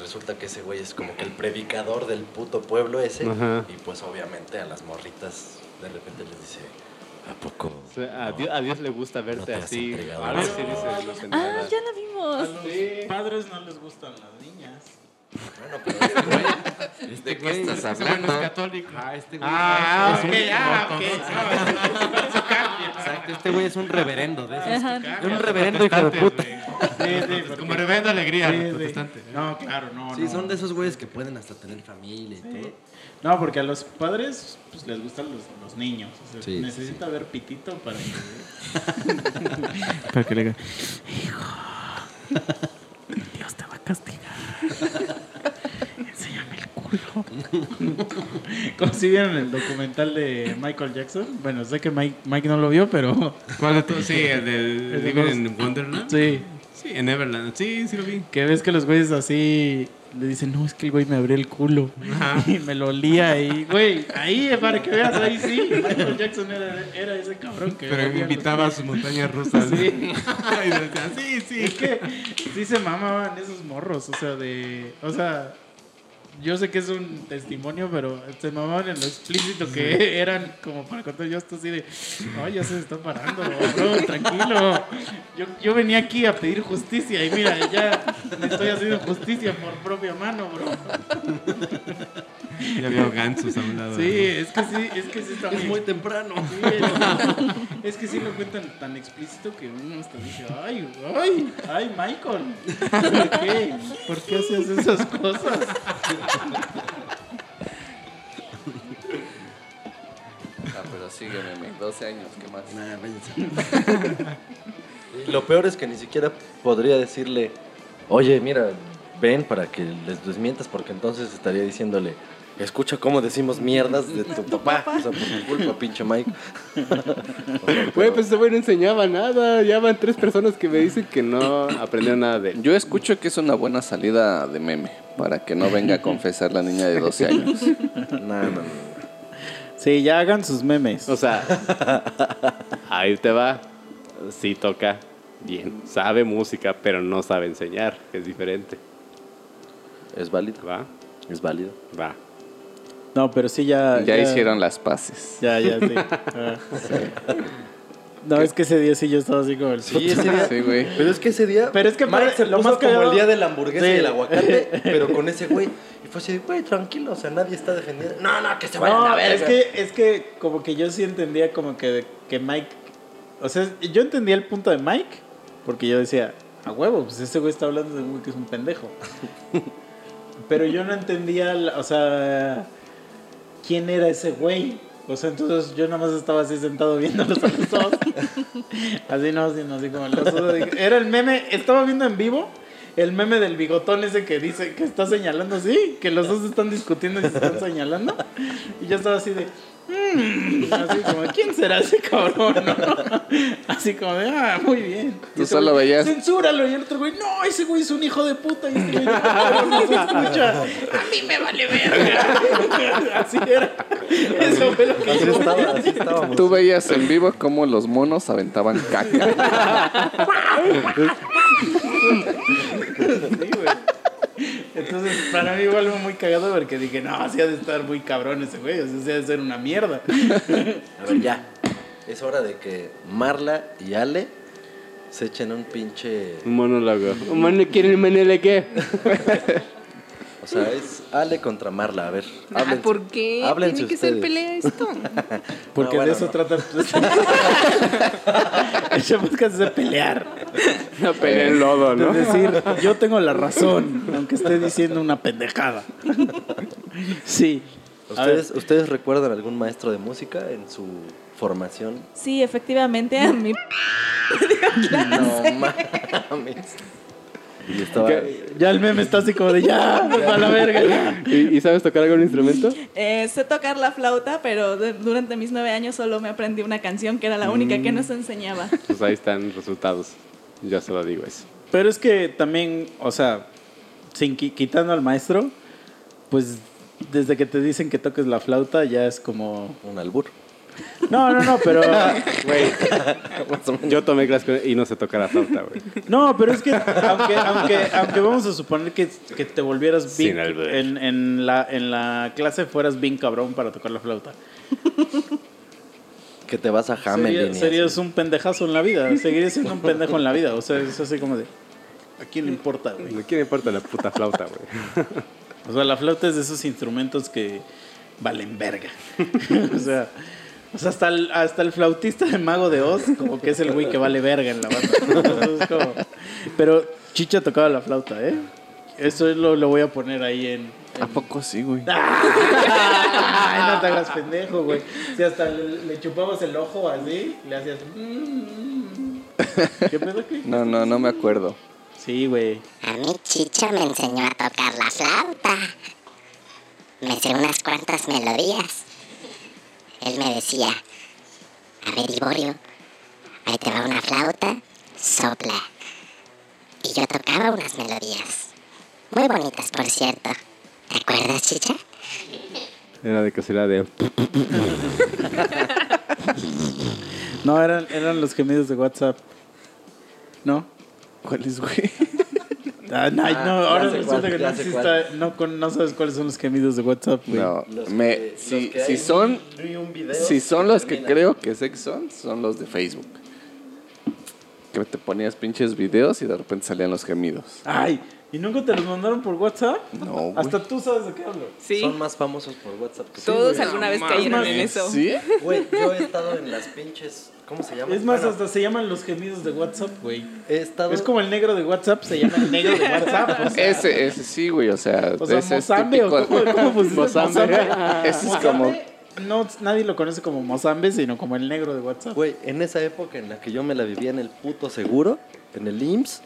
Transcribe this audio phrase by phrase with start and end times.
[0.00, 3.28] resulta que ese güey es como que el predicador del puto pueblo ese.
[3.28, 3.64] Ajá.
[3.68, 6.60] Y pues obviamente a las morritas de repente les dice,
[7.30, 7.68] ¿a poco?
[7.90, 9.92] O sea, a, Dios, a Dios le gusta verte No así.
[9.92, 10.24] entregado.
[10.24, 11.68] Algo así dice, no Ah, nada.
[11.68, 12.48] ya la A vimos.
[12.48, 14.82] los padres no les gustan las niñas.
[15.58, 18.40] Bueno, pero este güey, este güey, estás güey no es hablando?
[18.40, 18.88] católico.
[18.96, 21.02] ah, este güey, Ah, es un ok, ah, ok.
[22.96, 24.68] Exacto, este güey es un reverendo de esos.
[24.84, 25.00] Ajá.
[25.22, 26.42] Un reverendo hijo de puta.
[26.44, 26.50] Sí,
[26.98, 28.56] sí, porque- Como reverendo alegría, Sí,
[28.94, 28.94] sí.
[29.32, 30.14] No, claro, no.
[30.14, 30.30] Sí, no.
[30.30, 32.72] son de esos güeyes que pueden hasta tener familia y todo.
[33.24, 36.10] No, porque a los padres pues, les gustan los, los niños.
[36.28, 38.04] O sea, Sí, necesita ver pitito para que.
[40.12, 40.56] Para que le diga.
[43.34, 44.20] Dios te va a castigar.
[45.96, 47.24] Enséñame el culo.
[48.78, 51.26] ¿Cómo si vieron el documental de Michael Jackson?
[51.42, 54.04] Bueno, sé que Mike, Mike no lo vio, pero ¿Cuál de todos?
[54.04, 56.10] Sí, el del El de in Wonderland.
[56.10, 56.42] sí.
[56.74, 57.54] Sí, en Neverland.
[57.54, 58.22] Sí, sí lo vi.
[58.30, 59.88] Que ves que los güeyes así
[60.18, 61.90] le dicen, no, es que el güey me abrió el culo.
[62.12, 62.42] Ajá.
[62.50, 63.66] Y me lo olía ahí.
[63.70, 65.70] Güey, ahí, para que veas, ahí sí.
[65.70, 67.88] Michael Jackson era, era ese cabrón que.
[67.88, 69.64] Pero invitaba a sus montañas rusas.
[69.74, 69.86] Sí.
[69.86, 71.60] y decía, sí, sí.
[71.64, 72.00] Es que
[72.54, 74.92] sí se mamaban esos morros, o sea, de.
[75.02, 75.54] O sea,
[76.42, 80.84] yo sé que es un testimonio, pero se mamaban en lo explícito que eran, como
[80.84, 81.84] para contar yo esto así de.
[82.36, 84.84] No, ya se está parando, bro, tranquilo.
[85.36, 88.04] Yo, yo venía aquí a pedir justicia y mira, ya,
[88.38, 90.64] me estoy haciendo justicia por propia mano, bro.
[92.80, 93.96] Ya veo gansos a un lado.
[93.96, 96.34] Sí, es que sí, es que sí está Es muy temprano.
[96.36, 96.60] Sí,
[97.82, 101.94] es, es que sí lo cuentan tan explícito que uno hasta dice, ay, ay, ay,
[101.96, 102.54] Michael,
[102.90, 103.74] ¿por qué?
[104.06, 105.58] ¿Por qué haces esas cosas?
[110.76, 112.64] Ah, pero sígueme, men, 12 años, ¿qué más?
[112.74, 112.96] Nah,
[115.28, 116.32] lo peor es que ni siquiera
[116.62, 117.52] podría decirle,
[118.08, 118.70] oye, mira,
[119.20, 122.14] ven para que les desmientas, porque entonces estaría diciéndole,
[122.58, 124.84] escucha cómo decimos mierdas de tu papá.
[124.86, 126.30] O sea, por tu culpa, pinche Mike.
[126.74, 129.62] Güey, pero- pues ese güey no enseñaba nada.
[129.62, 132.62] Ya van tres personas que me dicen que no aprendieron nada de él.
[132.62, 136.52] Yo escucho que es una buena salida de meme para que no venga a confesar
[136.52, 137.60] la niña de 12 años.
[138.10, 138.60] No, no, no.
[139.76, 141.08] Sí, ya hagan sus memes.
[141.10, 141.42] O sea,
[142.88, 143.60] ahí te va.
[144.30, 144.96] Sí toca
[145.44, 145.82] bien.
[145.86, 147.98] Sabe música, pero no sabe enseñar.
[148.10, 148.78] que Es diferente.
[150.16, 150.64] Es válido.
[150.66, 150.86] ¿Va?
[151.28, 151.70] Es válido.
[152.00, 152.14] Va.
[153.14, 154.00] No, pero sí ya...
[154.04, 155.38] Ya hicieron las paces.
[155.40, 155.94] Ya, ya, sí.
[156.34, 156.56] Ah.
[158.26, 159.82] No, es que ese día sí yo estaba así como el...
[159.82, 160.46] Sí, ese día.
[160.48, 160.86] Sí, güey.
[160.96, 161.68] Pero es que ese día.
[161.72, 163.92] Pero es que Mike se lo puso más como el día de la hamburguesa Sí.
[163.92, 165.66] y el aguacate, pero con ese güey.
[166.02, 168.16] Y fue así, de, güey, tranquilo, o sea, nadie está defendiendo.
[168.22, 169.32] No, no, que se vayan No, a ver.
[169.32, 172.68] es que, es que como que yo sí entendía como que, que Mike...
[173.42, 175.18] O sea, yo entendía el punto de Mike,
[175.66, 176.32] porque yo decía,
[176.64, 178.88] a huevo, pues este güey está hablando de un güey que es un pendejo.
[180.48, 182.66] Pero yo no entendía, la- o sea,
[183.66, 184.78] quién era ese güey.
[185.06, 187.92] O sea, entonces yo nada más estaba así sentado viéndolos a los dos.
[189.08, 190.54] así no, así no, así como los dos.
[190.76, 192.48] Era el meme, estaba viendo en vivo
[192.96, 196.70] el meme del bigotón ese que dice, que está señalando así, que los dos están
[196.70, 198.16] discutiendo y se están señalando.
[198.80, 199.46] Y yo estaba así de,
[199.88, 202.54] "Mm", así como, ¿quién será ese cabrón?
[202.64, 203.22] no?
[203.68, 205.20] Así como de, ah, muy bien.
[205.36, 206.66] Tú solo güey, veías- Censúralo.
[206.68, 208.70] Y el otro güey, no, ese güey es un hijo de puta.
[208.70, 210.50] Y este güey, no, pero no se escucha.
[210.62, 210.64] A
[211.10, 213.20] mí me vale verga.
[213.20, 213.72] Así era.
[214.40, 216.36] Eso fue lo que Así yo estaba, así estábamos.
[216.36, 220.10] Tú veías en vivo cómo los monos aventaban caca.
[222.24, 223.68] Sí, güey.
[224.74, 228.00] Entonces, para mí igual fue muy cagado porque dije, no, así ha de estar muy
[228.00, 230.02] cabrón ese güey, o sea, ha de ser una mierda.
[231.00, 231.44] A ver, ya.
[232.08, 234.28] Es hora de que Marla y Ale
[235.10, 236.34] se echen un pinche.
[236.44, 237.14] Un monólogo.
[237.30, 238.64] ¿Un mono quiere el monólogo qué?
[240.44, 242.08] O sea, es Ale contra Marla.
[242.08, 242.24] A ver.
[242.54, 242.82] Ah, háblense.
[242.82, 244.34] ¿Por qué Háblense tiene que ser ustedes.
[244.34, 244.88] pelea esto?
[245.74, 246.30] Porque No, bueno, de eso no.
[246.30, 246.56] trata.
[249.20, 250.26] Podcast es de pelear.
[251.00, 252.10] Una pelea en lodo, ¿no?
[252.14, 255.82] Es decir, yo tengo la razón, aunque esté diciendo una pendejada.
[257.24, 257.62] Sí.
[258.10, 260.86] ¿Ustedes, ¿Ustedes recuerdan algún maestro de música en su
[261.38, 262.00] formación?
[262.12, 263.52] Sí, efectivamente, a mí.
[264.90, 265.60] No
[266.30, 266.56] mames.
[267.68, 268.10] Y estaba.
[268.58, 269.96] Ya el meme está así como de ya,
[270.34, 270.82] a la verga.
[270.84, 271.22] ya.
[271.26, 272.68] ¿Y, y sabes tocar algún instrumento?
[272.94, 276.80] Eh, sé tocar la flauta, pero de- durante mis nueve años solo me aprendí una
[276.80, 278.68] canción que era la única que nos enseñaba.
[278.86, 280.12] Pues ahí están resultados.
[280.62, 281.44] Ya se lo digo eso.
[281.72, 283.46] Pero es que también, o sea,
[284.12, 285.50] sin qui- quitando al maestro,
[286.30, 286.58] pues
[287.12, 289.74] desde que te dicen que toques la flauta ya es como...
[289.82, 290.26] Un albur.
[291.10, 291.82] No, no, no, pero...
[292.44, 292.70] Güey,
[293.88, 295.80] yo tomé con él y no sé tocar la flauta, güey.
[296.08, 300.38] No, pero es que aunque, aunque, aunque vamos a suponer que, que te volvieras bien
[300.38, 304.32] en, en, la, en la clase fueras bien cabrón para tocar la flauta.
[306.46, 307.54] Que te vas a Hamelin.
[307.54, 309.16] Sería- serías un pendejazo en la vida.
[309.16, 310.54] Seguirías siendo un pendejo en la vida.
[310.54, 311.44] O sea, es así como de...
[312.20, 313.18] ¿A quién le importa, güey?
[313.18, 315.06] ¿A quién le importa la puta flauta, güey?
[315.66, 317.62] O sea, la flauta es de esos instrumentos que
[318.20, 318.90] valen verga.
[319.74, 320.08] o sea,
[320.74, 323.72] o sea hasta, el, hasta el flautista de Mago de Oz, como que es el
[323.72, 325.66] güey que vale verga en la banda.
[325.68, 325.94] Como-
[326.56, 328.34] Pero Chicha tocaba la flauta, ¿eh?
[328.98, 330.70] Eso lo, lo voy a poner ahí en...
[331.00, 331.82] ¿A poco sí, güey?
[331.88, 334.80] Ay, no te hagas pendejo, güey.
[335.16, 337.78] Si hasta le, le chupabas el ojo así, le hacías...
[337.94, 339.18] mm,
[339.90, 340.24] ¿Qué pedo?
[340.28, 340.42] ¿Qué?
[340.44, 341.56] No, no, no me acuerdo.
[341.98, 342.60] Sí, güey.
[342.82, 345.56] A mí Chicha me enseñó a tocar la flauta.
[347.00, 348.84] Me sé unas cuantas melodías.
[350.04, 350.68] Él me decía,
[351.86, 352.54] a ver Iborio,
[353.46, 354.60] ahí te va una flauta,
[355.00, 355.54] sopla.
[356.82, 358.48] Y yo tocaba unas melodías.
[359.10, 360.30] Muy bonitas, por cierto.
[360.90, 361.74] ¿Te acuerdas, Chicha?
[363.02, 363.86] Era de casualidad de...
[367.44, 369.18] No, eran, eran los gemidos de WhatsApp.
[370.44, 370.66] ¿No?
[371.22, 371.90] ¿Cuáles, güey?
[372.96, 376.26] Ah, no, Ah, no, ahora resulta que no, exista- no, con- no sabes cuáles son
[376.26, 377.40] los gemidos de WhatsApp, güey.
[377.40, 379.38] No, Los me, que- si, los si hay son,
[379.92, 383.06] video si son los que creo que sé que son, son los de Facebook.
[384.72, 387.60] Que te ponías pinches videos y de repente salían los gemidos.
[387.64, 388.00] Ay,
[388.32, 389.76] ¿Y nunca te los mandaron por WhatsApp?
[389.92, 390.32] No.
[390.34, 391.46] Hasta tú sabes de qué hablo.
[391.60, 394.90] Sí, Son más famosos por WhatsApp que todos alguna vez cayeron en eso.
[394.90, 395.14] ¿Sí?
[395.40, 397.30] Güey, yo he estado en las pinches.
[397.48, 397.94] ¿Cómo se llama?
[397.94, 400.24] Es más, Bueno, hasta se llaman los gemidos de WhatsApp, güey.
[400.48, 400.92] estado.
[400.92, 403.40] Es como el negro de WhatsApp, se llama el negro de WhatsApp.
[403.46, 406.26] O sea, Ese, ese sí, güey, o sea, o sea ese es Mozambe, ¿o típico-
[406.44, 407.46] cómo, cómo pusiste Mozambe.
[407.46, 408.08] Mozambe?
[408.08, 408.74] Ese es como...
[409.28, 412.14] No, nadie lo conoce como Mozambe, sino como el negro de WhatsApp.
[412.14, 415.18] Güey, en esa época en la que yo me la vivía en el puto seguro,
[415.54, 416.22] en el IMSS,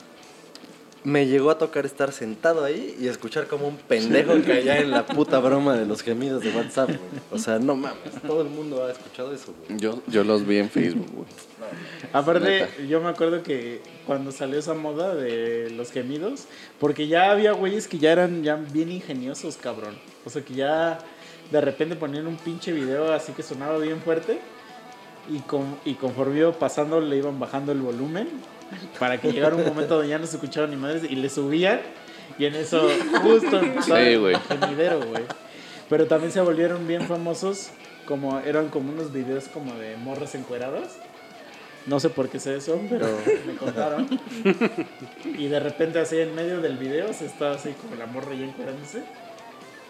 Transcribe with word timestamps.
me 1.05 1.27
llegó 1.27 1.51
a 1.51 1.59
tocar 1.59 1.87
estar 1.87 2.13
sentado 2.13 2.65
ahí 2.65 2.97
y 3.01 3.09
escuchar 3.09 3.47
como 3.47 3.69
un 3.69 3.77
pendejo 3.77 4.35
caía 4.45 4.79
en 4.79 4.91
la 4.91 5.07
puta 5.07 5.39
broma 5.39 5.77
de 5.77 5.87
los 5.87 6.03
gemidos 6.03 6.43
de 6.43 6.51
WhatsApp, 6.51 6.89
güey. 6.89 7.23
O 7.31 7.39
sea, 7.39 7.59
no 7.59 7.77
mames, 7.77 8.21
todo 8.27 8.43
el 8.43 8.49
mundo 8.49 8.85
ha 8.85 8.93
escuchado 8.93 9.33
eso, 9.33 9.55
güey. 9.67 9.79
Yo, 9.79 10.03
yo 10.07 10.25
los 10.25 10.47
vi 10.47 10.59
en 10.59 10.69
Facebook, 10.69 11.09
güey. 11.13 11.29
Aparte, 12.13 12.61
Neta. 12.61 12.83
yo 12.89 13.01
me 13.01 13.09
acuerdo 13.09 13.43
que 13.43 13.81
cuando 14.07 14.33
salió 14.33 14.59
esa 14.59 14.75
moda 14.75 15.15
de 15.15 15.71
los 15.71 15.93
gemidos, 15.93 16.45
porque 16.81 17.07
ya 17.07 17.31
había 17.31 17.53
güeyes 17.53 17.89
que 17.89 17.99
ya 17.99 18.13
eran 18.13 18.43
ya 18.43 18.57
bien 18.57 18.91
ingeniosos, 18.91 19.57
cabrón. 19.57 19.97
O 20.25 20.31
sea, 20.31 20.43
que 20.43 20.55
ya 20.55 20.99
de 21.51 21.61
repente 21.61 21.97
ponían 21.97 22.27
un 22.27 22.37
pinche 22.37 22.73
video 22.73 23.13
así 23.13 23.33
que 23.33 23.43
sonaba 23.43 23.79
bien 23.79 24.01
fuerte 24.03 24.39
y, 25.31 25.39
con, 25.41 25.79
y 25.85 25.95
conforme 25.95 26.41
iba 26.41 26.53
pasando 26.53 27.01
le 27.01 27.17
iban 27.17 27.39
bajando 27.39 27.73
el 27.73 27.81
volumen 27.81 28.29
para 28.99 29.21
que 29.21 29.33
llegara 29.33 29.55
un 29.57 29.65
momento 29.65 29.95
donde 29.97 30.09
ya 30.11 30.19
no 30.19 30.27
se 30.27 30.37
escuchaba 30.37 30.67
ni 30.67 30.77
madres 30.77 31.05
y 31.09 31.17
le 31.17 31.29
subían 31.29 31.81
y 32.39 32.45
en 32.45 32.55
eso 32.55 32.89
justo 33.23 33.61
Sí, 33.83 34.17
güey. 34.17 34.17
güey. 34.17 35.25
Pero 35.89 36.07
también 36.07 36.33
se 36.33 36.41
volvieron 36.41 36.87
bien 36.87 37.03
famosos 37.07 37.71
como 38.07 38.39
eran 38.41 38.69
como 38.69 38.93
unos 38.93 39.13
videos 39.13 39.49
como 39.49 39.75
de 39.75 39.97
morras 39.97 40.35
encueradas. 40.35 40.99
No 41.87 42.01
sé 42.01 42.11
por 42.11 42.29
qué 42.29 42.39
sé 42.39 42.57
eso, 42.57 42.79
pero 42.91 43.07
me 43.47 43.55
contaron. 43.55 44.07
Y 45.25 45.47
de 45.49 45.61
repente 45.61 45.99
así 45.99 46.19
en 46.19 46.35
medio 46.35 46.61
del 46.61 46.77
video 46.77 47.13
se 47.15 47.25
está 47.25 47.53
así 47.53 47.71
como 47.81 47.95
la 47.97 48.07
morra 48.07 48.35
ya 48.35 48.45
encuerándose. 48.45 49.03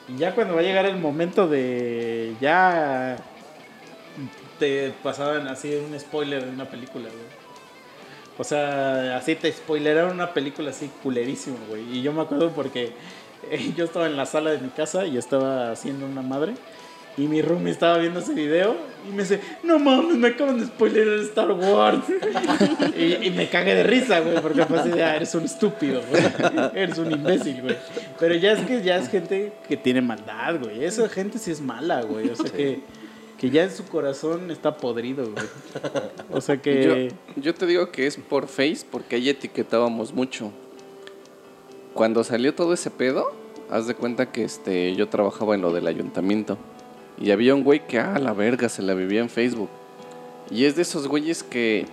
Y 0.08 0.16
ya 0.16 0.34
cuando 0.34 0.54
va 0.54 0.60
a 0.60 0.62
llegar 0.62 0.86
el 0.86 0.96
momento 0.96 1.48
de 1.48 2.34
ya 2.40 3.16
te 4.58 4.92
pasaban 5.02 5.48
así 5.48 5.74
un 5.74 5.98
spoiler 5.98 6.44
de 6.44 6.50
una 6.50 6.66
película, 6.66 7.08
güey. 7.08 7.37
O 8.38 8.44
sea, 8.44 9.16
así 9.16 9.34
te 9.34 9.52
spoileraron 9.52 10.12
una 10.12 10.32
película 10.32 10.70
así 10.70 10.88
culerísimo, 11.02 11.58
güey. 11.68 11.98
Y 11.98 12.02
yo 12.02 12.12
me 12.12 12.22
acuerdo 12.22 12.50
porque 12.50 12.92
eh, 13.50 13.72
yo 13.76 13.84
estaba 13.84 14.06
en 14.06 14.16
la 14.16 14.26
sala 14.26 14.52
de 14.52 14.58
mi 14.58 14.68
casa 14.68 15.06
y 15.06 15.18
estaba 15.18 15.72
haciendo 15.72 16.06
una 16.06 16.22
madre. 16.22 16.54
Y 17.16 17.26
mi 17.26 17.42
roomie 17.42 17.72
estaba 17.72 17.98
viendo 17.98 18.20
ese 18.20 18.32
video 18.32 18.76
y 19.08 19.12
me 19.12 19.24
dice, 19.24 19.40
no 19.64 19.80
mames, 19.80 20.16
me 20.16 20.28
acaban 20.28 20.60
de 20.60 20.66
spoilerar 20.66 21.18
Star 21.18 21.50
Wars. 21.50 22.04
y, 22.96 23.26
y 23.26 23.30
me 23.32 23.48
cagué 23.48 23.74
de 23.74 23.82
risa, 23.82 24.20
güey, 24.20 24.40
porque 24.40 24.64
fue 24.64 24.78
así 24.78 24.90
de, 24.90 25.02
ah, 25.02 25.16
eres 25.16 25.34
un 25.34 25.44
estúpido, 25.44 26.00
güey. 26.08 26.22
Eres 26.76 26.96
un 26.96 27.10
imbécil, 27.10 27.60
güey. 27.62 27.76
Pero 28.20 28.36
ya 28.36 28.52
es 28.52 28.64
que 28.64 28.82
ya 28.82 28.98
es 28.98 29.08
gente 29.08 29.52
que 29.68 29.76
tiene 29.76 30.00
maldad, 30.00 30.60
güey. 30.60 30.84
Esa 30.84 31.08
gente 31.08 31.38
sí 31.38 31.50
es 31.50 31.60
mala, 31.60 32.02
güey. 32.02 32.30
O 32.30 32.36
sea 32.36 32.52
que, 32.52 32.82
que 33.38 33.50
ya 33.50 33.62
en 33.62 33.70
su 33.70 33.84
corazón 33.84 34.50
está 34.50 34.76
podrido, 34.76 35.30
güey. 35.30 35.46
O 36.30 36.40
sea 36.40 36.60
que... 36.60 37.12
Yo, 37.36 37.42
yo 37.42 37.54
te 37.54 37.66
digo 37.66 37.90
que 37.90 38.06
es 38.06 38.16
por 38.16 38.48
Face 38.48 38.84
porque 38.90 39.16
ahí 39.16 39.28
etiquetábamos 39.28 40.12
mucho. 40.12 40.52
Cuando 41.94 42.22
salió 42.24 42.54
todo 42.54 42.74
ese 42.74 42.90
pedo, 42.90 43.32
haz 43.70 43.86
de 43.86 43.94
cuenta 43.94 44.30
que 44.32 44.44
este, 44.44 44.94
yo 44.94 45.08
trabajaba 45.08 45.54
en 45.54 45.62
lo 45.62 45.72
del 45.72 45.86
ayuntamiento. 45.86 46.58
Y 47.20 47.30
había 47.30 47.54
un 47.54 47.64
güey 47.64 47.86
que, 47.86 47.98
ah, 47.98 48.18
la 48.18 48.32
verga, 48.32 48.68
se 48.68 48.82
la 48.82 48.94
vivía 48.94 49.20
en 49.20 49.30
Facebook. 49.30 49.70
Y 50.50 50.64
es 50.64 50.76
de 50.76 50.82
esos 50.82 51.08
güeyes 51.08 51.42
que 51.42 51.86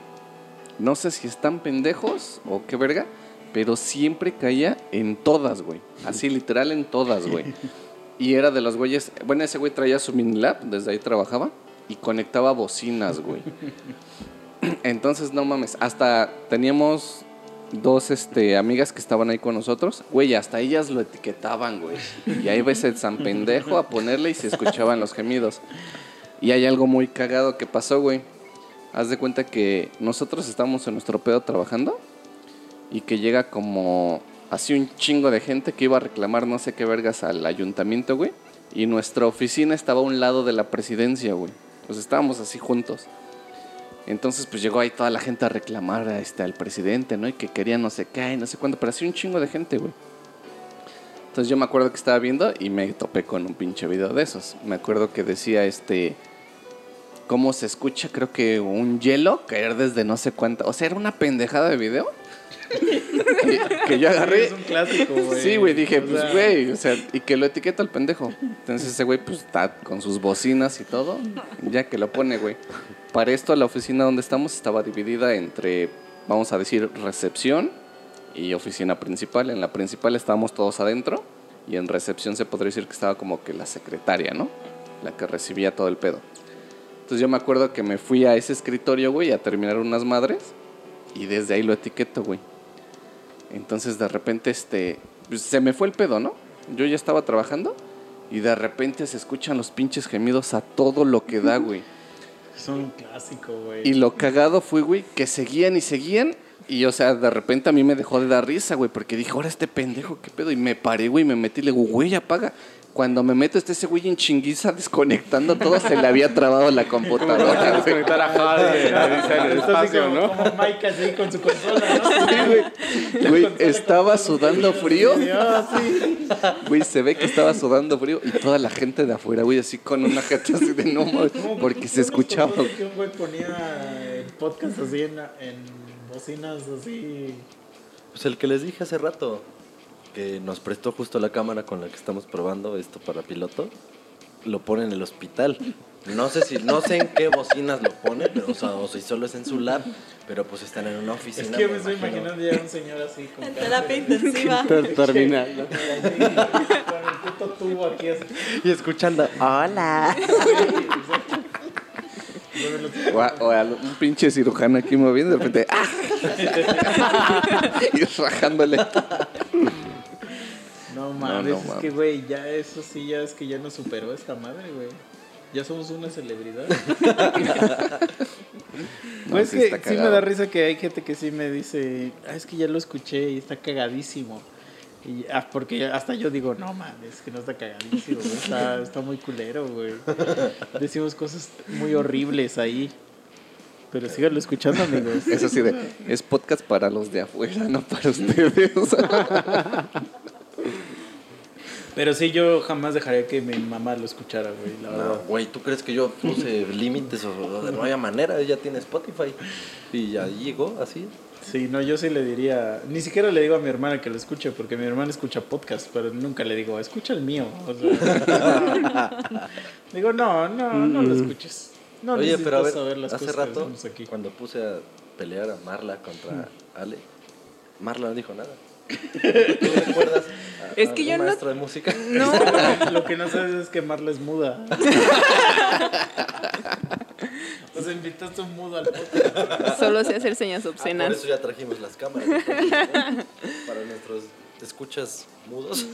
no 0.80 0.96
sé 0.96 1.12
si 1.12 1.28
están 1.28 1.60
pendejos 1.60 2.42
o 2.50 2.62
qué 2.68 2.76
verga, 2.76 3.06
pero 3.54 3.76
siempre 3.76 4.34
caía 4.34 4.78
en 4.92 5.16
todas, 5.16 5.62
güey. 5.62 5.80
Así 6.06 6.30
literal 6.30 6.72
en 6.72 6.86
todas, 6.86 7.28
güey. 7.28 7.46
Y 8.18 8.36
era 8.36 8.52
de 8.52 8.62
los 8.62 8.78
güeyes, 8.78 9.12
bueno, 9.26 9.44
ese 9.44 9.58
güey 9.58 9.74
traía 9.74 10.00
su 10.00 10.14
mini 10.14 10.40
lab, 10.40 10.62
desde 10.62 10.92
ahí 10.92 11.00
trabajaba, 11.00 11.52
y 11.90 11.96
conectaba 11.96 12.52
bocinas, 12.52 13.20
güey. 13.20 13.42
Entonces, 14.84 15.34
no 15.34 15.46
mames, 15.46 15.78
hasta 15.80 16.32
teníamos 16.50 17.26
dos 17.72 18.12
este, 18.12 18.58
amigas 18.58 18.94
que 18.94 19.00
estaban 19.00 19.30
ahí 19.30 19.38
con 19.38 19.56
nosotros, 19.56 20.04
güey, 20.12 20.34
hasta 20.34 20.60
ellas 20.60 20.90
lo 20.90 21.02
etiquetaban, 21.02 21.82
güey. 21.82 21.98
Y 22.44 22.48
ahí 22.48 22.62
ves 22.62 22.84
el 22.84 22.98
San 22.98 23.18
Pendejo 23.18 23.78
a 23.78 23.90
ponerle 23.90 24.30
y 24.30 24.34
se 24.34 24.48
escuchaban 24.48 25.00
los 25.00 25.14
gemidos. 25.14 25.62
Y 26.42 26.52
hay 26.52 26.66
algo 26.66 26.88
muy 26.88 27.08
cagado 27.08 27.58
que 27.58 27.66
pasó, 27.66 28.02
güey. 28.02 28.22
Haz 28.94 29.10
de 29.10 29.18
cuenta 29.18 29.46
que 29.46 29.92
nosotros 30.00 30.48
estamos 30.48 30.88
en 30.88 30.94
nuestro 30.94 31.20
pedo 31.20 31.42
trabajando 31.42 32.00
y 32.92 33.02
que 33.02 33.20
llega 33.20 33.50
como 33.50 34.22
así 34.50 34.74
un 34.74 34.90
chingo 34.96 35.32
de 35.32 35.40
gente 35.40 35.74
que 35.74 35.86
iba 35.86 35.98
a 35.98 36.00
reclamar 36.00 36.48
no 36.48 36.60
sé 36.60 36.74
qué 36.74 36.86
vergas 36.86 37.24
al 37.24 37.46
ayuntamiento, 37.46 38.16
güey. 38.16 38.32
Y 38.74 38.88
nuestra 38.88 39.26
oficina 39.26 39.76
estaba 39.76 40.00
a 40.00 40.04
un 40.04 40.20
lado 40.20 40.44
de 40.44 40.54
la 40.54 40.70
presidencia, 40.70 41.34
güey. 41.34 41.52
Pues 41.88 42.00
estábamos 42.00 42.40
así 42.40 42.60
juntos. 42.60 43.08
Entonces, 44.08 44.46
pues 44.46 44.62
llegó 44.62 44.80
ahí 44.80 44.90
toda 44.90 45.10
la 45.10 45.20
gente 45.20 45.46
a 45.46 45.50
reclamar 45.50 46.08
este, 46.10 46.44
al 46.44 46.54
presidente, 46.54 47.18
¿no? 47.18 47.28
Y 47.28 47.34
que 47.34 47.48
quería 47.48 47.78
no 47.78 47.90
sé 47.90 48.06
qué, 48.06 48.34
y 48.34 48.38
no 48.38 48.46
sé 48.46 48.58
cuándo, 48.58 48.80
pero 48.80 48.92
así 48.92 49.06
un 49.06 49.14
chingo 49.14 49.40
de 49.40 49.48
gente, 49.48 49.78
güey. 49.78 49.92
Entonces 51.36 51.50
yo 51.50 51.58
me 51.58 51.66
acuerdo 51.66 51.90
que 51.90 51.98
estaba 51.98 52.18
viendo 52.20 52.54
y 52.60 52.70
me 52.70 52.88
topé 52.94 53.26
con 53.26 53.46
un 53.46 53.56
pinche 53.56 53.88
video 53.88 54.10
de 54.10 54.24
esos. 54.24 54.56
Me 54.64 54.76
acuerdo 54.76 55.12
que 55.12 55.24
decía 55.24 55.66
este 55.66 56.16
cómo 57.28 57.52
se 57.52 57.66
escucha, 57.66 58.08
creo 58.10 58.32
que 58.32 58.60
un 58.62 59.02
hielo 59.02 59.46
caer 59.46 59.76
desde 59.76 60.06
no 60.06 60.16
sé 60.16 60.32
cuánta. 60.32 60.66
O 60.66 60.72
sea, 60.72 60.88
era 60.88 60.96
una 60.96 61.12
pendejada 61.12 61.70
de 61.70 61.76
video. 61.76 62.10
que, 63.88 64.00
yo 64.00 64.10
agarré. 64.10 64.46
Es 64.46 64.52
un 64.52 64.64
clásico, 64.64 65.14
güey. 65.14 65.42
Sí, 65.42 65.58
güey, 65.58 65.74
dije, 65.74 66.00
O 66.00 66.06
pues, 66.06 66.32
güey, 66.32 66.72
o 66.72 66.76
sea, 66.76 66.96
y 67.14 67.20
que 67.20 67.38
lo 67.38 67.46
etiqueta 67.46 67.84
el 67.84 67.90
pendejo. 67.90 68.34
Entonces 68.42 68.90
ese 68.90 69.04
güey, 69.04 69.24
pues, 69.24 69.40
está 69.40 69.76
con 69.76 70.02
sus 70.02 70.20
bocinas 70.22 70.80
y 70.82 70.84
todo, 70.84 71.20
ya 71.62 71.88
que 71.88 71.98
lo 71.98 72.12
pone, 72.12 72.38
güey. 72.38 72.58
Para 73.14 73.32
esto, 73.32 73.56
la 73.56 73.66
oficina 73.66 74.04
donde 74.04 74.22
estamos 74.22 74.54
estaba 74.54 74.84
dividida 74.84 75.36
entre, 75.36 75.90
vamos 76.28 76.52
a 76.52 76.58
decir, 76.58 76.90
recepción 77.04 77.72
y 78.34 78.54
oficina 78.54 79.00
principal. 79.00 79.50
En 79.50 79.62
la 79.62 79.72
principal 79.72 80.16
estábamos 80.16 80.54
todos 80.54 80.80
adentro 80.80 81.24
y 81.68 81.78
en 81.78 81.88
recepción 81.88 82.36
se 82.36 82.46
podría 82.46 82.68
decir 82.68 82.86
que 82.86 82.94
estaba 82.94 83.16
como 83.16 83.44
que 83.44 83.54
la 83.54 83.66
secretaria, 83.66 84.34
¿no? 84.34 84.50
La 85.04 85.16
que 85.16 85.28
recibía 85.28 85.76
todo 85.76 85.88
el 85.88 85.98
pedo. 85.98 86.20
Entonces 87.02 87.22
yo 87.22 87.28
me 87.28 87.38
acuerdo 87.38 87.72
que 87.72 87.84
me 87.84 87.98
fui 87.98 88.26
a 88.26 88.36
ese 88.36 88.52
escritorio, 88.52 89.12
güey, 89.12 89.32
a 89.32 89.38
terminar 89.38 89.78
unas 89.78 90.04
madres 90.04 90.54
y 91.14 91.28
desde 91.28 91.54
ahí 91.54 91.64
lo 91.64 91.74
etiqueto, 91.74 92.24
güey. 92.24 92.40
Entonces 93.56 93.98
de 93.98 94.08
repente 94.08 94.52
este 94.52 95.00
pues, 95.30 95.42
se 95.42 95.60
me 95.62 95.74
fue 95.74 95.88
el 95.88 95.94
pedo, 95.94 96.20
¿no? 96.20 96.34
Yo 96.76 96.86
ya 96.86 96.96
estaba 96.96 97.24
trabajando 97.24 97.76
y 98.30 98.40
de 98.40 98.56
repente 98.56 99.08
se 99.08 99.18
escuchan 99.18 99.58
los 99.58 99.72
pinches 99.72 100.08
gemidos 100.08 100.54
a 100.54 100.62
todo 100.62 101.06
lo 101.06 101.26
que 101.26 101.42
da, 101.42 101.58
güey. 101.58 101.82
Es 102.56 102.70
un 102.70 102.90
clásico, 102.92 103.52
güey. 103.66 103.86
Y 103.86 103.96
lo 103.96 104.16
cagado 104.16 104.62
fue, 104.62 104.82
güey, 104.82 105.04
que 105.14 105.28
seguían 105.28 105.76
y 105.76 105.82
seguían. 105.82 106.36
Y, 106.70 106.86
o 106.86 106.92
sea, 106.94 107.14
de 107.14 107.30
repente 107.30 107.68
a 107.68 107.74
mí 107.74 107.84
me 107.84 107.96
dejó 107.96 108.22
de 108.22 108.28
dar 108.28 108.48
risa, 108.48 108.76
güey, 108.76 108.90
porque 108.90 109.18
dije, 109.18 109.32
ahora 109.32 109.50
este 109.50 109.68
pendejo, 109.68 110.20
¿qué 110.22 110.32
pedo? 110.32 110.52
Y 110.52 110.56
me 110.56 110.74
paré, 110.74 111.10
güey, 111.10 111.26
y 111.26 111.28
me 111.28 111.36
metí 111.36 111.60
y 111.60 111.66
le 111.66 111.72
digo, 111.74 111.84
güey, 111.84 112.16
apaga. 112.16 112.54
Cuando 112.96 113.24
me 113.24 113.36
meto, 113.36 113.58
está 113.58 113.74
ese 113.74 113.88
güey 113.88 114.08
en 114.08 114.16
chinguiza 114.16 114.72
desconectando 114.72 115.58
todo, 115.58 115.78
se 115.82 115.98
le 115.98 116.08
había 116.08 116.34
trabado 116.34 116.72
la 116.72 116.86
computadora, 116.86 117.72
güey. 117.72 117.74
Desconectar 117.84 118.22
a 118.22 118.30
Jade, 118.30 119.52
el 119.52 119.58
espacio, 119.60 120.10
¿no? 120.12 120.30
como 120.30 120.54
Mike 120.58 120.88
así 120.88 121.12
con 121.12 121.30
su 121.30 121.42
consola, 121.42 121.82
¿no? 122.02 122.10
Sí, 122.30 122.36
güey. 122.48 123.28
Güey, 123.28 123.54
estaba 123.60 124.18
sudando 124.18 124.72
frío. 124.72 125.12
Güey, 126.70 126.84
se 126.84 127.02
ve 127.02 127.16
que 127.16 127.26
estaba 127.26 127.54
sudando 127.54 128.00
frío 128.00 128.22
y 128.24 128.32
toda 128.32 128.58
la 128.60 128.70
gente 128.70 129.06
de 129.06 129.12
afuera, 129.12 129.44
güey, 129.44 129.60
así 129.60 129.78
con 129.78 130.06
una 130.06 130.22
jeta 130.22 130.56
así 130.56 130.72
de 130.72 130.86
no, 130.94 131.04
mames", 131.06 131.34
¿Cómo- 131.34 131.58
porque 131.58 131.90
se 131.90 132.00
escuchaba. 132.00 132.54
Que 132.78 132.86
un 132.86 132.96
güey 132.96 133.12
ponía 133.12 134.16
el 134.26 134.32
podcast 134.40 134.80
así 134.80 135.02
en, 135.02 135.20
en 135.42 135.56
bocinas 136.14 136.62
así. 136.80 137.36
Pues 138.14 138.26
el 138.26 138.38
que 138.38 138.48
les 138.48 138.62
dije 138.64 138.86
hace 138.86 138.98
rato, 138.98 139.44
que 140.16 140.40
nos 140.40 140.60
prestó 140.62 140.92
justo 140.94 141.20
la 141.20 141.30
cámara 141.30 141.64
con 141.64 141.82
la 141.82 141.88
que 141.88 141.96
estamos 141.96 142.26
probando 142.26 142.78
esto 142.78 143.00
para 143.00 143.22
piloto, 143.22 143.70
lo 144.46 144.60
pone 144.60 144.86
en 144.86 144.92
el 144.94 145.04
hospital. 145.04 145.58
No 146.06 146.30
sé 146.30 146.42
si, 146.44 146.58
no 146.60 146.82
sé 146.82 146.98
en 146.98 147.08
qué 147.10 147.28
bocinas 147.28 147.82
lo 147.82 147.90
pone, 147.92 148.30
pero, 148.30 148.46
o, 148.52 148.54
sea, 148.54 148.70
o 148.76 148.88
si 148.88 149.02
solo 149.02 149.26
es 149.26 149.34
en 149.36 149.44
su 149.44 149.60
lab, 149.60 149.82
pero 150.28 150.46
pues 150.46 150.62
están 150.62 150.88
en 150.88 150.98
una 150.98 151.14
oficina. 151.14 151.50
Es 151.50 151.58
que 151.58 151.68
me 151.68 151.78
estoy 151.78 151.96
imaginando 151.96 152.42
ya 152.42 152.62
un 152.62 152.70
señor 152.70 153.02
así 153.02 153.26
con 153.36 153.44
En 153.44 153.54
terapia 153.56 153.98
intensiva. 153.98 154.64
Ter- 154.68 154.96
Terminal, 154.96 155.58
¿no? 155.58 155.64
Así, 155.64 156.16
con 156.16 156.98
el 156.98 157.16
puto 157.24 157.46
tubo 157.60 157.86
aquí 157.88 158.08
así. 158.10 158.24
Y 158.64 158.72
escuchando, 158.72 159.28
hola. 159.40 160.16
O, 163.14 163.22
a- 163.22 163.34
o 163.42 163.52
a 163.52 163.64
un 163.64 163.96
pinche 164.00 164.32
cirujano 164.32 164.78
aquí 164.78 164.96
moviendo, 164.96 165.38
de 165.38 165.44
repente, 165.44 165.68
¡ah! 165.70 165.86
y 167.94 168.04
rajándole. 168.22 168.78
No 171.06 171.14
mames, 171.14 171.52
no 171.52 171.60
es 171.60 171.66
mames. 171.66 171.82
que 171.82 171.90
güey, 171.92 172.26
ya 172.28 172.48
eso 172.50 172.82
sí, 172.82 173.08
ya 173.08 173.22
es 173.22 173.34
que 173.34 173.48
ya 173.48 173.58
nos 173.58 173.74
superó 173.74 174.14
esta 174.14 174.36
madre, 174.36 174.72
güey. 174.72 174.88
Ya 175.54 175.64
somos 175.64 175.90
una 175.92 176.10
celebridad. 176.10 176.66
No, 179.28 179.32
Pues 179.32 179.50
sí 179.50 179.58
que 179.58 179.80
sí 179.90 179.96
me 179.96 180.10
da 180.10 180.20
risa 180.20 180.48
que 180.50 180.66
hay 180.66 180.76
gente 180.76 181.02
que 181.02 181.16
sí 181.16 181.32
me 181.32 181.50
dice, 181.50 182.12
ah, 182.28 182.36
es 182.36 182.46
que 182.46 182.58
ya 182.58 182.68
lo 182.68 182.78
escuché 182.78 183.30
y 183.30 183.38
está 183.38 183.56
cagadísimo. 183.56 184.42
Y, 185.06 185.26
ah, 185.32 185.48
porque 185.50 185.86
hasta 185.86 186.14
yo 186.14 186.30
digo, 186.30 186.56
no 186.56 186.74
mames, 186.74 187.22
que 187.24 187.32
no 187.32 187.40
está 187.40 187.54
cagadísimo, 187.54 188.20
está, 188.20 188.82
está 188.84 189.00
muy 189.00 189.16
culero, 189.18 189.66
güey. 189.68 189.94
Decimos 190.80 191.16
cosas 191.16 191.50
muy 191.68 191.96
horribles 191.96 192.58
ahí. 192.58 192.92
Pero 193.92 194.10
síganlo 194.10 194.40
escuchando, 194.40 194.84
amigos. 194.84 195.26
Es 195.26 195.42
así 195.42 195.62
de, 195.62 195.74
es 196.08 196.22
podcast 196.22 196.62
para 196.62 196.90
los 196.90 197.14
de 197.14 197.22
afuera, 197.22 197.64
no 197.70 197.82
para 197.82 198.10
ustedes. 198.10 198.72
Pero 201.96 202.14
sí, 202.14 202.32
yo 202.32 202.60
jamás 202.62 202.94
dejaría 202.94 203.26
que 203.26 203.40
mi 203.42 203.58
mamá 203.58 203.96
lo 203.96 204.04
escuchara, 204.04 204.52
güey, 204.52 204.74
la 204.84 204.92
No, 204.92 204.98
verdad. 204.98 205.22
güey, 205.30 205.46
¿tú 205.46 205.62
crees 205.62 205.82
que 205.82 205.94
yo 205.94 206.10
puse 206.10 206.66
límites 206.74 207.24
o, 207.24 207.62
de 207.64 207.72
no 207.72 207.84
haya 207.84 207.96
manera? 207.96 208.38
Ella 208.40 208.58
tiene 208.58 208.80
Spotify. 208.80 209.34
Y 209.94 210.12
ya 210.12 210.28
llegó 210.28 210.78
así. 210.82 211.08
Sí, 211.42 211.68
no, 211.72 211.80
yo 211.82 211.96
sí 211.96 212.10
le 212.10 212.26
diría, 212.26 212.82
ni 212.90 213.00
siquiera 213.02 213.32
le 213.32 213.40
digo 213.40 213.56
a 213.56 213.60
mi 213.60 213.70
hermana 213.70 214.02
que 214.02 214.10
lo 214.10 214.18
escuche, 214.18 214.52
porque 214.52 214.76
mi 214.76 214.86
hermana 214.86 215.12
escucha 215.12 215.42
podcast, 215.42 215.88
pero 215.94 216.12
nunca 216.12 216.44
le 216.44 216.56
digo, 216.56 216.80
escucha 216.80 217.14
el 217.14 217.22
mío. 217.22 217.46
O 217.68 217.74
sea, 217.74 219.50
digo, 219.94 220.12
no, 220.12 220.50
no, 220.50 220.74
no 220.88 221.02
lo 221.04 221.16
escuches. 221.16 221.72
No 222.02 222.14
Oye, 222.16 222.32
necesitas 222.38 222.44
pero 222.46 222.58
a 222.58 222.62
ver, 222.64 222.74
saber 222.74 222.98
las 222.98 223.14
hace 223.14 223.26
cosas 223.28 223.48
rato, 223.50 223.72
aquí. 223.86 224.06
cuando 224.06 224.32
puse 224.32 224.62
a 224.64 224.80
pelear 225.18 225.50
a 225.52 225.58
Marla 225.64 225.98
contra 226.02 226.50
Ale, 226.76 226.98
Marla 227.80 228.10
no 228.10 228.16
dijo 228.16 228.34
nada. 228.34 228.50
¿Tú 228.88 229.68
recuerdas 229.86 230.24
a, 230.26 230.74
Es 230.82 230.90
a 230.90 230.94
que 230.94 231.06
yo 231.06 231.18
no- 231.18 231.24
maestro 231.26 231.50
de 231.50 231.56
música? 231.56 231.94
No, 232.10 232.32
Lo 232.92 233.04
que 233.06 233.16
no 233.18 233.30
sabes 233.30 233.54
es 233.56 233.70
que 233.70 233.82
Marla 233.82 234.12
es 234.12 234.20
muda. 234.20 234.66
o 237.78 237.82
sea, 237.82 237.92
invitaste 237.94 238.42
un 238.42 238.56
mudo 238.56 238.78
al 238.78 238.86
podcast. 238.86 239.80
solo 239.80 240.04
sé 240.04 240.16
hacer 240.16 240.36
señas 240.36 240.62
Ah, 240.62 240.64
por 240.64 240.72
obscenas. 240.74 241.12
eso 241.18 241.28
ya 241.28 241.40
trajimos 241.42 241.80
las 241.80 241.96
cámaras. 241.98 242.28
entonces, 242.28 242.72
¿no? 242.72 243.24
Para 243.68 243.82
nuestros 243.86 244.24
escuchas 244.62 245.26
mudos. 245.50 245.86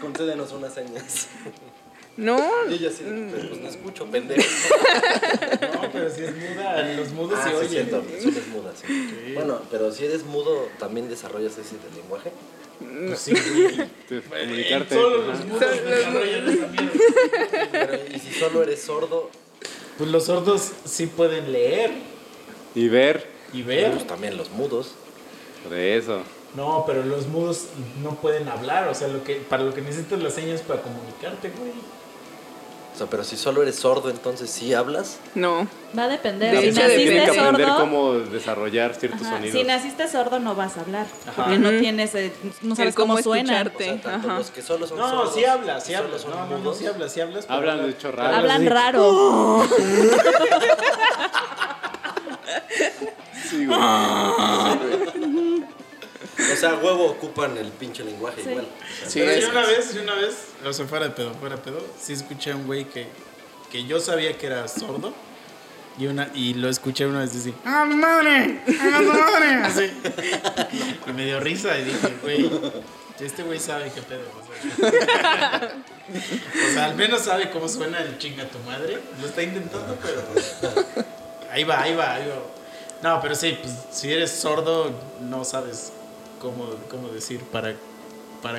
Concédenos 0.00 0.52
unas 0.52 0.72
señas. 0.74 1.28
No, 2.18 2.36
Y 2.68 2.74
ella 2.74 2.88
así, 2.88 3.04
de, 3.04 3.10
pues 3.46 3.60
no 3.60 3.68
escucho, 3.68 4.04
pendejo. 4.06 4.42
No, 5.72 5.92
pero 5.92 6.10
si 6.10 6.24
es 6.24 6.34
muda, 6.36 6.82
los 6.96 7.08
mudos 7.12 7.38
Ah, 7.40 7.44
se 7.44 7.50
sí, 7.50 7.54
oyen. 7.56 7.70
cierto, 7.70 8.02
sí 8.20 8.28
eres 8.28 8.48
muda, 8.48 8.72
sí. 8.74 9.32
Bueno, 9.34 9.60
pero 9.70 9.92
si 9.92 10.04
eres 10.04 10.24
mudo, 10.24 10.66
¿también 10.80 11.08
desarrollas 11.08 11.52
ese 11.58 11.76
del 11.76 11.94
lenguaje? 12.02 12.32
Pues 12.80 13.20
sí. 13.20 13.32
Comunicarte. 14.28 14.94
Solo 14.94 15.26
los 15.28 15.44
mudos 15.44 15.60
desarrollan 15.60 16.48
esa 16.48 16.66
mierda. 16.66 16.92
Pero, 17.72 17.98
y 18.14 18.18
si 18.18 18.32
solo 18.32 18.62
eres 18.64 18.82
sordo, 18.82 19.30
Pues 19.96 20.10
los 20.10 20.24
sordos 20.26 20.72
sí 20.84 21.06
pueden 21.06 21.52
leer 21.52 21.92
Y 22.74 22.88
ver. 22.88 23.26
y 23.52 23.62
ver. 23.62 23.92
pues 23.92 24.06
también 24.08 24.36
los 24.36 24.50
mudos. 24.50 24.92
Por 25.62 25.76
eso. 25.78 26.22
No, 26.56 26.82
pero 26.86 27.04
los 27.04 27.26
mudos 27.28 27.66
no 28.02 28.16
pueden 28.16 28.48
hablar. 28.48 28.88
O 28.88 28.94
sea, 28.94 29.06
lo 29.08 29.22
que, 29.22 29.36
para 29.36 29.62
lo 29.62 29.72
que 29.74 29.82
necesitas 29.82 30.20
las 30.20 30.34
señas 30.34 30.62
para 30.62 30.80
comunicarte, 30.82 31.50
güey. 31.50 31.72
O 32.98 33.02
sea, 33.02 33.06
pero 33.08 33.22
si 33.22 33.36
solo 33.36 33.62
eres 33.62 33.76
sordo, 33.76 34.10
entonces 34.10 34.50
sí 34.50 34.74
hablas. 34.74 35.18
no. 35.36 35.68
Va 35.96 36.02
a 36.04 36.08
depender. 36.08 36.52
De 36.52 36.60
si 36.62 36.66
hecho, 36.70 36.80
naciste 36.80 36.96
Tienen 37.06 37.24
que 37.24 37.38
aprender 37.40 37.66
sordo, 37.68 37.80
cómo 37.80 38.12
desarrollar 38.14 38.94
ciertos 38.96 39.22
ajá, 39.22 39.36
sonidos. 39.36 39.56
si 39.58 39.64
naciste 39.64 40.08
sordo 40.08 40.38
no 40.40 40.54
vas 40.56 40.76
a 40.76 40.80
hablar, 40.80 41.06
Ajá. 41.28 41.44
porque 41.44 41.58
no 41.60 41.70
tienes, 41.78 42.14
eh, 42.16 42.32
no 42.62 42.74
sabes 42.74 42.94
cómo 42.96 43.14
cómo, 43.14 43.22
suena. 43.22 43.52
O 43.52 43.78
sea, 43.78 43.88
tanto 44.00 44.08
Ajá. 44.28 44.38
los 44.38 44.50
que 44.50 44.60
solo 44.62 44.86
son 44.88 44.98
No, 44.98 45.08
sordos. 45.08 45.34
sí 45.34 45.44
hablas, 45.44 45.84
sí 45.84 45.94
hablas. 45.94 46.26
No, 46.26 46.44
no, 46.46 46.58
no, 46.58 46.74
sí 46.74 46.86
hablas, 46.86 47.12
sí 47.12 47.20
hablas. 47.20 47.46
pero 47.46 47.58
Hablan 47.60 47.84
de 47.84 47.90
hecho 47.90 48.10
raro. 48.10 48.36
Hablan 48.36 48.56
así. 48.62 48.68
raro. 48.68 49.62
Sí, 53.48 53.64
güey. 53.64 53.78
O 56.58 56.60
sea, 56.60 56.74
huevo 56.74 57.06
ocupan 57.06 57.56
el 57.56 57.68
pinche 57.72 58.02
lenguaje 58.04 58.42
Sí. 58.42 58.50
igual. 58.50 58.66
O 58.66 59.00
sea, 59.00 59.08
Sí, 59.10 59.20
Pero 59.20 59.30
es- 59.32 59.40
yo 59.44 59.50
una 59.50 59.62
vez, 59.66 59.94
yo 59.94 60.02
una 60.02 60.14
vez, 60.14 60.34
o 60.64 60.72
sea, 60.72 60.86
fuera 60.86 61.04
de 61.06 61.10
pedo, 61.12 61.32
fuera 61.34 61.56
de 61.56 61.62
pedo, 61.62 61.80
sí 62.00 62.12
escuché 62.12 62.52
a 62.52 62.56
un 62.56 62.66
güey 62.66 62.84
que, 62.84 63.06
que 63.70 63.84
yo 63.86 64.00
sabía 64.00 64.36
que 64.36 64.46
era 64.46 64.66
sordo. 64.68 65.12
Y, 65.98 66.06
una, 66.06 66.30
y 66.32 66.54
lo 66.54 66.68
escuché 66.68 67.06
una 67.06 67.20
vez 67.20 67.32
decir, 67.34 67.54
¡Ah, 67.64 67.84
mi 67.84 67.96
madre! 67.96 68.60
¡Ah, 68.80 69.00
mi 69.00 69.06
madre! 69.06 69.54
Así. 69.64 69.90
Y 71.08 71.12
me 71.12 71.24
dio 71.24 71.40
risa 71.40 71.76
y 71.76 71.84
dije, 71.84 72.14
güey, 72.22 72.48
este 73.18 73.42
güey 73.42 73.58
sabe 73.58 73.90
qué 73.92 74.00
pedo. 74.02 74.22
O 74.30 74.46
sea, 74.46 75.72
o 76.70 76.72
sea, 76.74 76.84
al 76.86 76.94
menos 76.94 77.22
sabe 77.22 77.50
cómo 77.50 77.68
suena 77.68 78.00
el 78.00 78.16
chinga 78.18 78.44
tu 78.44 78.58
madre. 78.60 78.98
Lo 79.20 79.26
está 79.26 79.42
intentando, 79.42 79.96
pero 80.00 80.22
ahí 81.50 81.64
va, 81.64 81.82
ahí 81.82 81.94
va, 81.96 82.14
ahí 82.14 82.28
va. 82.28 82.36
No, 83.02 83.20
pero 83.20 83.34
sí, 83.34 83.58
pues 83.60 83.74
si 83.90 84.12
eres 84.12 84.30
sordo, 84.30 84.92
no 85.20 85.44
sabes 85.44 85.92
cómo, 86.40 86.70
cómo 86.90 87.08
decir 87.08 87.40
para, 87.40 87.74
para 88.42 88.58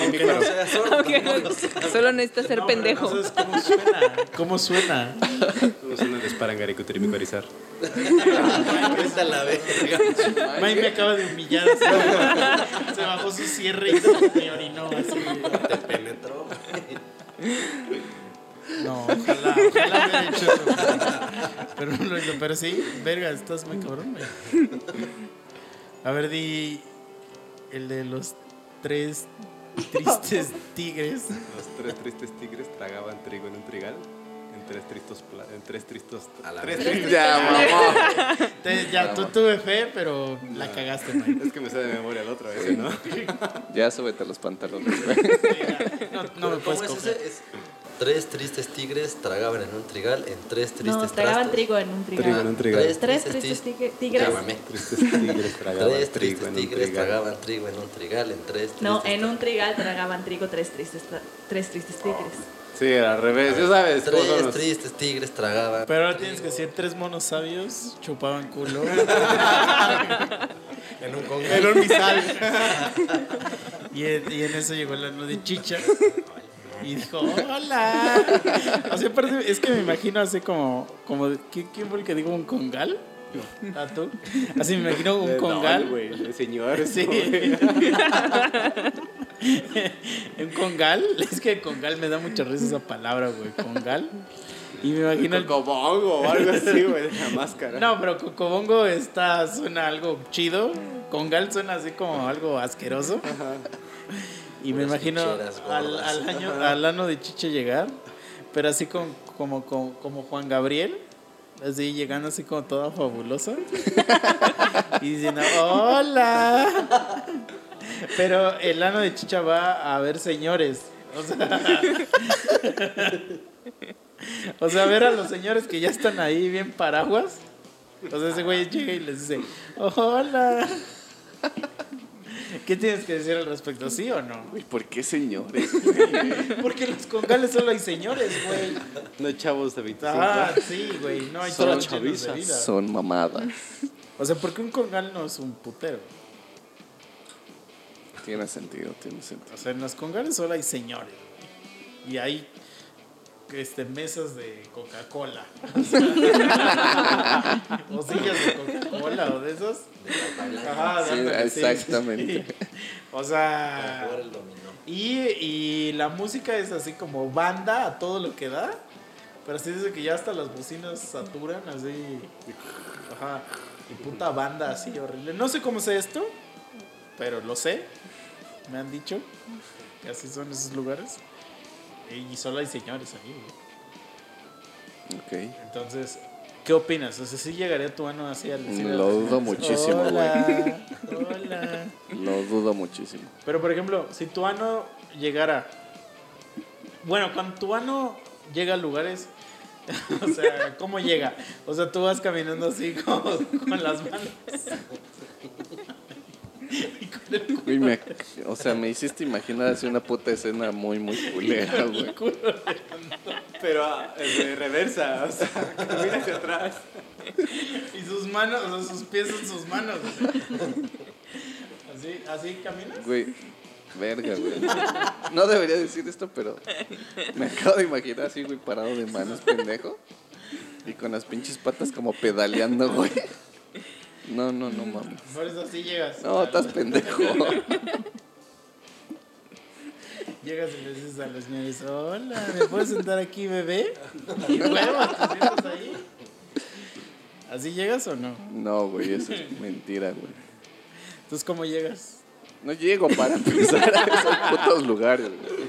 Aunque 0.00 0.24
no 0.24 0.42
sea 0.42 0.66
sordo, 0.66 0.94
Aunque 0.96 1.22
lo 1.38 1.52
sabe. 1.54 1.90
solo 1.90 2.12
necesitas 2.12 2.46
ser 2.46 2.58
No, 2.58 2.66
pero 2.66 2.80
pendejo. 2.80 3.14
No 3.14 3.22
sabes 3.22 3.32
cómo 3.36 3.60
suena. 3.60 4.12
¿Cómo 4.36 4.58
suena? 4.58 5.14
¿Cómo 5.80 5.96
suena 5.96 6.18
el 6.18 6.26
esparangaricutirimikorizar? 6.26 7.44
Vete 7.80 9.20
a 9.20 9.24
la 9.24 9.44
verga. 9.44 9.98
May 10.60 10.74
me 10.74 10.88
acaba 10.88 11.14
de 11.14 11.26
humillar. 11.26 11.68
así. 11.68 12.94
Se 12.94 13.00
bajó 13.02 13.30
su 13.30 13.44
cierre 13.46 13.90
y 13.90 14.38
me 14.38 14.50
orinó 14.50 14.86
así. 14.86 15.24
Te 15.68 15.76
penetró. 15.76 16.46
No, 18.84 19.04
ojalá, 19.04 19.56
ojalá 19.68 20.04
hubiera 20.06 20.24
hecho 20.28 20.52
eso. 20.52 20.64
Pero. 21.76 21.92
Pero 22.38 22.56
sí, 22.56 22.84
verga, 23.04 23.30
estás 23.30 23.66
muy 23.66 23.78
cabrón, 23.78 24.12
güey. 24.12 24.70
A 26.04 26.10
ver, 26.12 26.28
di 26.28 26.80
el 27.72 27.88
de 27.88 28.04
los 28.04 28.34
tres 28.82 29.26
tristes 29.92 30.48
tigres. 30.74 31.24
Los 31.30 31.66
tres 31.78 31.94
tristes 31.96 32.36
tigres 32.38 32.70
tragaban 32.78 33.22
trigo 33.22 33.46
en 33.48 33.56
un 33.56 33.62
trigal. 33.64 33.94
En 34.54 34.66
tres 34.66 34.86
tristos. 34.88 35.22
En 35.54 35.62
tres 35.62 35.86
tristos. 35.86 36.22
A 36.44 36.52
la 36.52 36.62
tres 36.62 36.78
tristes. 36.78 37.10
Ya, 37.10 37.38
mamá. 37.38 38.36
Te- 38.62 38.90
ya, 38.90 39.14
tú 39.14 39.26
tuve 39.26 39.58
fe, 39.58 39.90
pero 39.92 40.38
la 40.54 40.70
cagaste, 40.72 41.12
May. 41.14 41.38
Es 41.44 41.52
que 41.52 41.60
me 41.60 41.70
sale 41.70 41.84
de 41.86 41.92
memoria 41.94 42.22
el 42.22 42.28
otro, 42.28 42.50
ese, 42.50 42.72
¿no? 42.76 42.88
Ya 43.74 43.90
súbete 43.90 44.24
los 44.24 44.38
pantalones, 44.38 45.04
güey. 45.04 45.16
No, 46.12 46.22
no 46.22 46.28
me 46.28 46.40
¿Cómo 46.40 46.58
puedes 46.60 46.82
es 46.82 46.88
coger. 46.88 47.18
Es 47.24 47.40
tres 48.00 48.26
tristes 48.30 48.66
tigres 48.68 49.16
tragaban 49.22 49.62
en 49.62 49.72
un 49.74 49.82
trigal 49.84 50.24
en 50.26 50.34
tres 50.48 50.72
tristes 50.72 50.96
No, 50.96 51.06
tragaban 51.06 51.34
trastos. 51.34 51.52
trigo 51.52 51.76
en 51.78 51.88
un 51.90 52.04
trigal. 52.04 52.24
Trigo 52.24 52.40
en 52.40 52.46
un 52.48 52.56
trigal. 52.56 52.82
Tres 52.82 52.98
Tres 52.98 53.22
tristes 53.24 53.42
tristes 53.60 53.62
tig- 53.62 53.76
tigre- 53.78 53.92
tigres. 54.00 54.32
Mamé. 54.34 54.56
Tristes 54.68 54.98
tigres 54.98 55.52
tragaban 55.58 55.90
Tres 55.90 56.10
trigo 56.10 56.38
tristes 56.40 56.42
en 56.48 56.48
un 56.48 56.60
tigres 56.60 56.86
trigal. 56.88 57.06
tragaban 57.06 57.40
trigo 57.40 57.68
en 57.68 57.78
un 57.78 57.88
trigal 57.90 58.30
en 58.32 58.38
tres 58.46 58.70
No, 58.80 59.00
tristes 59.00 59.20
en 59.20 59.24
un 59.28 59.38
trigal 59.38 59.76
tragaban 59.76 60.24
trigo 60.24 60.48
tres 60.48 60.70
tristes, 60.70 61.02
tres 61.48 61.68
tristes 61.70 61.96
tigres. 61.96 62.32
Sí, 62.78 62.94
al 62.94 63.20
revés. 63.20 63.58
Ya 63.58 63.68
sabes. 63.68 64.04
cómo 64.04 64.16
son 64.18 64.26
Tres 64.28 64.42
los- 64.46 64.54
tristes 64.54 64.92
tigres 64.94 65.30
tragaban. 65.32 65.84
Pero 65.86 66.06
ahora 66.06 66.16
tienes 66.16 66.40
que 66.40 66.46
decir 66.46 66.70
tres 66.74 66.94
monos 66.96 67.22
sabios 67.24 67.96
chupaban 68.00 68.48
culo. 68.48 68.82
En 71.02 71.14
un 71.14 71.22
congal. 71.22 71.52
en 71.60 71.66
un 71.66 71.80
misal. 71.80 72.22
y, 73.94 74.04
en, 74.04 74.32
y 74.32 74.42
en 74.42 74.54
eso 74.54 74.74
llegó 74.74 74.94
el 74.94 75.04
ano 75.04 75.26
de 75.26 75.42
chicha. 75.42 75.76
Y 76.82 76.94
dijo, 76.96 77.20
hola. 77.48 78.22
O 78.92 78.96
sea, 78.96 79.08
aparte, 79.08 79.50
es 79.50 79.60
que 79.60 79.70
me 79.70 79.80
imagino 79.80 80.20
así 80.20 80.40
como, 80.40 80.86
como 81.06 81.30
¿quién, 81.50 81.68
quién 81.74 81.88
fue 81.88 81.98
el 82.00 82.04
que 82.04 82.14
dijo 82.14 82.30
un 82.30 82.44
congal? 82.44 82.98
¿A 83.76 83.86
tú? 83.86 84.10
Así 84.58 84.76
me 84.76 84.88
imagino 84.90 85.22
un 85.22 85.32
No, 85.32 85.36
congal. 85.38 85.88
güey, 85.88 86.08
el 86.08 86.34
señor. 86.34 86.86
Sí. 86.90 87.06
un 90.38 90.50
congal. 90.50 91.04
Es 91.30 91.40
que 91.40 91.60
congal 91.60 91.96
me 91.98 92.08
da 92.08 92.18
mucha 92.18 92.44
risa 92.44 92.64
esa 92.64 92.78
palabra, 92.80 93.30
güey. 93.30 93.50
Congal. 93.50 94.08
Y 94.82 94.92
me 94.92 95.00
imagino 95.00 95.36
el 95.36 95.46
Cocobongo 95.46 96.20
o 96.20 96.30
algo 96.30 96.52
así, 96.52 96.82
güey, 96.82 97.10
la 97.10 97.28
máscara. 97.34 97.78
No, 97.78 98.00
pero 98.00 98.16
Cocobongo 98.18 98.86
está, 98.86 99.46
suena 99.46 99.86
algo 99.86 100.18
chido. 100.30 100.72
Congal 101.10 101.52
suena 101.52 101.74
así 101.74 101.90
como 101.90 102.28
algo 102.28 102.58
asqueroso. 102.58 103.20
Y 104.62 104.72
me 104.72 104.82
imagino 104.84 105.22
al, 105.68 106.28
año, 106.28 106.52
al 106.62 106.84
ano 106.84 107.06
de 107.06 107.18
Chiche 107.20 107.50
llegar, 107.50 107.86
pero 108.52 108.68
así 108.68 108.86
con- 108.86 109.14
como, 109.36 109.64
como, 109.64 109.94
como 109.94 110.22
Juan 110.22 110.48
Gabriel, 110.48 110.98
así 111.66 111.92
llegando 111.92 112.28
así 112.28 112.44
como 112.44 112.64
toda 112.64 112.90
fabulosa. 112.90 113.52
y 115.00 115.14
diciendo, 115.14 115.40
hola. 115.62 117.24
Pero 118.16 118.58
el 118.60 118.82
ano 118.82 118.98
de 119.00 119.14
Chicha 119.14 119.40
va 119.40 119.94
a 119.94 120.00
ver 120.00 120.18
señores. 120.18 120.82
O 121.16 121.22
sea, 121.22 121.80
o 124.60 124.68
sea, 124.68 124.84
ver 124.86 125.04
a 125.04 125.10
los 125.10 125.28
señores 125.28 125.66
que 125.66 125.80
ya 125.80 125.88
están 125.88 126.20
ahí 126.20 126.48
bien 126.48 126.70
paraguas. 126.72 127.38
O 128.12 128.18
sea, 128.18 128.28
ese 128.28 128.42
güey 128.42 128.68
llega 128.70 128.92
y 128.92 129.00
les 129.00 129.28
dice, 129.28 129.40
hola. 129.76 130.66
¿Qué 132.66 132.76
tienes 132.76 133.04
que 133.04 133.14
decir 133.14 133.36
al 133.36 133.46
respecto? 133.46 133.90
¿Sí 133.90 134.10
o 134.10 134.22
no? 134.22 134.44
¿por 134.68 134.84
qué 134.84 135.02
señores? 135.02 135.70
Porque 136.62 136.84
en 136.84 136.92
los 136.92 137.06
congales 137.06 137.52
solo 137.52 137.70
hay 137.70 137.78
señores, 137.78 138.32
güey. 138.46 138.72
No 139.18 139.28
hay 139.28 139.36
chavos 139.36 139.74
de 139.74 139.82
25. 139.82 140.14
Ah, 140.20 140.52
sí, 140.66 140.90
güey. 141.00 141.30
No 141.32 141.42
hay 141.42 141.52
Solo 141.52 141.78
vida. 142.00 142.44
Son 142.44 142.90
mamadas. 142.90 143.44
O 144.18 144.24
sea, 144.24 144.36
porque 144.36 144.60
un 144.60 144.70
congal 144.70 145.12
no 145.14 145.24
es 145.24 145.38
un 145.38 145.52
putero. 145.52 145.98
Tiene 148.24 148.46
sentido, 148.46 148.92
tiene 149.02 149.22
sentido. 149.22 149.54
O 149.54 149.56
sea, 149.58 149.72
en 149.72 149.80
los 149.80 149.94
congales 149.94 150.36
solo 150.36 150.52
hay 150.52 150.62
señores. 150.62 151.08
güey. 151.08 152.14
Y 152.14 152.18
hay 152.18 152.46
este, 153.52 153.84
mesas 153.84 154.36
de 154.36 154.62
Coca-Cola. 154.72 155.44
o 157.90 158.02
sillas 158.02 158.46
de 158.46 158.54
Coca-Cola 158.54 159.34
o 159.34 159.40
de 159.40 159.52
esos. 159.52 159.78
Ajá, 160.70 161.04
Sí, 161.06 161.18
exactamente. 161.64 162.44
sí. 162.46 162.54
O 163.12 163.24
sea, 163.24 164.08
y, 164.86 165.18
y 165.40 165.92
la 165.94 166.08
música 166.08 166.56
es 166.56 166.70
así 166.70 166.92
como 166.92 167.28
banda 167.30 167.86
a 167.86 167.98
todo 167.98 168.20
lo 168.20 168.36
que 168.36 168.48
da. 168.48 168.70
Pero 169.44 169.56
así 169.56 169.72
dice 169.72 169.92
que 169.92 170.02
ya 170.02 170.14
hasta 170.14 170.32
las 170.32 170.54
bocinas 170.54 171.00
saturan 171.00 171.62
así. 171.68 172.20
Ajá. 173.16 173.42
Y 173.90 173.94
puta 173.94 174.30
banda 174.30 174.70
así 174.70 174.96
horrible. 174.96 175.34
No 175.34 175.48
sé 175.48 175.60
cómo 175.60 175.80
sé 175.80 175.96
esto, 175.96 176.24
pero 177.18 177.40
lo 177.40 177.56
sé. 177.56 177.82
Me 178.70 178.78
han 178.78 178.92
dicho 178.92 179.18
que 180.02 180.10
así 180.10 180.28
son 180.28 180.52
esos 180.52 180.72
lugares. 180.72 181.16
Y 182.10 182.36
solo 182.36 182.58
hay 182.58 182.66
señores 182.66 183.14
ahí. 183.14 183.34
güey. 185.12 185.20
Ok. 185.48 185.54
Entonces, 185.64 186.18
¿qué 186.64 186.72
opinas? 186.72 187.18
O 187.20 187.26
sea, 187.26 187.38
¿sí 187.38 187.52
llegaría 187.52 187.94
tu 187.94 188.06
ano 188.06 188.26
así 188.28 188.50
al 188.50 188.64
decir 188.66 188.84
Lo 188.86 189.10
dudo 189.10 189.40
muchísimo, 189.40 190.02
Hola, 190.02 190.80
hola. 191.08 191.86
Lo 192.10 192.42
dudo 192.44 192.74
muchísimo. 192.74 193.24
Pero 193.44 193.60
por 193.60 193.72
ejemplo, 193.72 194.06
si 194.12 194.26
tu 194.26 194.44
ano 194.46 194.84
llegara. 195.18 195.68
Bueno, 197.04 197.32
cuando 197.32 197.54
tu 197.58 197.74
ano 197.74 198.16
llega 198.54 198.74
a 198.74 198.76
lugares. 198.76 199.28
o 200.22 200.28
sea, 200.28 200.76
¿cómo 200.78 201.00
llega? 201.00 201.34
O 201.66 201.74
sea, 201.74 201.90
tú 201.90 202.02
vas 202.02 202.20
caminando 202.20 202.68
así 202.68 202.92
como 203.04 203.22
con 203.22 203.82
las 203.82 204.02
manos. 204.04 204.28
Y 205.40 205.46
con 205.48 205.66
el 205.66 205.66
culo- 205.68 205.94
Güey, 207.64 207.78
me- 207.78 207.98
o 208.46 208.56
sea, 208.56 208.74
me 208.74 208.88
hiciste 208.88 209.24
imaginar 209.24 209.68
así 209.68 209.86
una 209.86 210.02
puta 210.02 210.30
escena 210.30 210.70
muy, 210.72 210.98
muy 210.98 211.16
culera, 211.32 211.84
güey. 211.84 212.14
Pero 213.60 213.84
ah, 213.84 214.14
de 214.16 214.56
reversa, 214.56 215.24
o 215.28 215.32
sea, 215.32 215.48
camina 215.76 216.16
hacia 216.16 216.36
atrás. 216.36 216.76
Y 217.94 218.02
sus 218.06 218.26
manos, 218.28 218.60
o 218.64 218.82
sea, 218.82 218.94
sus 218.96 219.06
pies 219.06 219.28
en 219.28 219.46
sus 219.46 219.66
manos. 219.68 219.96
Así, 221.96 222.22
así 222.28 222.60
caminas. 222.64 223.04
Güey, 223.04 223.26
verga, 223.98 224.34
güey. 224.36 224.54
No 225.32 225.46
debería 225.46 225.76
decir 225.76 226.08
esto, 226.08 226.30
pero 226.34 226.56
me 227.34 227.46
acabo 227.46 227.76
de 227.76 227.84
imaginar 227.84 228.26
así, 228.26 228.42
güey, 228.42 228.58
parado 228.58 228.94
de 228.94 229.06
manos, 229.06 229.40
pendejo. 229.40 229.98
Y 230.86 230.94
con 230.94 231.12
las 231.12 231.24
pinches 231.24 231.58
patas 231.58 231.92
como 231.92 232.12
pedaleando, 232.12 232.90
güey. 232.92 233.10
No, 234.28 234.52
no, 234.52 234.70
no 234.70 234.86
mames. 234.86 235.20
Por 235.34 235.46
eso 235.46 235.62
así 235.62 235.82
llegas. 235.82 236.22
No, 236.22 236.44
estás 236.44 236.66
pendejo. 236.68 237.22
Llegas 240.44 240.70
y 240.70 240.84
le 240.84 240.94
dices 240.94 241.20
a 241.20 241.26
los 241.26 241.44
señores, 241.44 241.82
hola, 241.82 242.54
¿me 242.58 242.66
puedes 242.66 242.88
sentar 242.88 243.18
aquí, 243.18 243.46
bebé? 243.46 243.92
Y 244.48 244.62
huevos, 244.62 245.10
te 245.10 245.26
sientas 245.26 245.66
ahí. 245.66 245.92
¿Así 247.50 247.72
llegas 247.72 248.06
o 248.06 248.16
no? 248.16 248.34
No, 248.50 248.88
güey, 248.88 249.12
eso 249.12 249.34
es 249.34 249.60
mentira, 249.60 250.12
güey. 250.12 250.32
Entonces, 251.24 251.44
¿cómo 251.44 251.66
llegas? 251.66 252.20
No 252.62 252.72
llego 252.72 253.08
para 253.08 253.34
empezar 253.34 253.94
a 253.94 254.04
esos 254.04 254.36
putos 254.50 254.86
lugares, 254.86 255.28
güey. 255.28 255.68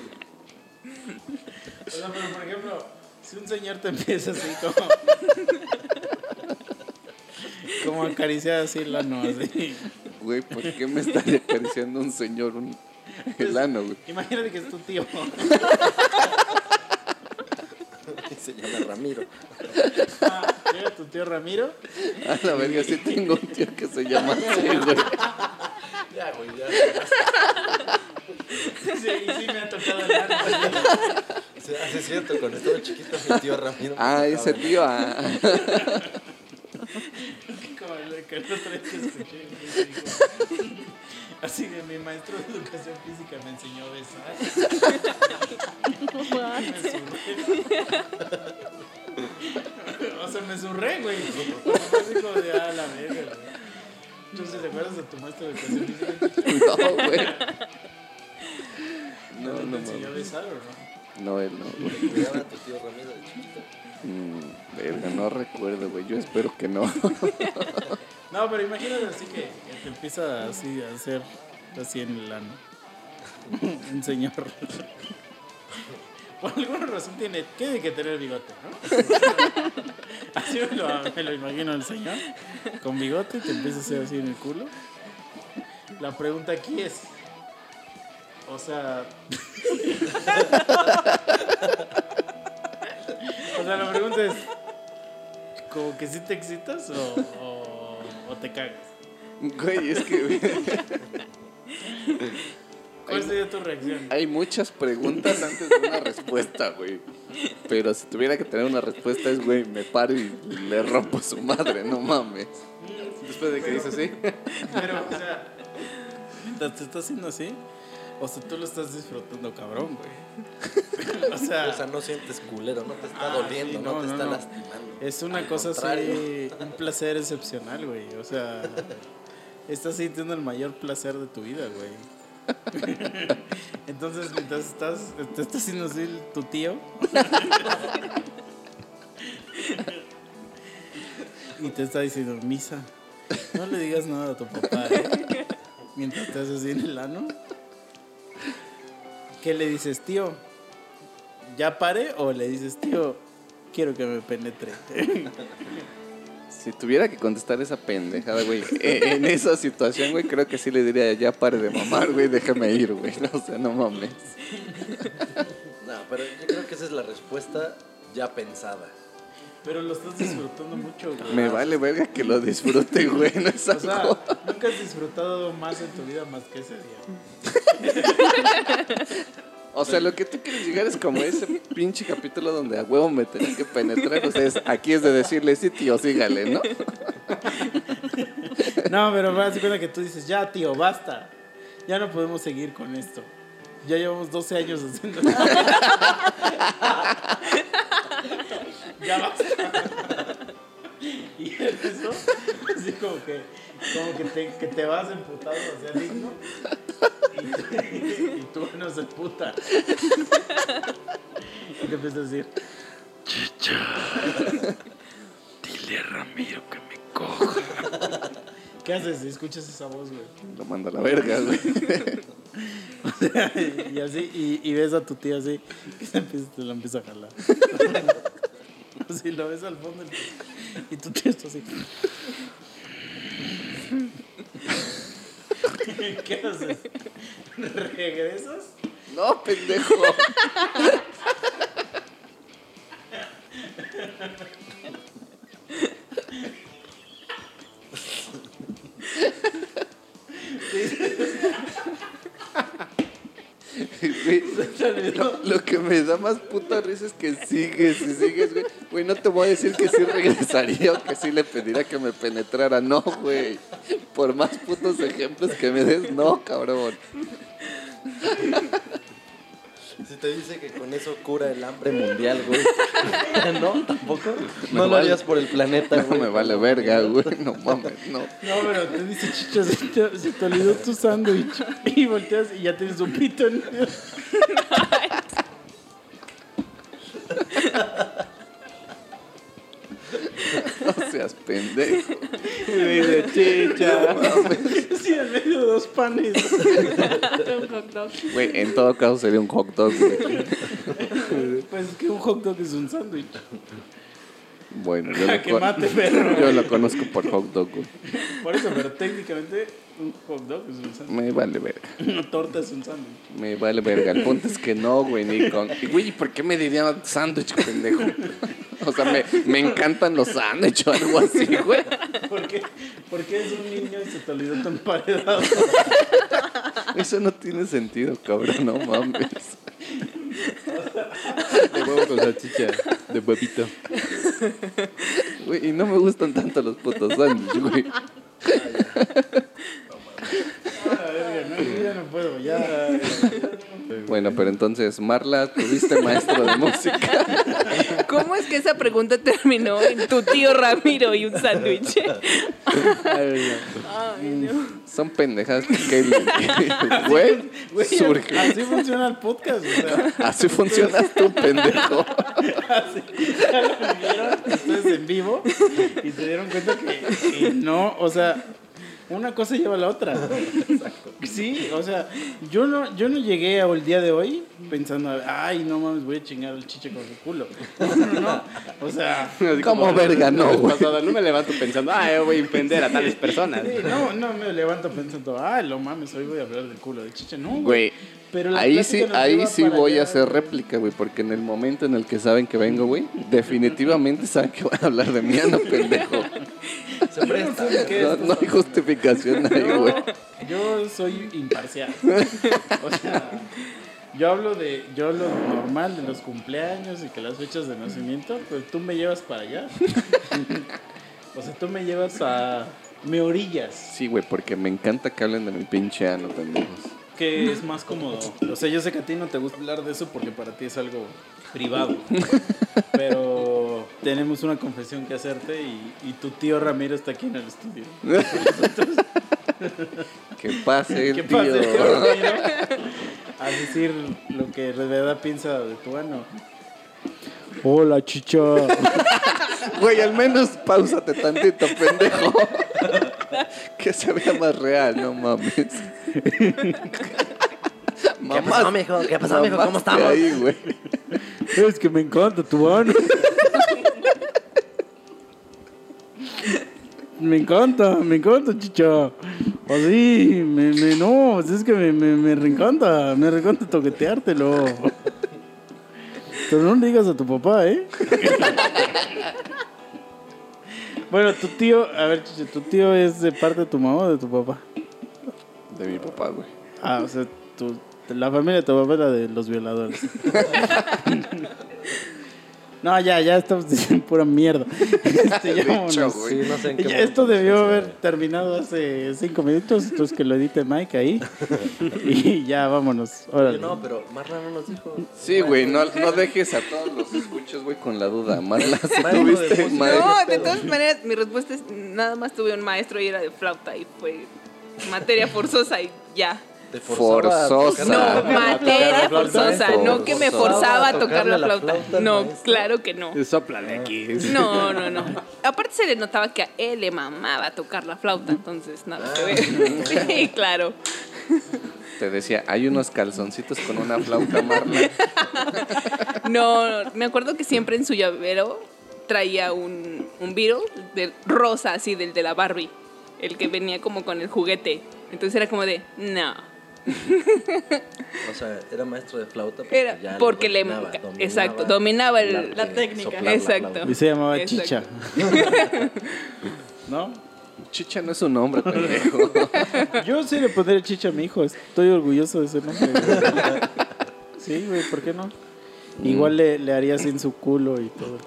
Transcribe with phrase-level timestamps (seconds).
[1.85, 2.85] O sea, pero por ejemplo,
[3.21, 4.87] si un señor te empieza así como...
[7.85, 9.75] como acariciar así la no, así.
[10.21, 12.75] Güey, ¿por qué me estaría acariciando un señor un
[13.37, 13.95] el ano, güey?
[14.07, 15.05] Imagínate que es tu tío.
[18.43, 19.23] Se llama Ramiro.
[20.21, 21.73] Ah, Llega tu tío Ramiro.
[22.27, 24.97] A la verga, sí tengo un tío que se llama así, güey.
[26.15, 26.67] Ya, güey, ya.
[28.83, 30.35] Sí, y sí me ha tocado el ano.
[31.63, 33.95] Sí, ah, sí es cierto, cuando estaba chiquito mi tío Ramiro.
[33.95, 35.15] me Ah, tocaba ese el- tío, ah.
[38.31, 39.25] Como el que el otro día que escuché.
[39.25, 40.83] que dijo,
[41.41, 44.35] Así que mi maestro de educación física me enseñó a besar.
[46.61, 47.85] Me zurré.
[50.23, 51.17] O sea, me zurré, güey.
[51.17, 53.61] Así como de, ah, la verga, güey.
[54.31, 56.13] Entonces, ¿te acuerdas de tu maestro de educación física?
[56.77, 57.27] No, güey.
[59.39, 60.90] No, ¿Te no enseñó a besar o no?
[61.19, 61.95] No, él no, güey.
[61.99, 63.59] ¿Cómo se llama tu tío Ramiro de chiquito?
[64.03, 66.07] Mm, verga, no recuerdo, güey.
[66.07, 66.91] Yo espero que no.
[68.31, 71.21] No, pero imagínate así que, que te empieza así a hacer
[71.79, 72.47] así en el ano.
[73.91, 74.31] Un señor.
[76.39, 79.83] Por alguna razón tiene, tiene que tener bigote, ¿no?
[80.33, 82.17] Así me lo, me lo imagino el señor.
[82.81, 84.65] Con bigote te empieza a hacer así en el culo.
[85.99, 87.01] La pregunta aquí es.
[88.51, 89.05] O sea.
[93.59, 94.33] o sea, la pregunta es.
[95.69, 97.99] ¿Como que sí te excitas o, o,
[98.29, 98.73] o te cagas?
[99.41, 100.41] Güey, es que güey,
[103.07, 104.07] ¿Cuál sería tu reacción?
[104.09, 106.99] hay muchas preguntas antes de una respuesta, güey.
[107.69, 110.29] Pero si tuviera que tener una respuesta es, güey, me paro y
[110.69, 112.47] le rompo a su madre, no mames.
[113.25, 114.11] Después de que dice así.
[114.73, 115.47] Pero, o sea,
[116.43, 117.53] mientras te estás haciendo así,
[118.21, 120.11] o sea, tú lo estás disfrutando, cabrón, güey.
[121.33, 124.01] O sea, O sea, no sientes culero, no te está Ah, doliendo, sí, no, no,
[124.01, 124.31] te no, está no.
[124.31, 124.97] lastimando.
[125.01, 128.13] es una Al cosa así, un placer excepcional, güey.
[128.15, 128.61] O sea,
[129.67, 131.91] estás sintiendo el mayor placer de tu vida, güey.
[133.87, 134.99] Entonces, mientras estás,
[135.35, 136.75] te está haciendo así tu tío.
[141.59, 142.77] y te está diciendo, misa,
[143.53, 145.45] no le digas nada a tu papá, ¿eh?
[145.95, 147.27] Mientras te haces así en el ano.
[149.41, 150.33] ¿Qué le dices, tío?
[151.57, 152.13] ¿Ya pare?
[152.17, 153.15] ¿O le dices, tío,
[153.73, 154.71] quiero que me penetre?
[156.49, 160.69] Si tuviera que contestar esa pendejada, güey, e- en esa situación, güey, creo que sí
[160.69, 163.13] le diría, ya pare de mamar, güey, déjame ir, güey.
[163.33, 164.11] O sea, no mames.
[165.87, 167.75] No, pero yo creo que esa es la respuesta
[168.13, 168.87] ya pensada.
[169.63, 171.33] Pero lo estás disfrutando mucho, güey.
[171.33, 173.31] Me vale verga que lo disfrute, güey.
[173.35, 174.19] No es O sea, algo.
[174.45, 177.60] nunca has disfrutado más en tu vida más que ese día.
[179.73, 183.09] O sea, lo que tú quieres llegar es como ese pinche capítulo donde a huevo
[183.09, 184.25] me tenés que penetrar.
[184.25, 186.61] O sea, aquí es de decirle, sí, tío, sígale, ¿no?
[188.89, 191.29] No, pero me das cuenta que tú dices, ya, tío, basta.
[191.87, 193.23] Ya no podemos seguir con esto.
[193.87, 195.21] Ya llevamos 12 años haciendo
[199.05, 199.45] Ya basta.
[201.39, 202.11] Y eso,
[202.75, 203.41] así como que,
[203.95, 206.31] como que te, que te vas emputado hacia digno.
[207.41, 209.53] Y, y tú no se puta.
[211.83, 212.47] Y te empiezas a decir,
[215.63, 217.61] Dile a Ramiro que me coja.
[218.83, 219.21] ¿qué haces?
[219.23, 220.23] Escuchas esa voz, güey.
[220.57, 221.59] Lo mando a la verga, güey.
[223.93, 225.59] y así, y, y ves a tu tía así,
[225.99, 227.29] que se empieza, te la empieza a jalar.
[229.09, 230.03] Así lo ves al fondo
[230.89, 231.61] y tu tía está así.
[236.25, 236.77] ¿Qué haces?
[237.57, 238.73] ¿Regresas?
[239.15, 239.95] No, pendejo.
[254.25, 254.43] Güey,
[255.13, 258.65] lo, lo que me da más puta risa es que sigues y sigues, güey.
[258.91, 261.97] Güey, no te voy a decir que sí regresaría o que sí le pediría que
[261.97, 262.81] me penetrara.
[262.81, 263.57] No, güey.
[264.13, 266.95] Por más putos ejemplos que me des, no, cabrón.
[270.07, 272.61] Si te dice que con eso cura el hambre mundial, güey.
[273.61, 273.83] ¿No?
[273.85, 274.33] ¿Tampoco?
[274.71, 275.03] Me No lo vale.
[275.03, 276.21] harías por el planeta, No güey.
[276.21, 277.23] me vale verga, güey.
[277.39, 278.19] No mames, no.
[278.19, 278.25] No,
[278.65, 281.63] pero te dice, chicho, se te, se te olvidó tu sándwich.
[281.95, 283.87] Y volteas y ya tienes un pito en medio.
[290.85, 292.13] No seas pendejo.
[292.67, 294.15] Dice, chicha.
[295.01, 296.51] Sí, en medio de dos panes.
[296.51, 298.11] Un hot dog.
[298.33, 300.17] Güey, en todo caso sería un hot dog, güey.
[301.69, 303.25] Pues es que un hot dog es un sándwich.
[304.83, 305.89] Bueno, yo lo, que con- mate,
[306.39, 307.85] yo lo conozco por hot dog, güey.
[308.43, 309.67] Por eso, pero técnicamente
[309.99, 311.09] un hot dog es un sándwich.
[311.19, 311.81] Me vale verga.
[311.99, 313.39] Una torta es un sándwich.
[313.39, 314.11] Me vale verga.
[314.11, 315.69] El punto es que no, güey, ni con.
[315.81, 318.03] Y, Güey, ¿y ¿por qué me diría sándwich, pendejo?
[318.85, 321.83] O sea, me, me encantan los sándwiches o algo así, güey.
[322.29, 322.61] ¿Por qué?
[323.09, 325.41] Porque es un niño y se te olvidó tu emparedado.
[326.95, 329.27] Eso no tiene sentido, cabrón, no mames.
[331.73, 332.67] De huevo con salchicha.
[333.13, 333.67] De huevito.
[335.45, 337.85] Güey, y no me gustan tanto los putos sándwiches, güey.
[341.83, 342.99] Ya no puedo, ya.
[344.07, 347.25] Bueno, pero entonces, Marla, tuviste maestro de música.
[348.07, 352.01] ¿Cómo es que esa pregunta terminó en tu tío Ramiro y un sándwich?
[353.05, 353.41] Ay,
[354.23, 354.80] no.
[354.93, 356.03] Son pendejadas que,
[357.07, 358.37] güey, surge.
[358.37, 360.13] así funciona el podcast, o sea.
[360.27, 362.05] Así funcionas tú, pendejo.
[362.67, 363.01] Así,
[363.39, 365.43] ya lo vivieron ustedes en vivo
[366.03, 368.43] y se dieron cuenta que, que no, o sea,
[369.11, 370.15] una cosa lleva a la otra.
[371.23, 372.09] Sí, o sea,
[372.51, 376.23] yo no, yo no llegué al día de hoy pensando, ay, no mames, voy a
[376.23, 377.47] chingar al chiche con su culo.
[377.79, 378.43] No, no, no.
[378.81, 382.39] O sea, Así ¿Cómo como verga, no, pasada, No me levanto pensando, ah, yo voy
[382.39, 383.61] a ofender a tales personas.
[383.63, 387.03] sí, no, no me levanto pensando, ay, lo mames, hoy voy a hablar del culo
[387.03, 387.37] de chiche.
[387.37, 387.91] No, güey.
[388.31, 390.01] Pero ahí sí, ahí sí voy allá.
[390.01, 393.05] a hacer réplica, güey, porque en el momento en el que saben que vengo, güey,
[393.29, 396.15] definitivamente saben que van a hablar de mí, ah, no pendejo.
[397.09, 397.67] Se presta.
[397.87, 398.19] ¿Qué No, es?
[398.19, 399.93] no hay justificación ahí, güey.
[400.49, 401.93] Yo soy imparcial.
[402.83, 403.31] O sea,
[404.17, 408.39] yo hablo de, yo hablo normal de los cumpleaños y que las fechas de nacimiento,
[408.49, 409.67] pues tú me llevas para allá.
[411.35, 412.65] O sea, tú me llevas a
[413.03, 416.67] me orillas, Sí, güey, porque me encanta que hablen de mi pinche ano, pendejos.
[417.17, 418.19] que es más cómodo.
[418.51, 420.51] O sea, yo sé que a ti no te gusta hablar de eso porque para
[420.57, 421.05] ti es algo
[421.53, 421.95] privado.
[422.91, 423.60] Pero
[424.03, 427.83] tenemos una confesión que hacerte y, y tu tío Ramiro está aquí en el estudio.
[430.41, 431.37] Que pase el ¿Qué tío.
[431.37, 432.31] pasa, tío Ramiro?
[433.39, 433.91] A decir
[434.29, 436.23] lo que de verdad piensa de tu ano.
[437.63, 438.39] Hola, chicha.
[439.79, 442.33] Güey, al menos pausate tantito, pendejo.
[443.77, 445.53] que se vea más real, no mames.
[448.33, 448.99] ¿Qué pasó, mijo?
[449.07, 449.57] ¿Qué pasó, mijo?
[449.57, 450.03] ¿Cómo estamos?
[450.03, 450.55] Ahí, güey.
[451.55, 452.93] Es que me encanta tu ano.
[457.19, 459.11] Me encanta, me encanta, chicha.
[459.69, 464.65] Así, me, me, no, es que me, me, me reencanta, me reencanta toqueteártelo.
[466.49, 467.87] Tú no le digas a tu papá, ¿eh?
[471.11, 474.11] bueno, tu tío, a ver, Chiche, ¿tu tío es de parte de tu mamá o
[474.11, 474.59] de tu papá?
[475.77, 476.47] De mi papá, güey.
[476.81, 477.25] Ah, o sea,
[477.57, 477.77] tu,
[478.09, 480.01] la familia de tu papá es la de los violadores.
[482.83, 484.65] no, ya, ya estamos diciendo pura mierda.
[485.03, 485.93] Este, ya De vámonos.
[485.95, 486.43] hecho, güey.
[486.43, 490.17] Sí, no sé en qué Ya, momento esto debió haber terminado hace cinco minutos, entonces
[490.17, 491.21] que lo edite Mike ahí.
[492.03, 493.25] y ya, vámonos.
[493.31, 493.59] Órale.
[493.59, 494.95] no, pero Marla no nos dijo.
[495.19, 498.41] Sí, güey, no, no dejes a todos los escuchos, güey, con la duda.
[498.41, 499.69] Marla, si tuviste.
[499.69, 503.31] No, de todas maneras, mi respuesta es nada más tuve un maestro y era de
[503.31, 504.25] flauta y fue
[504.89, 506.41] materia forzosa y ya.
[506.71, 507.85] Te Forzosa.
[507.85, 511.75] No, materia forzosa, no que me Forzaba a tocar la flauta.
[511.99, 513.13] No, claro que no.
[513.25, 514.07] Sopla de aquí.
[514.31, 515.03] No, no, no.
[515.43, 519.23] Aparte se le notaba que a él le mamaba tocar la flauta, entonces nada que
[519.23, 520.07] ver.
[520.07, 520.73] Sí, claro.
[521.99, 524.89] Te decía, hay unos calzoncitos con una flauta, Marla.
[526.29, 528.61] No, me acuerdo que siempre en su llavero
[529.07, 530.63] traía un, un Beatle
[530.95, 532.69] de rosa, así, del de la Barbie.
[533.19, 534.81] El que venía como con el juguete.
[535.11, 536.33] Entonces era como de, no.
[536.87, 540.63] O sea, era maestro de flauta porque Era ya porque le.
[540.63, 542.35] dominaba, dominaba exacto, dominaba el.
[542.35, 543.21] arte la técnica.
[543.21, 543.89] la Exacto.
[543.89, 544.63] Y se llamaba Exacto.
[544.63, 544.83] Chicha.
[546.89, 547.13] ¿No?
[547.71, 549.31] Chicha no es un nombre, pendejo.
[550.05, 551.43] Yo sí le pondré Chicha a mi hijo.
[551.43, 552.89] Estoy orgulloso de ese nombre.
[554.37, 555.29] Sí, güey, ¿por qué no?
[556.03, 558.17] Igual le, le haría sin su culo y todo.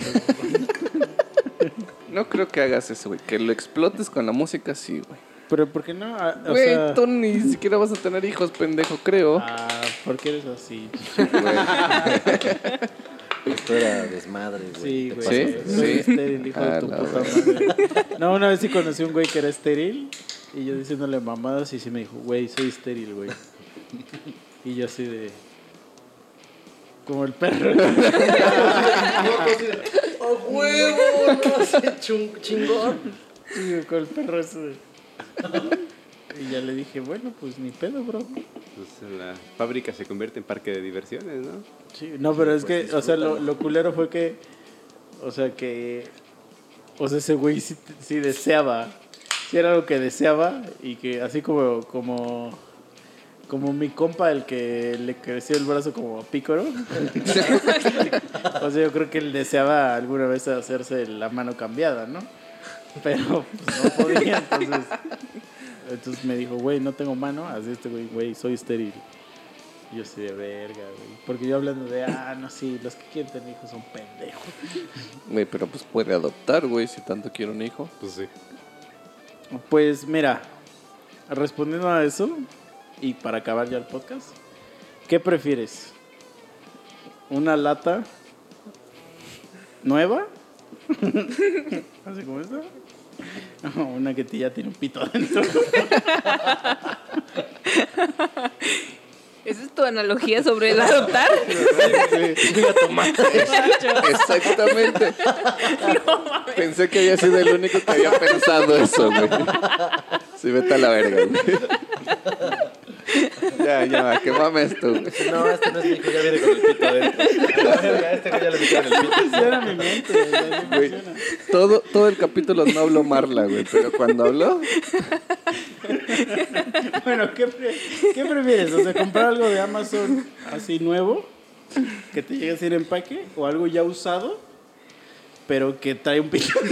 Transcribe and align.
el 1.60 1.70
pedo. 1.70 1.74
No 2.10 2.28
creo 2.28 2.46
que 2.46 2.60
hagas 2.60 2.90
eso, 2.90 3.08
güey. 3.08 3.20
Que 3.26 3.38
lo 3.40 3.50
explotes 3.52 4.08
con 4.08 4.24
la 4.24 4.32
música, 4.32 4.74
sí, 4.76 5.02
güey. 5.06 5.18
Pero 5.48 5.66
¿por 5.70 5.84
qué 5.84 5.94
no? 5.94 6.16
Ah, 6.18 6.34
O 6.46 6.50
Güey, 6.50 6.64
sea, 6.68 6.94
tú 6.94 7.06
ni 7.06 7.38
siquiera 7.40 7.76
vas 7.76 7.92
a 7.92 7.94
tener 7.94 8.24
hijos, 8.24 8.50
pendejo, 8.50 8.98
creo. 9.02 9.38
ah, 9.44 9.80
¿por 10.04 10.16
qué 10.16 10.30
eres 10.30 10.46
así? 10.46 10.88
Esto 13.46 13.74
era 13.74 14.04
desmadre, 14.06 14.64
güey. 14.78 14.82
Sí, 14.82 15.08
Te 15.10 15.14
güey. 15.14 15.28
¿Sí? 15.28 15.44
pasas 15.52 15.68
de- 15.68 15.76
Soy 15.76 15.92
Sí. 15.92 15.98
estéril, 16.10 16.46
hijo 16.46 16.60
A 16.60 16.66
de 16.66 16.80
tu 16.80 16.88
la 16.88 16.96
puta 16.98 17.18
madre. 17.18 17.74
No, 18.18 18.32
una 18.34 18.48
vez 18.48 18.60
sí 18.60 18.68
conocí 18.70 19.02
a 19.02 19.06
un 19.06 19.12
güey 19.12 19.26
que 19.26 19.38
era 19.38 19.48
estéril 19.48 20.08
y 20.54 20.64
yo 20.64 20.74
diciéndole 20.76 21.20
mamadas 21.20 21.72
y 21.74 21.78
sí 21.78 21.90
me 21.90 21.98
dijo, 22.00 22.16
güey, 22.24 22.48
soy 22.48 22.68
estéril, 22.68 23.12
güey. 23.14 23.30
Y 24.64 24.74
yo 24.76 24.86
así 24.86 25.04
de... 25.04 25.30
Como 27.06 27.24
el 27.26 27.32
perro. 27.34 27.70
¡Oh, 30.20 30.38
huevo! 30.48 30.98
Chingón. 32.00 32.98
Sí, 33.54 33.80
con 33.86 33.98
el 33.98 34.06
perro 34.06 34.40
ese. 34.40 34.58
de- 34.58 34.93
Y 36.40 36.50
ya 36.50 36.60
le 36.60 36.74
dije, 36.74 37.00
bueno, 37.00 37.32
pues 37.40 37.58
ni 37.58 37.70
pedo, 37.70 38.02
bro. 38.02 38.18
Pues 38.18 39.12
la 39.18 39.34
fábrica 39.56 39.92
se 39.92 40.04
convierte 40.04 40.40
en 40.40 40.44
parque 40.44 40.72
de 40.72 40.80
diversiones, 40.80 41.46
¿no? 41.46 41.62
Sí, 41.92 42.12
no, 42.18 42.34
pero 42.34 42.54
es 42.54 42.64
que, 42.64 42.88
o 42.92 43.00
sea, 43.02 43.16
lo, 43.16 43.38
lo 43.38 43.56
culero 43.56 43.92
fue 43.92 44.08
que, 44.08 44.34
o 45.22 45.30
sea, 45.30 45.54
que, 45.54 46.08
o 46.98 47.08
sea, 47.08 47.18
ese 47.18 47.34
güey 47.34 47.60
sí, 47.60 47.76
sí 48.00 48.16
deseaba, 48.16 48.88
sí 49.48 49.58
era 49.58 49.70
algo 49.70 49.86
que 49.86 50.00
deseaba 50.00 50.62
y 50.82 50.96
que 50.96 51.22
así 51.22 51.40
como, 51.40 51.82
como, 51.82 52.50
como 53.46 53.72
mi 53.72 53.90
compa, 53.90 54.32
el 54.32 54.44
que 54.44 54.98
le 54.98 55.14
creció 55.14 55.56
el 55.56 55.64
brazo 55.64 55.92
como 55.92 56.18
a 56.18 56.22
pícoro, 56.24 56.64
o 58.62 58.70
sea, 58.72 58.82
yo 58.82 58.90
creo 58.90 59.08
que 59.08 59.18
él 59.18 59.32
deseaba 59.32 59.94
alguna 59.94 60.26
vez 60.26 60.48
hacerse 60.48 61.06
la 61.06 61.28
mano 61.28 61.56
cambiada, 61.56 62.08
¿no? 62.08 62.18
Pero 63.02 63.44
pues, 63.64 63.84
no 63.84 64.04
podía, 64.04 64.38
entonces, 64.50 64.86
entonces 65.90 66.24
me 66.24 66.36
dijo, 66.36 66.56
güey, 66.56 66.80
no 66.80 66.92
tengo 66.92 67.14
mano, 67.14 67.46
así 67.46 67.70
este 67.70 67.88
güey, 67.88 68.06
güey, 68.06 68.34
soy 68.34 68.54
estéril. 68.54 68.92
Y 69.92 69.96
Yo 69.96 70.04
soy 70.04 70.24
de 70.24 70.32
verga, 70.32 70.74
güey. 70.74 71.18
Porque 71.26 71.46
yo 71.46 71.56
hablando 71.56 71.84
de, 71.86 72.04
ah, 72.04 72.36
no, 72.38 72.50
sí, 72.50 72.78
los 72.82 72.94
que 72.94 73.04
quieren 73.12 73.32
tener 73.32 73.50
hijos 73.50 73.70
son 73.70 73.82
pendejos. 73.92 74.42
Güey, 75.28 75.44
pero 75.44 75.66
pues 75.66 75.82
puede 75.84 76.14
adoptar, 76.14 76.66
güey, 76.66 76.86
si 76.86 77.00
tanto 77.00 77.30
quiere 77.32 77.52
un 77.52 77.62
hijo. 77.62 77.88
Pues 78.00 78.12
sí. 78.12 78.26
Pues 79.68 80.06
mira, 80.06 80.42
respondiendo 81.28 81.88
a 81.88 82.04
eso, 82.04 82.30
y 83.00 83.14
para 83.14 83.38
acabar 83.38 83.68
ya 83.68 83.78
el 83.78 83.84
podcast, 83.84 84.28
¿qué 85.08 85.20
prefieres? 85.20 85.92
¿Una 87.30 87.56
lata 87.56 88.04
nueva? 89.82 90.26
¿Así 92.06 92.22
como 92.24 92.40
esta? 92.40 92.62
O 93.76 93.82
una 93.82 94.14
que 94.14 94.24
ya 94.24 94.50
tiene 94.50 94.70
un 94.70 94.74
pito 94.74 95.00
adentro. 95.00 95.42
¿Esa 99.44 99.62
es 99.62 99.74
tu 99.74 99.82
analogía 99.82 100.42
sobre 100.42 100.70
el 100.70 100.80
adoptar? 100.80 101.28
Exactamente. 104.08 105.12
Pensé 106.56 106.88
que 106.88 107.00
había 107.00 107.18
sido 107.18 107.38
el 107.38 107.48
único 107.48 107.78
que 107.80 107.90
había 107.90 108.12
pensado 108.12 108.74
eso, 108.76 109.10
güey. 109.10 109.28
Sí, 110.40 110.50
vete 110.50 110.72
a 110.74 110.78
la 110.78 110.88
verga, 110.88 111.26
güey. 111.26 111.40
Ya, 113.58 113.84
ya, 113.84 114.20
que 114.20 114.32
mames 114.32 114.80
güey. 114.80 115.04
No, 115.30 115.50
este 115.50 115.72
no 115.72 115.78
es 115.80 115.84
mi 115.84 115.92
hijo, 115.92 116.10
ya 116.10 116.20
viene 116.22 116.40
con 116.40 116.50
el 116.50 116.60
pito 116.60 116.88
adentro. 116.88 117.24
Este 118.14 118.30
ya 118.30 118.50
le 118.50 118.58
metieron 118.58 118.92
el 118.92 119.08
pito. 119.08 119.36
Era 119.36 119.60
mi 119.60 119.74
mente, 119.74 120.12
güey, 120.70 120.92
todo, 121.50 121.80
todo 121.92 122.08
el 122.08 122.16
capítulo 122.16 122.64
no 122.66 122.80
habló 122.80 123.02
Marla, 123.04 123.44
güey, 123.44 123.64
pero 123.70 123.92
cuando 123.92 124.24
habló, 124.24 124.60
Bueno, 127.04 127.32
¿qué, 127.34 127.46
pre- 127.48 127.76
qué 128.14 128.24
prefieres? 128.24 128.72
O 128.72 128.82
sea, 128.82 128.94
comprar 128.94 129.26
algo 129.26 129.48
de 129.48 129.60
Amazon 129.60 130.26
así 130.52 130.78
nuevo, 130.78 131.26
que 132.12 132.22
te 132.22 132.34
llegue 132.36 132.66
en 132.66 132.72
empaque, 132.74 133.24
o 133.36 133.46
algo 133.46 133.66
ya 133.66 133.82
usado, 133.82 134.38
pero 135.46 135.78
que 135.80 135.94
trae 135.94 136.20
un 136.20 136.30
pito. 136.30 136.58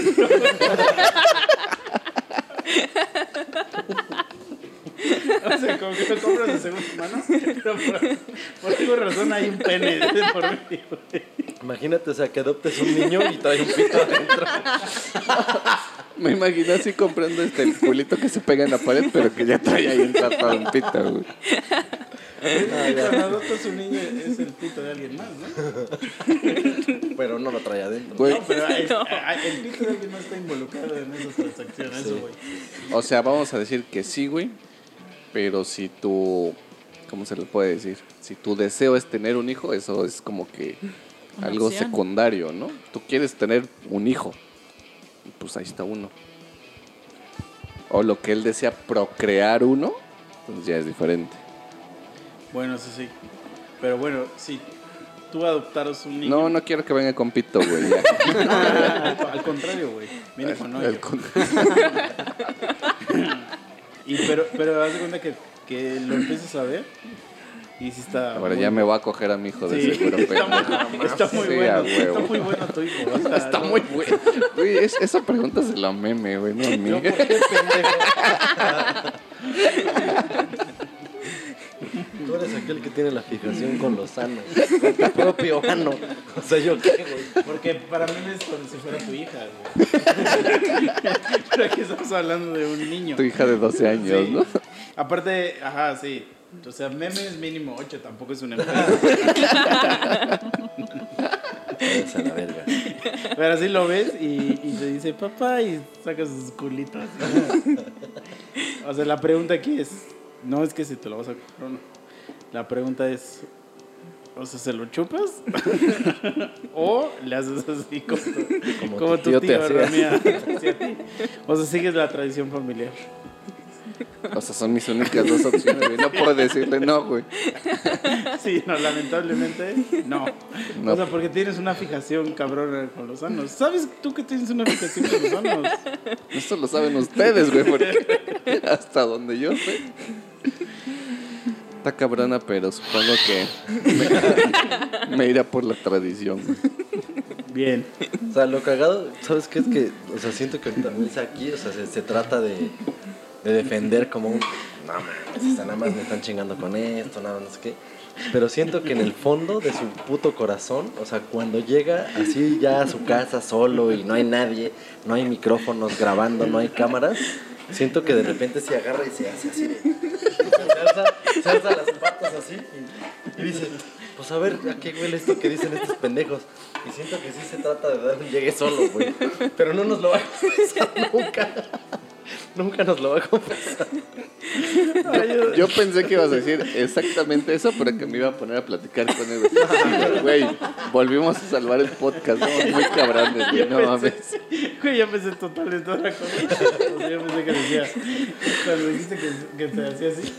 O 5.44 5.58
sea, 5.58 5.78
como 5.78 5.92
que 5.96 6.06
lo 6.08 6.20
compras 6.20 6.48
de 6.48 6.58
segunda 6.58 6.84
mano, 7.08 7.24
pero 7.28 7.76
por, 7.76 8.18
por 8.62 8.74
alguna 8.80 8.96
razón 9.04 9.32
hay 9.32 9.48
un 9.48 9.58
pene 9.58 9.96
de 9.96 10.22
por 10.32 10.42
medio. 10.42 10.98
Imagínate, 11.62 12.10
o 12.10 12.14
sea, 12.14 12.28
que 12.28 12.40
adoptes 12.40 12.78
un 12.80 12.94
niño 12.94 13.20
y 13.30 13.36
trae 13.36 13.60
un 13.62 13.68
pito 13.68 13.96
adentro. 14.00 14.46
me 16.16 16.32
imaginé 16.32 16.72
así 16.74 16.92
comprando 16.92 17.42
este 17.42 17.62
el 17.62 17.76
culito 17.76 18.16
que 18.16 18.28
se 18.28 18.40
pega 18.40 18.64
en 18.64 18.70
la 18.70 18.78
pared, 18.78 19.06
pero 19.12 19.34
que 19.34 19.44
ya 19.44 19.58
trae 19.58 19.88
ahí 19.88 20.00
entrapado 20.02 20.56
un 20.56 20.70
pito, 20.70 21.10
güey. 21.12 21.24
Cuando 22.42 23.24
adoptas 23.26 23.64
un 23.66 23.76
niño 23.76 24.00
es 24.00 24.38
el 24.38 24.46
pito 24.48 24.82
de 24.82 24.90
alguien 24.90 25.16
más, 25.16 25.28
¿no? 25.30 25.46
Pero 27.16 27.38
no 27.38 27.52
lo 27.52 27.60
trae 27.60 27.82
adentro. 27.82 28.16
Güey, 28.16 28.34
No, 28.34 28.40
pero 28.46 28.66
el, 28.66 28.72
el 28.72 28.82
pito 28.82 29.84
de 29.84 29.90
alguien 29.90 30.10
más 30.10 30.20
está 30.22 30.36
involucrado 30.36 30.96
en 30.96 31.12
esas 31.14 31.34
transacciones, 31.36 31.98
eso, 32.00 32.16
güey. 32.18 32.34
o 32.90 33.02
sea, 33.02 33.22
vamos 33.22 33.54
a 33.54 33.58
decir 33.60 33.84
que 33.84 34.02
sí, 34.02 34.26
güey, 34.26 34.50
pero 35.32 35.64
si 35.64 35.88
tu, 35.88 36.52
¿cómo 37.10 37.24
se 37.26 37.36
le 37.36 37.44
puede 37.44 37.74
decir? 37.74 37.98
Si 38.20 38.34
tu 38.34 38.54
deseo 38.56 38.96
es 38.96 39.06
tener 39.06 39.36
un 39.36 39.48
hijo, 39.48 39.72
eso 39.72 40.04
es 40.04 40.20
como 40.20 40.46
que 40.50 40.76
Una 41.38 41.46
algo 41.48 41.66
opción. 41.66 41.84
secundario, 41.86 42.52
¿no? 42.52 42.68
Tú 42.92 43.00
quieres 43.08 43.34
tener 43.34 43.66
un 43.90 44.06
hijo, 44.06 44.32
pues 45.38 45.56
ahí 45.56 45.64
está 45.64 45.84
uno. 45.84 46.10
O 47.90 48.02
lo 48.02 48.20
que 48.20 48.32
él 48.32 48.42
desea 48.42 48.70
procrear 48.70 49.62
uno, 49.64 49.92
pues 50.46 50.64
ya 50.66 50.76
es 50.76 50.86
diferente. 50.86 51.36
Bueno, 52.52 52.74
eso 52.76 52.88
sí. 52.96 53.08
Pero 53.80 53.98
bueno, 53.98 54.24
si 54.36 54.60
tú 55.30 55.44
adoptaras 55.44 56.04
un 56.06 56.20
niño. 56.20 56.30
No, 56.36 56.48
no 56.48 56.62
quiero 56.64 56.84
que 56.84 56.92
venga 56.92 57.12
con 57.14 57.30
pito, 57.30 57.58
güey. 57.58 57.88
ya. 57.90 58.02
al, 59.20 59.26
al 59.32 59.42
contrario, 59.42 59.90
güey. 59.92 60.08
Viene 60.36 60.54
con 60.54 60.74
hoyo. 60.76 60.88
El 60.88 61.00
con- 61.00 61.20
Y 64.06 64.16
pero, 64.26 64.46
pero 64.56 64.82
haz 64.82 64.92
de 64.92 64.98
cuenta 64.98 65.20
que, 65.20 65.34
que 65.68 66.00
lo 66.00 66.14
empieces 66.16 66.54
a 66.56 66.62
ver 66.64 66.84
Y 67.80 67.90
sí 67.92 68.00
está. 68.00 68.36
Ahora 68.36 68.54
muy- 68.54 68.62
ya 68.62 68.70
me 68.70 68.82
voy 68.82 68.94
a 68.96 69.00
coger 69.00 69.30
a 69.30 69.36
mi 69.36 69.48
hijo 69.50 69.68
de 69.68 69.80
Sí, 69.80 69.94
seguro, 69.94 70.16
está, 70.22 70.46
muy, 70.46 71.06
está 71.06 71.28
muy 71.32 71.46
Sí, 71.46 71.54
bueno. 71.54 71.84
Está 71.84 72.20
muy 72.20 72.38
bueno 72.40 72.66
tu 72.66 72.82
hijo. 72.82 73.10
o 73.14 73.18
sea, 73.18 73.36
Está 73.36 73.58
no- 73.58 73.64
muy 73.66 73.80
bueno. 73.80 74.18
Güey, 74.56 74.78
es- 74.78 74.96
esa 75.00 75.20
pregunta 75.22 75.62
se 75.62 75.76
la 75.76 75.92
meme, 75.92 76.36
güey, 76.38 76.54
no 76.54 76.66
a 76.66 76.70
mí. 76.76 76.90
Yo, 76.90 77.02
¿por 77.02 77.12
qué, 77.16 77.40
pendejo? 77.50 77.88
Tú 82.32 82.38
eres 82.38 82.54
aquel 82.54 82.80
que 82.80 82.88
tiene 82.88 83.10
la 83.10 83.20
fijación 83.20 83.76
con 83.76 83.94
los 83.94 84.08
sanos, 84.08 84.42
con 84.80 84.94
tu 84.94 85.10
propio 85.12 85.60
ano. 85.68 85.90
O 86.34 86.40
sea, 86.40 86.58
¿yo 86.58 86.78
qué, 86.80 87.04
güey? 87.04 87.44
Porque 87.44 87.74
para 87.74 88.06
mí 88.06 88.14
es 88.34 88.42
como 88.42 88.66
si 88.66 88.78
fuera 88.78 88.96
tu 88.96 89.12
hija, 89.12 89.38
güey. 89.74 89.86
Pero 91.50 91.64
aquí 91.66 91.80
estamos 91.82 92.10
hablando 92.12 92.58
de 92.58 92.66
un 92.72 92.88
niño. 92.88 93.16
Tu 93.16 93.22
hija 93.24 93.44
de 93.44 93.56
12 93.58 93.86
años, 93.88 94.26
Sí. 94.26 94.30
¿no? 94.32 94.46
Aparte, 94.96 95.56
ajá, 95.62 95.94
sí. 95.96 96.26
O 96.66 96.72
sea, 96.72 96.88
memes 96.88 97.36
mínimo 97.36 97.76
8, 97.78 98.00
tampoco 98.00 98.32
es 98.32 98.40
una 98.40 98.56
empresa. 98.56 98.86
Eres 101.80 102.16
a 102.16 102.18
la 102.22 102.32
verga. 102.32 102.64
Pero 103.36 103.52
así 103.54 103.68
lo 103.68 103.86
ves 103.88 104.12
y, 104.18 104.58
y 104.62 104.76
te 104.78 104.86
dice 104.86 105.12
papá 105.12 105.60
y 105.60 105.82
saca 106.02 106.24
sus 106.24 106.50
culitos. 106.52 107.04
O 108.86 108.94
sea, 108.94 109.04
la 109.04 109.18
pregunta 109.18 109.52
aquí 109.54 109.78
es, 109.80 109.90
no 110.44 110.62
es 110.64 110.72
que 110.72 110.84
si 110.84 110.96
te 110.96 111.08
lo 111.10 111.18
vas 111.18 111.28
a 111.28 111.34
comprar 111.34 111.66
o 111.66 111.68
no. 111.70 111.91
La 112.52 112.68
pregunta 112.68 113.08
es, 113.08 113.42
o 114.36 114.46
sea, 114.46 114.58
¿se 114.58 114.72
lo 114.72 114.86
chupas? 114.86 115.42
o 116.74 117.10
le 117.24 117.36
haces 117.36 117.68
así 117.68 118.00
como, 118.00 118.20
Como 118.80 118.96
como 118.96 119.18
tu 119.18 119.30
tío 119.30 119.40
tío, 119.40 119.68
te? 119.68 120.96
O 121.46 121.56
sea, 121.56 121.66
sigues 121.66 121.94
la 121.94 122.08
tradición 122.08 122.50
familiar. 122.50 122.92
O 124.34 124.40
sea, 124.40 124.54
son 124.54 124.72
mis 124.72 124.88
únicas 124.88 125.26
dos 125.26 125.44
opciones, 125.44 125.88
güey. 125.88 125.96
No 125.96 126.10
puedo 126.10 126.34
decirle 126.34 126.80
no, 126.80 127.04
güey. 127.04 127.24
Sí, 128.42 128.62
no, 128.66 128.78
lamentablemente 128.78 129.74
no. 130.06 130.26
No. 130.82 130.92
O 130.92 130.96
sea, 130.96 131.06
porque 131.06 131.28
tienes 131.28 131.58
una 131.58 131.74
fijación 131.74 132.32
cabrona 132.32 132.88
con 132.88 133.06
los 133.06 133.20
sanos. 133.20 133.50
¿Sabes 133.50 133.88
tú 134.02 134.12
que 134.14 134.22
tienes 134.22 134.50
una 134.50 134.64
fijación 134.64 135.06
con 135.08 135.22
los 135.22 135.30
sanos? 135.30 135.72
Esto 136.30 136.56
lo 136.56 136.66
saben 136.66 136.96
ustedes, 136.96 137.52
güey, 137.52 137.64
porque 137.64 138.62
hasta 138.68 139.02
donde 139.02 139.38
yo 139.38 139.52
sé. 139.56 139.80
Está 141.82 141.96
cabrona, 141.96 142.38
pero 142.38 142.70
supongo 142.70 143.12
que 143.26 143.44
me, 145.10 145.16
me 145.16 145.26
irá 145.26 145.42
por 145.42 145.64
la 145.64 145.74
tradición. 145.74 146.40
Bien. 147.52 147.84
O 148.30 148.32
sea, 148.32 148.46
lo 148.46 148.62
cagado, 148.62 149.08
¿sabes 149.20 149.48
qué? 149.48 149.58
Es 149.58 149.66
que, 149.66 149.90
o 150.14 150.18
sea, 150.20 150.30
siento 150.30 150.60
que 150.60 150.70
también 150.70 151.10
es 151.10 151.18
aquí, 151.18 151.50
o 151.50 151.56
sea, 151.56 151.72
se, 151.72 151.88
se 151.88 152.00
trata 152.02 152.40
de, 152.40 152.70
de 153.42 153.52
defender 153.52 154.08
como 154.10 154.28
un. 154.28 154.38
No 154.38 154.92
mames, 154.92 155.52
o 155.52 155.56
sea, 155.56 155.64
nada 155.64 155.74
más 155.74 155.92
me 155.92 156.02
están 156.02 156.20
chingando 156.20 156.54
con 156.54 156.76
esto, 156.76 157.20
nada 157.20 157.40
más 157.40 157.48
no 157.48 157.50
sé 157.52 157.58
qué. 157.60 157.74
Pero 158.32 158.48
siento 158.48 158.84
que 158.84 158.92
en 158.92 159.00
el 159.00 159.12
fondo 159.12 159.58
de 159.58 159.72
su 159.72 159.86
puto 160.06 160.36
corazón, 160.36 160.88
o 161.00 161.04
sea, 161.04 161.18
cuando 161.18 161.58
llega 161.58 162.12
así 162.14 162.60
ya 162.60 162.80
a 162.82 162.86
su 162.86 163.04
casa 163.04 163.40
solo 163.40 163.90
y 163.90 164.04
no 164.04 164.14
hay 164.14 164.22
nadie, 164.22 164.70
no 165.04 165.14
hay 165.14 165.24
micrófonos 165.24 165.98
grabando, 165.98 166.46
no 166.46 166.58
hay 166.58 166.68
cámaras, 166.68 167.18
siento 167.70 168.04
que 168.04 168.14
de 168.14 168.22
repente 168.22 168.60
se 168.60 168.76
agarra 168.76 169.04
y 169.06 169.10
se 169.10 169.28
hace 169.28 169.50
así. 169.50 169.66
de- 169.68 169.80
Se 170.52 170.78
alza, 170.80 171.04
se 171.42 171.48
alza 171.48 171.70
las 171.70 171.90
patas 171.98 172.34
así 172.34 172.54
y, 172.56 173.40
y 173.40 173.44
dice, 173.44 173.68
pues 174.16 174.30
a 174.32 174.38
ver, 174.38 174.58
¿a 174.70 174.74
qué 174.80 174.92
huele 175.00 175.16
esto 175.16 175.38
que 175.38 175.48
dicen 175.48 175.72
estos 175.74 175.96
pendejos? 175.96 176.42
Y 176.88 176.92
siento 176.92 177.20
que 177.20 177.28
sí 177.32 177.38
se 177.48 177.58
trata 177.58 177.88
de 177.90 178.02
dar 178.02 178.18
un 178.18 178.28
llegue 178.28 178.52
solo, 178.52 178.88
güey. 178.90 179.14
Pero 179.56 179.72
no 179.74 179.84
nos 179.84 180.00
lo 180.00 180.10
va 180.10 180.16
a 180.18 180.20
confesar 180.40 180.90
nunca. 181.12 181.64
Nunca 182.54 182.84
nos 182.84 183.00
lo 183.00 183.10
va 183.10 183.18
a 183.18 183.20
confesar. 183.22 183.86
Yo 185.56 185.68
pensé 185.68 186.04
que 186.04 186.14
ibas 186.14 186.26
a 186.26 186.36
decir 186.36 186.60
exactamente 186.76 187.54
eso, 187.54 187.72
pero 187.78 187.96
que 187.96 188.06
me 188.06 188.18
iba 188.18 188.28
a 188.28 188.36
poner 188.36 188.58
a 188.58 188.64
platicar 188.64 189.06
con 189.06 189.30
él. 189.30 189.42
güey. 190.22 190.46
Volvimos 190.92 191.36
a 191.36 191.40
salvar 191.40 191.80
el 191.80 191.88
podcast. 191.88 192.40
Somos 192.40 192.66
muy 192.70 192.84
cabrones, 192.84 193.50
güey. 193.50 193.68
No 193.68 193.80
mames. 193.80 194.36
Güey, 194.82 194.98
yo 194.98 195.10
pensé 195.10 195.32
totalmente 195.32 195.90
otra 195.90 196.12
cosa. 196.12 196.32
O 196.94 196.98
sea, 196.98 197.08
yo 197.08 197.26
pensé 197.26 197.44
que 197.44 197.52
decía, 197.52 197.90
cuando 198.64 198.88
dijiste 198.88 199.16
que, 199.16 199.30
que 199.56 199.68
te 199.68 199.86
hacía 199.86 200.08
así, 200.10 200.34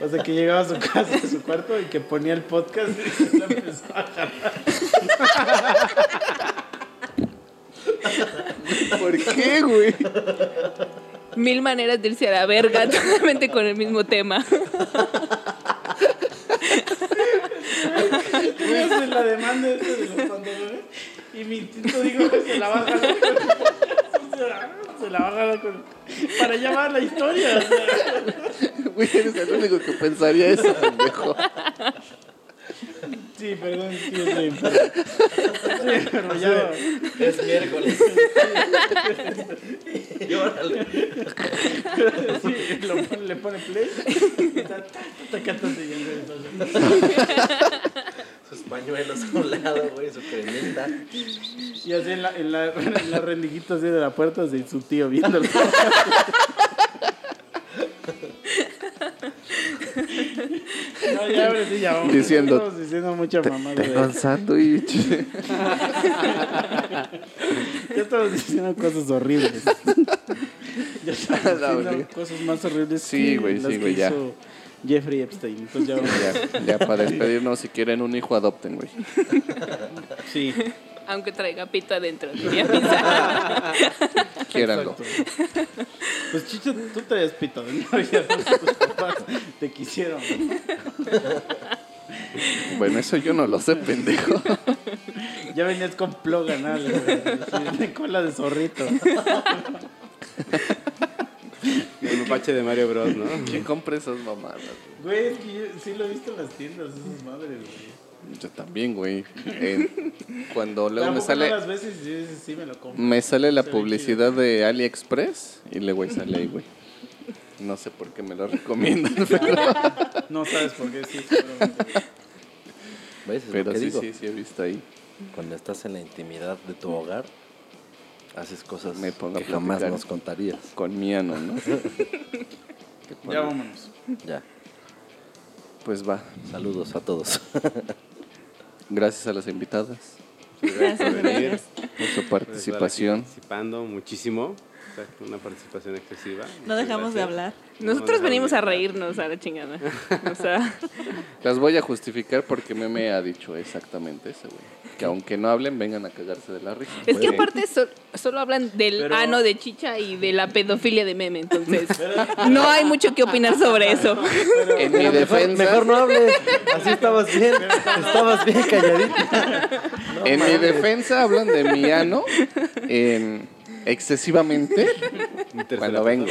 o 0.00 0.08
sea, 0.08 0.22
que 0.22 0.34
llegaba 0.34 0.60
a 0.60 0.68
su 0.68 0.74
casa, 0.78 1.16
a 1.16 1.28
su 1.28 1.42
cuarto 1.42 1.80
y 1.80 1.84
que 1.84 2.00
ponía 2.00 2.34
el 2.34 2.42
podcast 2.42 2.90
y 2.90 3.10
se 3.10 3.36
empezó 3.36 3.84
a 3.94 4.02
jalar. 4.02 4.52
¿Por 8.98 9.16
qué, 9.16 9.62
güey? 9.62 9.94
Mil 11.36 11.62
maneras 11.62 12.00
de 12.00 12.08
irse 12.08 12.28
a 12.28 12.32
la 12.32 12.46
verga, 12.46 12.88
totalmente 12.90 13.48
con 13.50 13.64
el 13.66 13.76
mismo 13.76 14.04
tema. 14.04 14.44
Voy 18.58 18.76
a 18.76 18.84
hacer 18.84 19.08
la 19.08 19.22
demanda 19.22 19.68
esta 19.68 19.86
de 19.86 20.06
los 20.06 20.16
pantalones 20.16 20.80
y 21.32 21.44
mi 21.44 21.56
instinto 21.58 22.00
dijo 22.00 22.30
que 22.30 22.40
se 22.42 22.58
la 22.58 22.68
va 22.68 22.80
a 22.80 22.84
jalar 22.84 23.18
con 23.18 23.34
se 25.00 25.10
la 25.10 25.18
va 25.18 25.28
a 25.28 25.32
jalar 25.32 25.60
con 25.60 25.84
para 26.38 26.56
llamar 26.56 26.92
la 26.92 27.00
historia. 27.00 27.58
o 27.58 27.60
sea. 27.60 28.74
Güey, 28.94 29.08
eres 29.12 29.34
el 29.36 29.52
único 29.52 29.78
que 29.78 29.92
pensaría 29.92 30.46
eso, 30.48 30.72
pendejo. 30.74 31.36
Sí, 33.44 33.52
perdón, 33.60 33.92
sí, 33.92 34.10
soy 34.32 34.46
enfermo. 34.46 34.78
Sí, 34.94 36.08
pero 36.10 36.34
ya. 36.34 36.70
Es 37.18 37.44
miércoles. 37.44 37.98
y 40.26 40.32
órale. 40.32 40.86
Sí, 42.40 42.54
lo 42.86 42.94
pone- 43.04 43.26
le 43.26 43.36
pone 43.36 43.58
play. 43.58 43.90
está, 44.56 44.76
ta, 44.76 44.82
ta, 45.30 45.30
ta, 45.30 45.38
ta, 45.42 45.54
ta, 46.58 46.64
ta, 46.72 46.80
Sus 48.48 48.60
pañuelos 48.60 49.18
a 49.22 49.26
un 49.38 49.50
lado, 49.50 49.90
güey, 49.94 50.10
su 50.10 50.20
cremita. 50.22 50.88
Y 51.84 51.92
así 51.92 52.12
en 52.12 52.22
la, 52.22 52.30
en 52.34 52.50
la, 52.50 52.72
en 52.72 53.10
la 53.10 53.18
rendijita 53.20 53.74
así 53.74 53.88
de 53.88 54.00
la 54.00 54.08
puerta, 54.08 54.44
así 54.44 54.64
su 54.70 54.80
tío 54.80 55.10
viéndolo. 55.10 55.46
No, 59.96 61.30
ya 61.30 61.46
ahora 61.46 61.64
sí, 61.68 61.80
ya 61.80 61.92
vamos. 61.94 62.12
Diciendo, 62.12 62.56
Estamos 62.56 62.78
diciendo 62.80 63.14
mucha 63.16 63.42
mamada. 63.42 63.74
Tengo 63.82 64.00
un 64.02 64.08
de- 64.12 64.18
sándwich. 64.18 64.92
Ya 67.96 68.02
estamos 68.02 68.32
diciendo 68.32 68.74
cosas 68.74 69.10
horribles. 69.10 69.62
Ya 71.04 71.12
estamos 71.12 71.44
diciendo 71.84 72.08
cosas 72.14 72.40
más 72.42 72.64
horribles 72.64 73.02
Sí, 73.02 73.22
que 73.24 73.36
güey, 73.38 73.60
sí, 73.60 73.76
güey, 73.78 73.94
ya. 73.94 74.12
Jeffrey 74.86 75.20
Epstein. 75.22 75.56
Entonces 75.58 75.88
ya 75.88 75.96
vamos. 75.96 76.10
Ya, 76.52 76.60
ya 76.78 76.78
para 76.78 77.04
despedirnos, 77.04 77.58
si 77.60 77.68
quieren 77.68 78.02
un 78.02 78.14
hijo, 78.14 78.34
adopten, 78.34 78.76
güey. 78.76 78.88
Sí. 80.32 80.52
Aunque 81.06 81.32
traiga 81.32 81.66
pito 81.66 81.94
adentro, 81.94 82.32
diría 82.32 82.64
Misa. 82.64 83.72
Quiéranlo. 84.52 84.96
Exacto. 84.98 85.82
Pues 86.32 86.46
Chicho, 86.48 86.74
tú 86.92 87.02
traías 87.02 87.32
pito 87.32 87.62
de 87.62 87.72
novia, 87.72 88.26
tus 88.60 88.74
papás 88.74 89.16
te 89.60 89.70
quisieron. 89.70 90.20
Bueno, 92.78 92.98
eso 92.98 93.16
yo 93.16 93.32
no 93.32 93.46
lo 93.46 93.60
sé, 93.60 93.76
pendejo. 93.76 94.40
Ya 95.54 95.64
venías 95.64 95.94
con 95.94 96.14
plug 96.14 96.50
anal, 96.50 96.82
güey. 96.82 97.22
Sí, 97.70 97.78
de 97.78 97.92
cola 97.94 98.22
de 98.22 98.32
zorrito. 98.32 98.84
Un 102.02 102.24
pache 102.28 102.52
de 102.52 102.62
Mario 102.62 102.88
Bros, 102.88 103.16
¿no? 103.16 103.24
¿Quién 103.44 103.64
compra 103.64 103.96
esas 103.96 104.18
mamadas? 104.18 104.60
Güey, 105.02 105.28
es 105.28 105.38
que 105.38 105.52
yo 105.52 105.60
sí 105.82 105.94
lo 105.94 106.04
he 106.04 106.08
visto 106.08 106.32
en 106.32 106.44
las 106.44 106.50
tiendas, 106.54 106.88
esas 106.88 107.22
madres, 107.24 107.50
güey. 107.60 108.03
Yo 108.40 108.48
también, 108.50 108.94
güey. 108.94 109.24
Eh, 109.46 110.12
cuando 110.52 110.88
luego 110.90 111.12
me 111.12 111.20
sale, 111.20 111.50
las 111.50 111.66
veces 111.66 111.94
y 112.02 112.04
sí, 112.26 112.26
sí 112.44 112.56
me 112.56 112.66
lo 112.66 112.78
compro. 112.80 113.02
me 113.02 113.20
sale 113.22 113.52
la 113.52 113.62
Se 113.62 113.70
publicidad 113.70 114.32
de 114.32 114.64
AliExpress 114.64 115.60
y 115.70 115.80
le 115.80 115.92
güey 115.92 116.10
sale 116.10 116.36
ahí, 116.38 116.46
güey. 116.46 116.64
No 117.60 117.76
sé 117.76 117.90
por 117.90 118.08
qué 118.12 118.22
me 118.22 118.34
lo 118.34 118.46
recomiendan, 118.48 119.14
pero, 119.28 119.56
No 120.28 120.44
sabes 120.44 120.72
por 120.72 120.90
qué, 120.90 121.04
sí, 121.04 121.20
seguramente. 121.28 121.84
¿Ves? 123.26 123.42
Es 123.42 123.46
lo 123.46 123.52
pero 123.52 123.72
que 123.72 123.78
sí, 123.78 123.84
digo. 123.86 124.00
sí, 124.00 124.12
sí 124.12 124.26
he 124.26 124.30
visto 124.30 124.62
ahí. 124.62 124.80
Cuando 125.34 125.54
estás 125.54 125.84
en 125.84 125.92
la 125.92 126.00
intimidad 126.00 126.58
de 126.66 126.74
tu 126.74 126.90
hogar, 126.92 127.24
haces 128.36 128.64
cosas 128.64 128.96
Me 128.98 129.12
pongo 129.12 129.38
a 129.38 129.40
que 129.40 129.46
jamás 129.46 129.78
platicar. 129.78 129.92
nos 129.92 130.04
contarías. 130.04 130.58
Con 130.74 130.98
mi 130.98 131.14
ano, 131.14 131.36
¿no? 131.38 131.54
Ya 133.30 133.40
vámonos. 133.40 133.90
Ya. 134.26 134.42
Pues 135.84 136.06
va. 136.08 136.22
Saludos 136.50 136.96
a 136.96 137.00
todos. 137.00 137.40
Gracias 138.90 139.26
a 139.26 139.32
las 139.32 139.46
invitadas 139.48 139.98
Gracias 140.60 140.98
por 140.98 141.22
venir. 141.22 141.60
por 141.98 142.06
su 142.06 142.20
aquí 142.20 142.28
participación. 142.30 143.22
Participando 143.22 143.84
muchísimo. 143.84 144.54
Exacto, 144.96 145.24
una 145.26 145.38
participación 145.38 145.96
excesiva. 145.96 146.44
No 146.66 146.76
dejamos 146.76 147.14
de 147.14 147.22
hablar. 147.22 147.52
Nosotros 147.80 148.20
venimos 148.22 148.52
a 148.52 148.60
reírnos 148.60 149.18
a 149.18 149.26
la 149.26 149.36
chingada. 149.40 149.80
O 150.30 150.34
sea, 150.36 150.72
Las 151.42 151.58
voy 151.58 151.76
a 151.76 151.80
justificar 151.82 152.44
porque 152.44 152.76
Meme 152.76 153.10
ha 153.10 153.20
dicho 153.20 153.56
exactamente 153.56 154.30
eso, 154.30 154.42
güey. 154.48 154.62
Que 154.96 155.06
aunque 155.06 155.36
no 155.36 155.48
hablen, 155.48 155.76
vengan 155.80 156.06
a 156.06 156.10
cagarse 156.10 156.52
de 156.52 156.60
la 156.60 156.72
risa. 156.76 156.92
es 157.06 157.16
que 157.18 157.26
aparte 157.26 157.66
so- 157.66 157.88
solo 158.14 158.38
hablan 158.38 158.70
del 158.78 158.98
Pero- 159.00 159.16
ano 159.16 159.42
de 159.42 159.58
chicha 159.58 159.98
y 159.98 160.14
de 160.16 160.32
la 160.32 160.46
pedofilia 160.46 161.04
de 161.04 161.16
meme, 161.16 161.40
entonces 161.40 161.88
no 162.48 162.62
hay 162.68 162.84
mucho 162.84 163.12
que 163.16 163.24
opinar 163.24 163.58
sobre 163.58 163.90
eso. 163.90 164.16
En 164.78 164.92
mi 164.92 164.98
mejor, 164.98 165.12
defensa, 165.14 165.64
mejor 165.64 165.86
no 165.86 165.96
hables. 165.96 166.32
Así 166.76 166.90
estabas 166.90 167.26
bien. 167.34 167.54
Estabas 168.06 168.44
bien 168.44 168.62
calladita. 168.62 169.80
en 170.24 170.40
mi 170.40 170.56
defensa 170.58 171.22
hablan 171.22 171.48
de 171.48 171.64
mi 171.64 171.90
ano 171.90 172.24
en 172.88 173.48
excesivamente 173.86 174.86
cuando 175.78 176.04
vengo. 176.04 176.26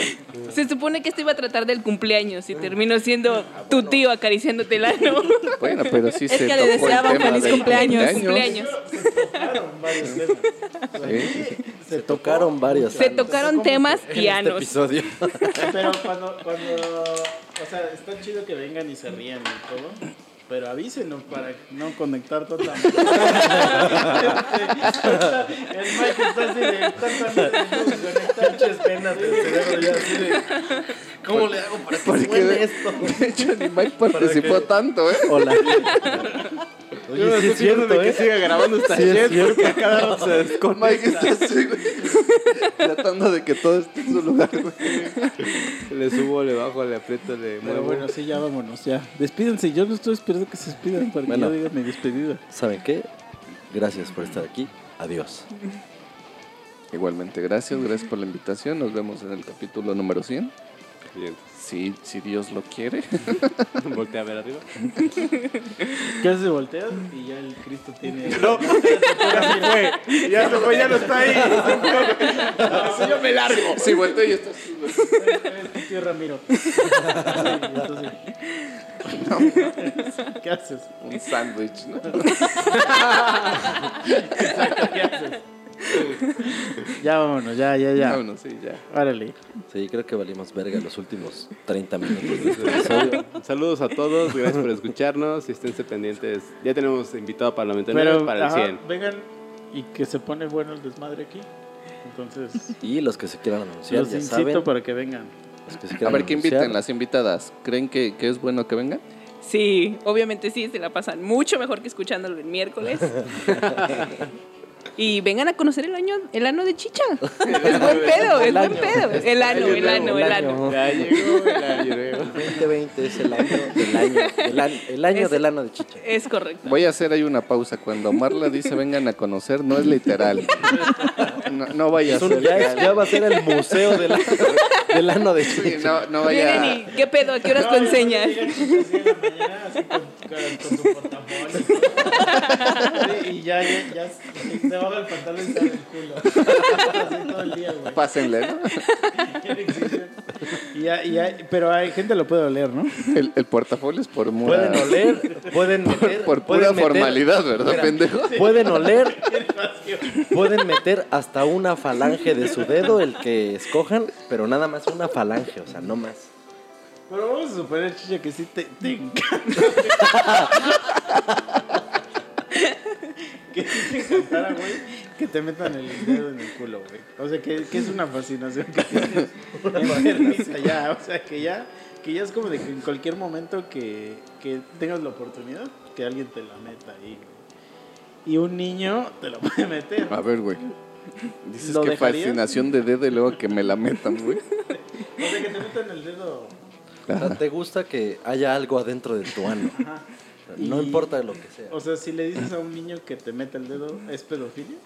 Se 0.53 0.67
supone 0.67 1.01
que 1.01 1.09
esto 1.09 1.21
iba 1.21 1.31
a 1.31 1.35
tratar 1.35 1.65
del 1.65 1.81
cumpleaños 1.81 2.49
y 2.49 2.55
terminó 2.55 2.99
siendo 2.99 3.43
tu 3.69 3.83
tío 3.83 4.11
acariciándote 4.11 4.75
el 4.75 4.85
ano. 4.85 5.21
Bueno, 5.59 5.83
pero 5.89 6.11
sí 6.11 6.25
Es 6.25 6.31
se 6.31 6.47
que 6.47 6.55
le 6.55 6.67
deseaban 6.67 7.19
feliz 7.19 7.47
cumpleaños. 7.47 8.11
Cumpleaños. 8.11 8.69
Sí. 10.93 11.57
Se 11.87 11.99
tocaron 12.01 12.59
varias. 12.59 12.93
Se 12.93 13.09
tocaron 13.09 13.61
temas 13.63 13.99
y 14.07 14.19
este 14.19 14.29
anos. 14.29 14.57
episodio. 14.57 15.03
Pero 15.71 15.91
cuando, 16.03 16.37
cuando, 16.43 16.73
o 17.03 17.69
sea, 17.69 17.89
está 17.93 18.19
chido 18.21 18.45
que 18.45 18.55
vengan 18.55 18.89
y 18.89 18.95
se 18.95 19.09
rían 19.11 19.39
y 19.41 19.75
todo, 19.75 19.89
pero 20.53 20.69
avísenos 20.69 21.23
para 21.23 21.51
no 21.71 21.89
conectar 21.95 22.45
totalmente. 22.45 22.87
El 22.93 23.05
Mike 25.97 26.23
está 26.29 26.43
así 26.51 26.59
de 26.59 26.91
totalmente 26.91 27.49
conectar 28.35 28.51
pinches 28.51 28.77
penas 28.77 29.17
del 29.19 29.33
cerebro 29.33 29.81
ya 29.81 29.93
así 29.93 30.13
de, 30.13 30.29
¿cómo 31.25 31.47
le 31.47 31.59
hago 31.59 31.77
para 31.79 31.97
que 31.97 32.03
Porque 32.05 32.25
suene 32.25 32.43
de, 32.43 32.63
esto? 32.63 32.91
de 33.19 33.27
hecho 33.27 33.55
ni 33.55 33.69
Mike 33.69 33.93
participó 33.99 34.61
tanto, 34.61 35.09
¿eh? 35.11 35.15
Hola. 35.29 35.53
Yo 37.09 37.15
me 37.15 37.23
Oye, 37.23 37.41
sí 37.41 37.47
estoy 37.47 37.49
es 37.51 37.57
cierto, 37.57 37.87
de 37.87 37.99
que 37.99 38.09
¿eh? 38.09 38.13
siga 38.13 38.37
grabando 38.37 38.77
esta 38.77 38.95
Sí 38.95 39.03
es 39.03 39.29
cierto. 39.29 39.55
porque 39.55 39.73
cada 39.73 39.99
rato 39.99 40.25
se 40.25 40.31
desconecta. 40.31 40.87
Mike 40.89 41.09
está 41.09 41.31
así, 41.45 41.65
güey. 41.65 41.79
Tratando 42.77 43.31
de 43.31 43.43
que 43.43 43.55
todo 43.55 43.79
esté 43.79 44.01
en 44.01 44.13
su 44.13 44.21
lugar, 44.21 44.49
güey. 44.51 44.73
Le 45.91 46.09
subo, 46.09 46.43
le 46.43 46.53
bajo, 46.53 46.83
le 46.85 46.95
aprieto, 46.95 47.35
le 47.35 47.59
Pero 47.59 47.61
muevo. 47.61 47.83
bueno, 47.87 48.07
sí, 48.07 48.25
ya 48.25 48.39
vámonos, 48.39 48.85
ya. 48.85 49.01
Despídense, 49.19 49.73
yo 49.73 49.85
no 49.85 49.95
estoy 49.95 50.13
esperando 50.13 50.49
que 50.49 50.55
se 50.57 50.67
despidan 50.71 51.11
para 51.11 51.25
Bueno. 51.25 51.49
que 51.49 51.55
yo 51.57 51.63
diga 51.63 51.69
mi 51.73 51.83
despedida. 51.83 52.39
¿Saben 52.49 52.81
qué? 52.83 53.03
Gracias 53.73 54.11
por 54.11 54.23
estar 54.23 54.43
aquí. 54.45 54.67
Adiós. 54.97 55.43
Igualmente, 56.93 57.41
gracias, 57.41 57.81
gracias 57.81 58.09
por 58.09 58.19
la 58.19 58.25
invitación. 58.25 58.79
Nos 58.79 58.93
vemos 58.93 59.21
en 59.23 59.31
el 59.33 59.43
capítulo 59.43 59.93
número 59.95 60.23
100. 60.23 60.51
Bien. 61.15 61.35
Si, 61.59 61.93
si 62.01 62.19
Dios 62.21 62.51
lo 62.51 62.61
quiere. 62.61 63.03
Voltea 63.95 64.21
a 64.21 64.23
ver 64.23 64.37
arriba. 64.37 64.59
¿Qué 66.21 66.29
haces? 66.29 66.49
Volteas 66.49 66.91
y 67.13 67.27
ya 67.27 67.37
el 67.39 67.55
Cristo 67.55 67.93
tiene... 67.99 68.29
No, 68.41 68.59
ya 68.59 69.53
se 69.53 69.61
fue. 69.61 70.29
Ya 70.29 70.49
se 70.49 70.55
fue, 70.57 70.77
ya 70.77 70.87
no 70.87 70.95
está 70.95 71.19
ahí. 71.19 71.31
Eso 72.93 73.09
yo 73.09 73.21
me 73.21 73.31
largo. 73.31 73.75
Si 73.77 73.93
vuelto 73.93 74.23
y 74.23 74.31
está 74.31 74.49
así, 74.49 74.75
güey. 74.79 74.91
Tío 75.87 76.01
Ramiro. 76.01 76.39
¿Qué 80.41 80.49
haces? 80.49 80.81
Un 81.03 81.19
sándwich, 81.19 81.85
¿no? 81.87 81.97
Exacto, 84.07 84.89
¿qué 84.93 85.01
haces? 85.01 85.52
Ya 87.03 87.17
vámonos, 87.19 87.57
ya, 87.57 87.75
ya, 87.77 87.93
ya. 87.93 88.11
Vámonos, 88.11 88.39
sí, 88.39 88.49
ya. 88.63 88.75
Órale. 88.99 89.33
Sí, 89.71 89.87
creo 89.89 90.05
que 90.05 90.15
valimos 90.15 90.53
verga 90.53 90.79
los 90.79 90.97
últimos 90.97 91.49
30 91.65 91.97
minutos 91.97 92.23
de 92.43 92.51
este 92.51 92.69
episodio. 92.69 93.25
Saludos 93.41 93.81
a 93.81 93.89
todos, 93.89 94.33
gracias 94.33 94.61
por 94.61 94.69
escucharnos 94.71 95.49
y 95.49 95.51
esténse 95.51 95.83
pendientes. 95.83 96.43
Ya 96.63 96.73
tenemos 96.73 97.13
invitado 97.13 97.53
parlamentario 97.53 97.99
Pero 97.99 98.25
para 98.25 98.39
el 98.39 98.45
ajá, 98.45 98.55
100. 98.65 98.79
vengan 98.87 99.15
y 99.73 99.83
que 99.83 100.05
se 100.05 100.19
pone 100.19 100.45
bueno 100.47 100.73
el 100.73 100.81
desmadre 100.81 101.23
aquí. 101.23 101.39
Entonces, 102.05 102.75
Y 102.81 103.01
los 103.01 103.17
que 103.17 103.27
se 103.27 103.37
quieran 103.39 103.63
anunciar, 103.63 104.01
los 104.01 104.11
ya 104.11 104.17
incito 104.17 104.35
saben. 104.35 104.63
para 104.63 104.83
que 104.83 104.93
vengan. 104.93 105.25
los 105.67 105.77
que 105.77 105.87
se 105.87 106.05
A 106.05 106.09
ver, 106.09 106.25
¿qué 106.25 106.33
anunciar, 106.33 106.53
inviten 106.53 106.73
las 106.73 106.89
invitadas? 106.89 107.53
¿Creen 107.63 107.89
que, 107.89 108.15
que 108.17 108.29
es 108.29 108.39
bueno 108.41 108.67
que 108.67 108.75
vengan? 108.75 108.99
Sí, 109.41 109.97
obviamente 110.05 110.51
sí, 110.51 110.69
se 110.69 110.79
la 110.79 110.89
pasan 110.91 111.21
mucho 111.23 111.59
mejor 111.59 111.81
que 111.81 111.87
escuchándolo 111.89 112.37
el 112.37 112.45
miércoles. 112.45 112.99
Y 114.95 115.21
vengan 115.21 115.47
a 115.47 115.53
conocer 115.53 115.85
el 115.85 115.95
año, 115.95 116.13
el 116.33 116.45
ano 116.45 116.63
de 116.65 116.75
chicha. 116.75 117.01
Es 117.11 117.79
buen 117.79 117.99
pedo, 118.01 118.41
es 118.41 118.53
buen 118.53 118.73
pedo. 118.75 119.09
El 119.23 119.41
ano, 119.41 119.67
el 119.67 119.87
ano, 119.89 120.17
el 120.19 120.31
ano. 120.31 120.71
Ya 120.71 120.91
llegó 120.91 121.37
el 121.47 121.63
año 121.63 121.95
nuevo. 121.95 122.17
2020 122.25 123.05
es 123.07 123.19
el 123.19 123.33
año 123.33 123.57
del 123.73 123.95
año, 123.97 124.19
el 124.37 124.59
año, 124.59 124.79
el 124.89 125.05
año 125.05 125.21
Es- 125.25 125.31
del 125.31 125.45
ano 125.45 125.63
de 125.63 125.71
chicha. 125.71 125.95
Es 126.05 126.27
correcto. 126.27 126.69
Voy 126.69 126.85
a 126.85 126.89
hacer 126.89 127.11
ahí 127.11 127.23
una 127.23 127.41
pausa. 127.41 127.77
Cuando 127.77 128.13
Marla 128.13 128.49
dice 128.49 128.75
vengan 128.75 129.07
a 129.07 129.13
conocer, 129.13 129.63
no 129.63 129.77
es 129.79 129.85
literal. 129.87 130.45
No, 131.51 131.65
no 131.67 131.91
vaya 131.91 132.17
a 132.17 132.19
ser. 132.19 132.41
ya, 132.41 132.93
va 132.93 133.03
a 133.03 133.05
ser 133.07 133.23
el 133.23 133.41
museo 133.43 133.97
del, 133.97 134.13
del 134.93 135.09
ano 135.09 135.33
de 135.33 135.43
Sí, 135.43 135.61
chicha. 135.63 136.01
no, 136.09 136.19
no 136.19 136.25
vaya. 136.25 136.59
Miren, 136.61 136.79
¿y 136.89 136.95
qué 136.95 137.07
pedo? 137.07 137.33
¿A 137.33 137.39
qué 137.39 137.51
horas 137.51 137.69
tú 137.69 137.75
enseñas? 137.75 138.27
Con, 140.67 140.77
su 140.77 140.83
portafolio 140.83 141.59
y 143.31 143.41
ya, 143.41 143.61
ya, 143.63 143.93
ya 143.93 144.09
se 144.61 144.75
baja 144.77 144.99
el 144.99 145.05
pantalón 145.07 145.39
el 145.41 145.71
culo. 145.79 146.15
Así 146.17 147.27
todo 147.31 147.41
el 147.41 147.51
día, 147.53 147.71
güey. 147.81 147.93
Pásenle, 147.93 148.41
¿no? 148.41 148.57
Y 150.75 150.81
ya, 150.81 151.03
y 151.05 151.11
ya, 151.11 151.37
pero 151.49 151.71
hay 151.71 151.91
gente 151.91 152.15
lo 152.15 152.27
puede 152.27 152.43
oler, 152.45 152.69
¿no? 152.69 152.83
El, 153.15 153.31
el 153.35 153.45
portafolio 153.45 154.01
es 154.01 154.07
por 154.09 154.29
mura- 154.31 154.69
Pueden 154.71 154.81
oler, 154.81 155.37
pueden 155.53 155.87
meter. 155.87 156.25
por 156.25 156.41
pura 156.43 156.71
meter- 156.73 156.81
formalidad, 156.91 157.43
¿verdad, 157.45 157.71
Mira, 157.71 157.81
pendejo? 157.81 158.19
Pueden 158.37 158.67
oler, 158.67 159.15
pueden 160.33 160.67
meter 160.67 161.05
hasta 161.11 161.45
una 161.45 161.75
falange 161.77 162.35
de 162.35 162.49
su 162.49 162.65
dedo, 162.65 162.99
el 162.99 163.15
que 163.15 163.55
escojan, 163.55 164.07
pero 164.27 164.47
nada 164.47 164.67
más 164.67 164.85
una 164.87 165.07
falange, 165.07 165.61
o 165.61 165.67
sea, 165.67 165.79
no 165.79 165.95
más. 165.95 166.13
Pero 167.09 167.33
vamos 167.33 167.51
a 167.51 167.55
suponer, 167.55 167.95
Chicha, 167.95 168.21
que 168.21 168.31
sí 168.31 168.47
te, 168.53 168.63
te 168.63 168.91
encanta. 168.93 169.61
que 173.53 173.63
sí 173.63 173.89
te 173.91 173.99
encantara, 173.99 174.53
güey, 174.53 174.73
que 175.17 175.27
te 175.27 175.41
metan 175.41 175.75
el 175.75 176.05
dedo 176.05 176.29
en 176.29 176.39
el 176.39 176.51
culo, 176.53 176.79
güey. 176.79 177.01
O 177.19 177.29
sea, 177.29 177.41
que, 177.41 177.63
que 177.65 177.77
es 177.77 177.89
una 177.89 178.07
fascinación 178.07 178.65
que 178.67 178.83
tienes 178.83 179.29
enfermiza 179.63 180.57
ya. 180.59 180.97
O 180.99 181.03
sea, 181.03 181.23
que 181.23 181.41
ya, 181.41 181.65
que 182.03 182.13
ya 182.13 182.23
es 182.23 182.31
como 182.31 182.49
de 182.49 182.59
que 182.59 182.69
en 182.69 182.81
cualquier 182.81 183.15
momento 183.15 183.69
que, 183.69 184.15
que 184.41 184.61
tengas 184.79 185.01
la 185.01 185.09
oportunidad, 185.09 185.69
que 185.95 186.05
alguien 186.05 186.27
te 186.27 186.41
la 186.41 186.55
meta 186.57 186.95
ahí. 187.01 187.17
Y 188.25 188.37
un 188.37 188.55
niño 188.55 189.11
te 189.21 189.29
la 189.29 189.37
puede 189.39 189.67
meter. 189.67 190.07
A 190.09 190.21
ver, 190.21 190.39
güey. 190.39 190.57
Dices 191.51 191.73
¿Lo 191.75 191.81
que 191.81 191.91
dejarías? 191.91 192.23
fascinación 192.23 192.71
de 192.71 192.81
dedo 192.81 193.05
y 193.05 193.11
luego 193.11 193.37
que 193.37 193.49
me 193.49 193.61
la 193.61 193.75
metan, 193.75 194.17
güey. 194.23 194.39
O 195.15 195.25
sea, 195.29 195.41
que 195.41 195.49
te 195.49 195.59
metan 195.59 195.91
el 195.91 196.03
dedo. 196.03 196.47
O 197.03 197.17
sea, 197.19 197.29
te 197.35 197.49
gusta 197.49 197.83
que 197.85 198.19
haya 198.25 198.55
algo 198.55 198.79
adentro 198.79 199.15
de 199.17 199.23
tu 199.29 199.47
ano. 199.47 199.69
No 200.57 200.81
Y- 200.81 200.85
importa 200.85 201.21
lo 201.23 201.33
que 201.33 201.47
sea. 201.55 201.67
O 201.71 201.79
sea, 201.79 201.95
si 201.97 202.11
le 202.11 202.27
dices 202.29 202.51
a 202.53 202.59
un 202.59 202.73
niño 202.75 202.97
que 203.05 203.15
te 203.15 203.31
meta 203.33 203.57
el 203.57 203.67
dedo, 203.67 203.99
¿es 204.09 204.23
pedofilia? 204.23 204.77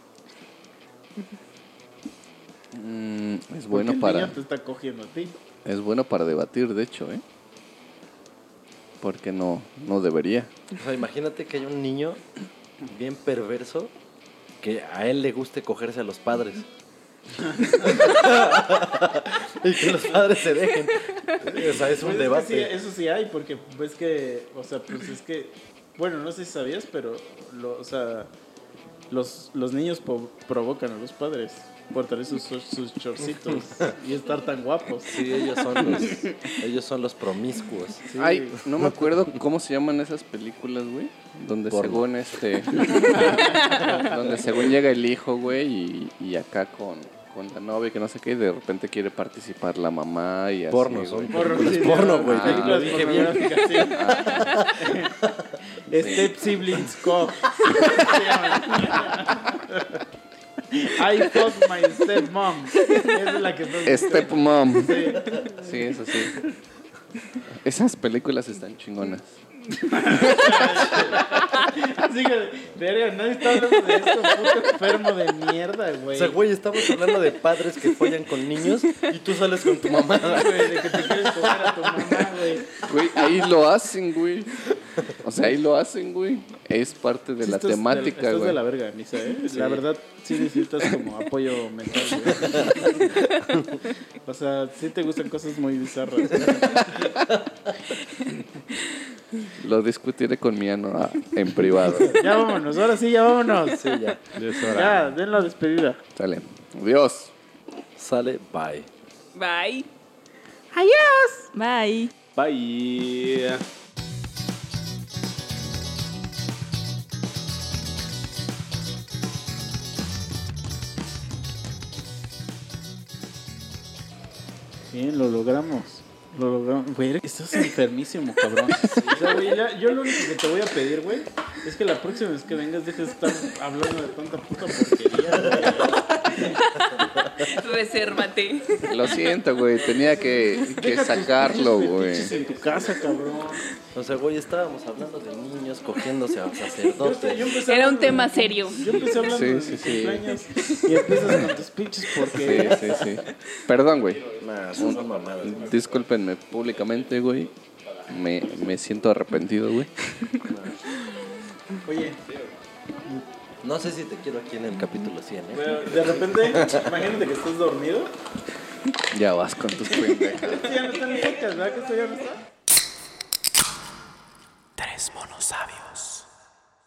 Mm, 2.81 3.35
es 3.57 3.67
bueno 3.67 3.93
el 3.93 3.99
para 3.99 4.21
niño 4.21 4.31
te 4.33 4.41
está 4.41 4.57
cogiendo 4.63 5.03
a 5.03 5.07
ti. 5.07 5.27
es 5.65 5.79
bueno 5.79 6.03
para 6.03 6.25
debatir, 6.25 6.73
de 6.73 6.83
hecho, 6.83 7.11
¿eh? 7.11 7.19
Porque 9.01 9.31
no 9.31 9.61
no 9.87 10.01
debería. 10.01 10.45
O 10.79 10.83
sea, 10.83 10.93
imagínate 10.93 11.45
que 11.45 11.57
hay 11.57 11.65
un 11.65 11.81
niño 11.81 12.13
bien 12.99 13.15
perverso 13.15 13.87
que 14.61 14.81
a 14.81 15.07
él 15.07 15.21
le 15.21 15.31
guste 15.31 15.61
cogerse 15.61 15.99
a 15.99 16.03
los 16.03 16.19
padres. 16.19 16.55
y 19.63 19.73
que 19.73 19.91
los 19.91 20.05
padres 20.07 20.37
se 20.39 20.53
dejen. 20.53 20.87
O 21.69 21.73
sea, 21.73 21.89
es 21.89 22.01
un 22.03 22.09
Pues 22.09 22.17
que 22.17 22.23
debate. 22.23 22.47
sí, 22.47 22.59
eso 22.75 22.91
sí 22.91 23.07
hay, 23.07 23.25
porque 23.25 23.57
ves 23.77 23.95
que, 23.95 24.43
o 24.55 24.63
sea, 24.63 24.79
pues 24.79 25.07
es 25.09 25.21
que, 25.21 25.49
bueno, 25.97 26.17
no 26.19 26.31
sé 26.31 26.45
si 26.45 26.51
sabías, 26.51 26.85
pero, 26.91 27.15
lo- 27.53 27.77
o 27.79 27.83
sea, 27.83 28.25
los, 29.11 29.51
los 29.53 29.73
niños 29.73 30.01
provocan 30.47 30.91
a 30.91 30.97
los 30.97 31.11
padres 31.13 31.53
por 31.93 32.05
traer 32.05 32.25
sus, 32.25 32.43
sus 32.43 32.93
chorcitos 32.95 33.63
y 34.05 34.13
estar 34.13 34.41
tan 34.41 34.63
guapos. 34.65 35.03
Sí, 35.03 35.31
ellos 35.33 35.57
son 35.57 35.91
los, 35.91 36.01
ellos 36.61 36.83
son 36.83 37.01
los 37.01 37.13
promiscuos. 37.13 37.87
Sí. 38.11 38.19
Ay, 38.21 38.51
no 38.65 38.77
me 38.77 38.87
acuerdo 38.87 39.25
cómo 39.39 39.57
se 39.61 39.73
llaman 39.73 40.01
esas 40.01 40.21
películas, 40.23 40.83
güey. 40.83 41.07
Donde 41.47 41.69
Porno. 41.69 41.89
según 41.89 42.15
este. 42.17 42.61
donde 44.15 44.37
según 44.37 44.69
llega 44.69 44.89
el 44.89 45.05
hijo, 45.05 45.37
güey, 45.37 45.65
y, 45.67 46.09
y 46.19 46.35
acá 46.35 46.65
con, 46.65 46.97
con 47.37 47.47
la 47.53 47.59
novia 47.59 47.91
que 47.91 47.99
no 47.99 48.07
sé 48.07 48.19
qué, 48.19 48.31
y 48.31 48.35
de 48.35 48.51
repente 48.51 48.89
quiere 48.89 49.11
participar 49.11 49.77
la 49.77 49.91
mamá 49.91 50.51
y 50.51 50.65
así. 50.65 50.71
Porno, 50.71 51.01
güey. 51.01 51.07
son 51.07 51.27
Porno, 51.27 51.55
porno, 51.85 52.23
güey. 52.23 52.37
ah, 52.41 52.63
Lo 52.65 52.79
dije 52.79 53.05
bien. 53.05 53.27
bien. 53.69 53.89
Step 56.03 56.35
Siblings 56.37 56.95
Cop. 56.95 57.29
I 60.71 61.29
fuck 61.29 61.53
my 61.69 61.83
stepmom. 61.93 62.65
Esa 62.65 63.29
es 63.35 63.39
la 63.39 63.55
que 63.55 63.63
estás 63.63 64.09
Stepmom. 64.09 64.73
Sí. 64.87 65.05
Sí, 65.69 65.81
eso 65.81 66.05
sí. 66.05 66.25
Esas 67.63 67.95
películas 67.95 68.49
están 68.49 68.75
chingonas. 68.77 69.21
Así 71.97 72.23
que, 72.23 72.49
verga, 72.79 73.11
nadie 73.15 73.31
está 73.31 73.49
hablando 73.51 73.81
de 73.81 73.95
esto, 73.95 74.11
puto 74.21 74.69
enfermo 74.71 75.11
de 75.13 75.33
mierda, 75.33 75.91
O 75.91 75.97
güey. 76.05 76.17
sea, 76.17 76.27
güey, 76.27 76.51
estamos 76.51 76.89
hablando 76.89 77.19
de 77.19 77.31
padres 77.31 77.77
que 77.77 77.91
follan 77.91 78.23
con 78.23 78.47
niños 78.47 78.83
y 78.83 79.19
tú 79.19 79.33
sales 79.33 79.61
con 79.61 79.77
tu 79.77 79.89
mamá. 79.89 80.17
Güey, 80.17 80.69
de 80.69 80.81
que 80.81 80.89
te 80.89 81.03
quieres 81.03 81.31
coger 81.31 81.67
a 81.67 81.75
tu 81.75 81.81
mamá, 81.81 82.31
güey. 82.39 82.59
Güey, 82.91 83.09
ahí 83.15 83.41
lo 83.49 83.67
hacen, 83.69 84.13
güey. 84.13 84.43
O 85.25 85.31
sea, 85.31 85.47
ahí 85.47 85.57
lo 85.57 85.75
hacen, 85.75 86.13
güey. 86.13 86.39
Es 86.67 86.93
parte 86.93 87.33
de 87.35 87.45
Sí, 87.45 87.51
la 87.51 87.57
estás 87.57 87.71
temática, 87.71 88.17
estás 88.17 88.33
de 88.33 88.37
güey. 88.39 88.53
la 88.53 88.63
verga, 88.63 88.91
Misa, 88.95 89.17
¿eh? 89.17 89.37
La 89.55 89.67
verdad, 89.67 89.95
sí 90.27 90.33
necesitas 90.33 90.83
como 90.91 91.17
apoyo 91.17 91.69
mental, 91.69 92.03
güey. 92.11 93.79
O 94.25 94.33
sea, 94.33 94.67
sí 94.77 94.89
te 94.89 95.01
gustan 95.03 95.29
cosas 95.29 95.57
muy 95.57 95.77
bizarras. 95.77 96.29
Lo 99.65 99.81
discutiré 99.81 100.37
con 100.37 100.59
mi 100.59 100.69
ano 100.69 100.91
ah, 100.95 101.09
en 101.33 101.53
privado. 101.53 101.97
Ya 102.23 102.35
vámonos, 102.35 102.77
ahora 102.77 102.97
sí, 102.97 103.11
ya 103.11 103.23
vámonos. 103.23 103.79
Sí, 103.79 103.89
ya. 104.01 104.19
Ya, 104.77 105.09
den 105.11 105.31
la 105.31 105.41
despedida. 105.41 105.95
Sale. 106.17 106.41
Adiós. 106.81 107.29
Sale, 107.95 108.39
bye. 108.51 108.83
Bye. 109.35 109.85
Bye. 111.53 112.09
Bye. 112.35 113.57
Bien, 124.97 125.15
lo 125.15 125.29
logramos. 125.29 125.96
Lo 126.37 126.51
logramos. 126.59 126.95
Güey, 126.95 127.19
estás 127.23 127.53
enfermísimo, 127.55 128.33
cabrón. 128.35 128.67
O 129.13 129.19
sea, 129.19 129.33
güey, 129.33 129.55
ya- 129.55 129.77
yo 129.79 129.91
lo 129.91 130.01
único 130.01 130.17
que 130.29 130.35
te 130.35 130.47
voy 130.47 130.61
a 130.61 130.65
pedir, 130.65 131.01
güey, 131.01 131.21
es 131.65 131.75
que 131.75 131.83
la 131.85 131.99
próxima 131.99 132.29
vez 132.29 132.43
que 132.43 132.53
vengas 132.53 132.85
dejes 132.85 133.07
de 133.07 133.11
estar 133.13 133.31
hablando 133.61 134.01
de 134.03 134.07
tanta 134.09 134.37
puta 134.37 134.65
porquería, 134.67 135.31
güey. 135.31 136.53
Resérvate. 137.73 138.61
Lo 138.95 139.07
siento, 139.07 139.55
güey. 139.55 139.77
Tenía 139.83 140.15
que, 140.17 140.59
que 140.81 140.89
Deja 140.91 141.01
tus 141.03 141.07
sacarlo, 141.07 141.79
güey. 141.79 142.15
en 142.31 142.45
tu 142.45 142.53
casa, 142.59 142.93
cabrón. 142.99 143.33
O 143.95 144.03
sea, 144.03 144.15
güey, 144.17 144.37
estábamos 144.37 144.85
hablando 144.85 145.19
de 145.19 145.35
niños 145.35 145.79
cogiéndose 145.83 146.39
a 146.39 146.53
sacerdotes. 146.53 147.35
yo 147.37 147.73
Era 147.73 147.89
un 147.89 147.95
de- 147.95 148.01
tema 148.01 148.29
serio. 148.29 148.69
Yo 148.85 148.91
empecé 148.93 149.17
hablando 149.17 149.37
Sí, 149.39 149.45
de 149.53 149.61
sí, 149.61 149.77
sí. 149.77 150.07
y 150.87 150.95
empiezas 150.95 151.35
con 151.47 151.55
tus 151.55 151.65
pinches 151.71 152.03
Sí, 152.05 152.19
porquerías. 152.19 152.79
sí, 152.79 152.87
sí. 153.03 153.15
Perdón, 153.65 154.01
güey. 154.01 154.23
Nah, 154.45 154.73
son 154.73 154.95
mamadas. 155.07 155.39
güey 155.51 155.69
públicamente, 156.35 157.19
güey. 157.19 157.49
Me, 158.17 158.41
me 158.65 158.77
siento 158.77 159.09
arrepentido, 159.09 159.71
güey. 159.71 159.87
Oye, 161.87 162.11
no 163.63 163.79
sé 163.79 163.91
si 163.91 164.03
te 164.03 164.15
quiero 164.17 164.39
aquí 164.39 164.55
en 164.55 164.65
el 164.65 164.77
capítulo 164.77 165.21
100, 165.21 165.39
¿eh? 165.39 165.45
De 165.93 166.03
repente, 166.03 166.49
imagínate 166.87 167.27
que 167.27 167.33
estás 167.33 167.57
dormido. 167.57 168.05
Ya 169.19 169.33
vas 169.33 169.55
con 169.55 169.69
tus 169.69 169.89
pendejas. 169.89 170.41
ya 170.73 170.83
no 170.83 170.93
está 170.93 171.05
en 171.05 171.41
¿verdad? 171.41 171.73
Que. 171.73 171.81
Tres 174.75 175.11
monos 175.13 175.43
sabios. 175.43 175.86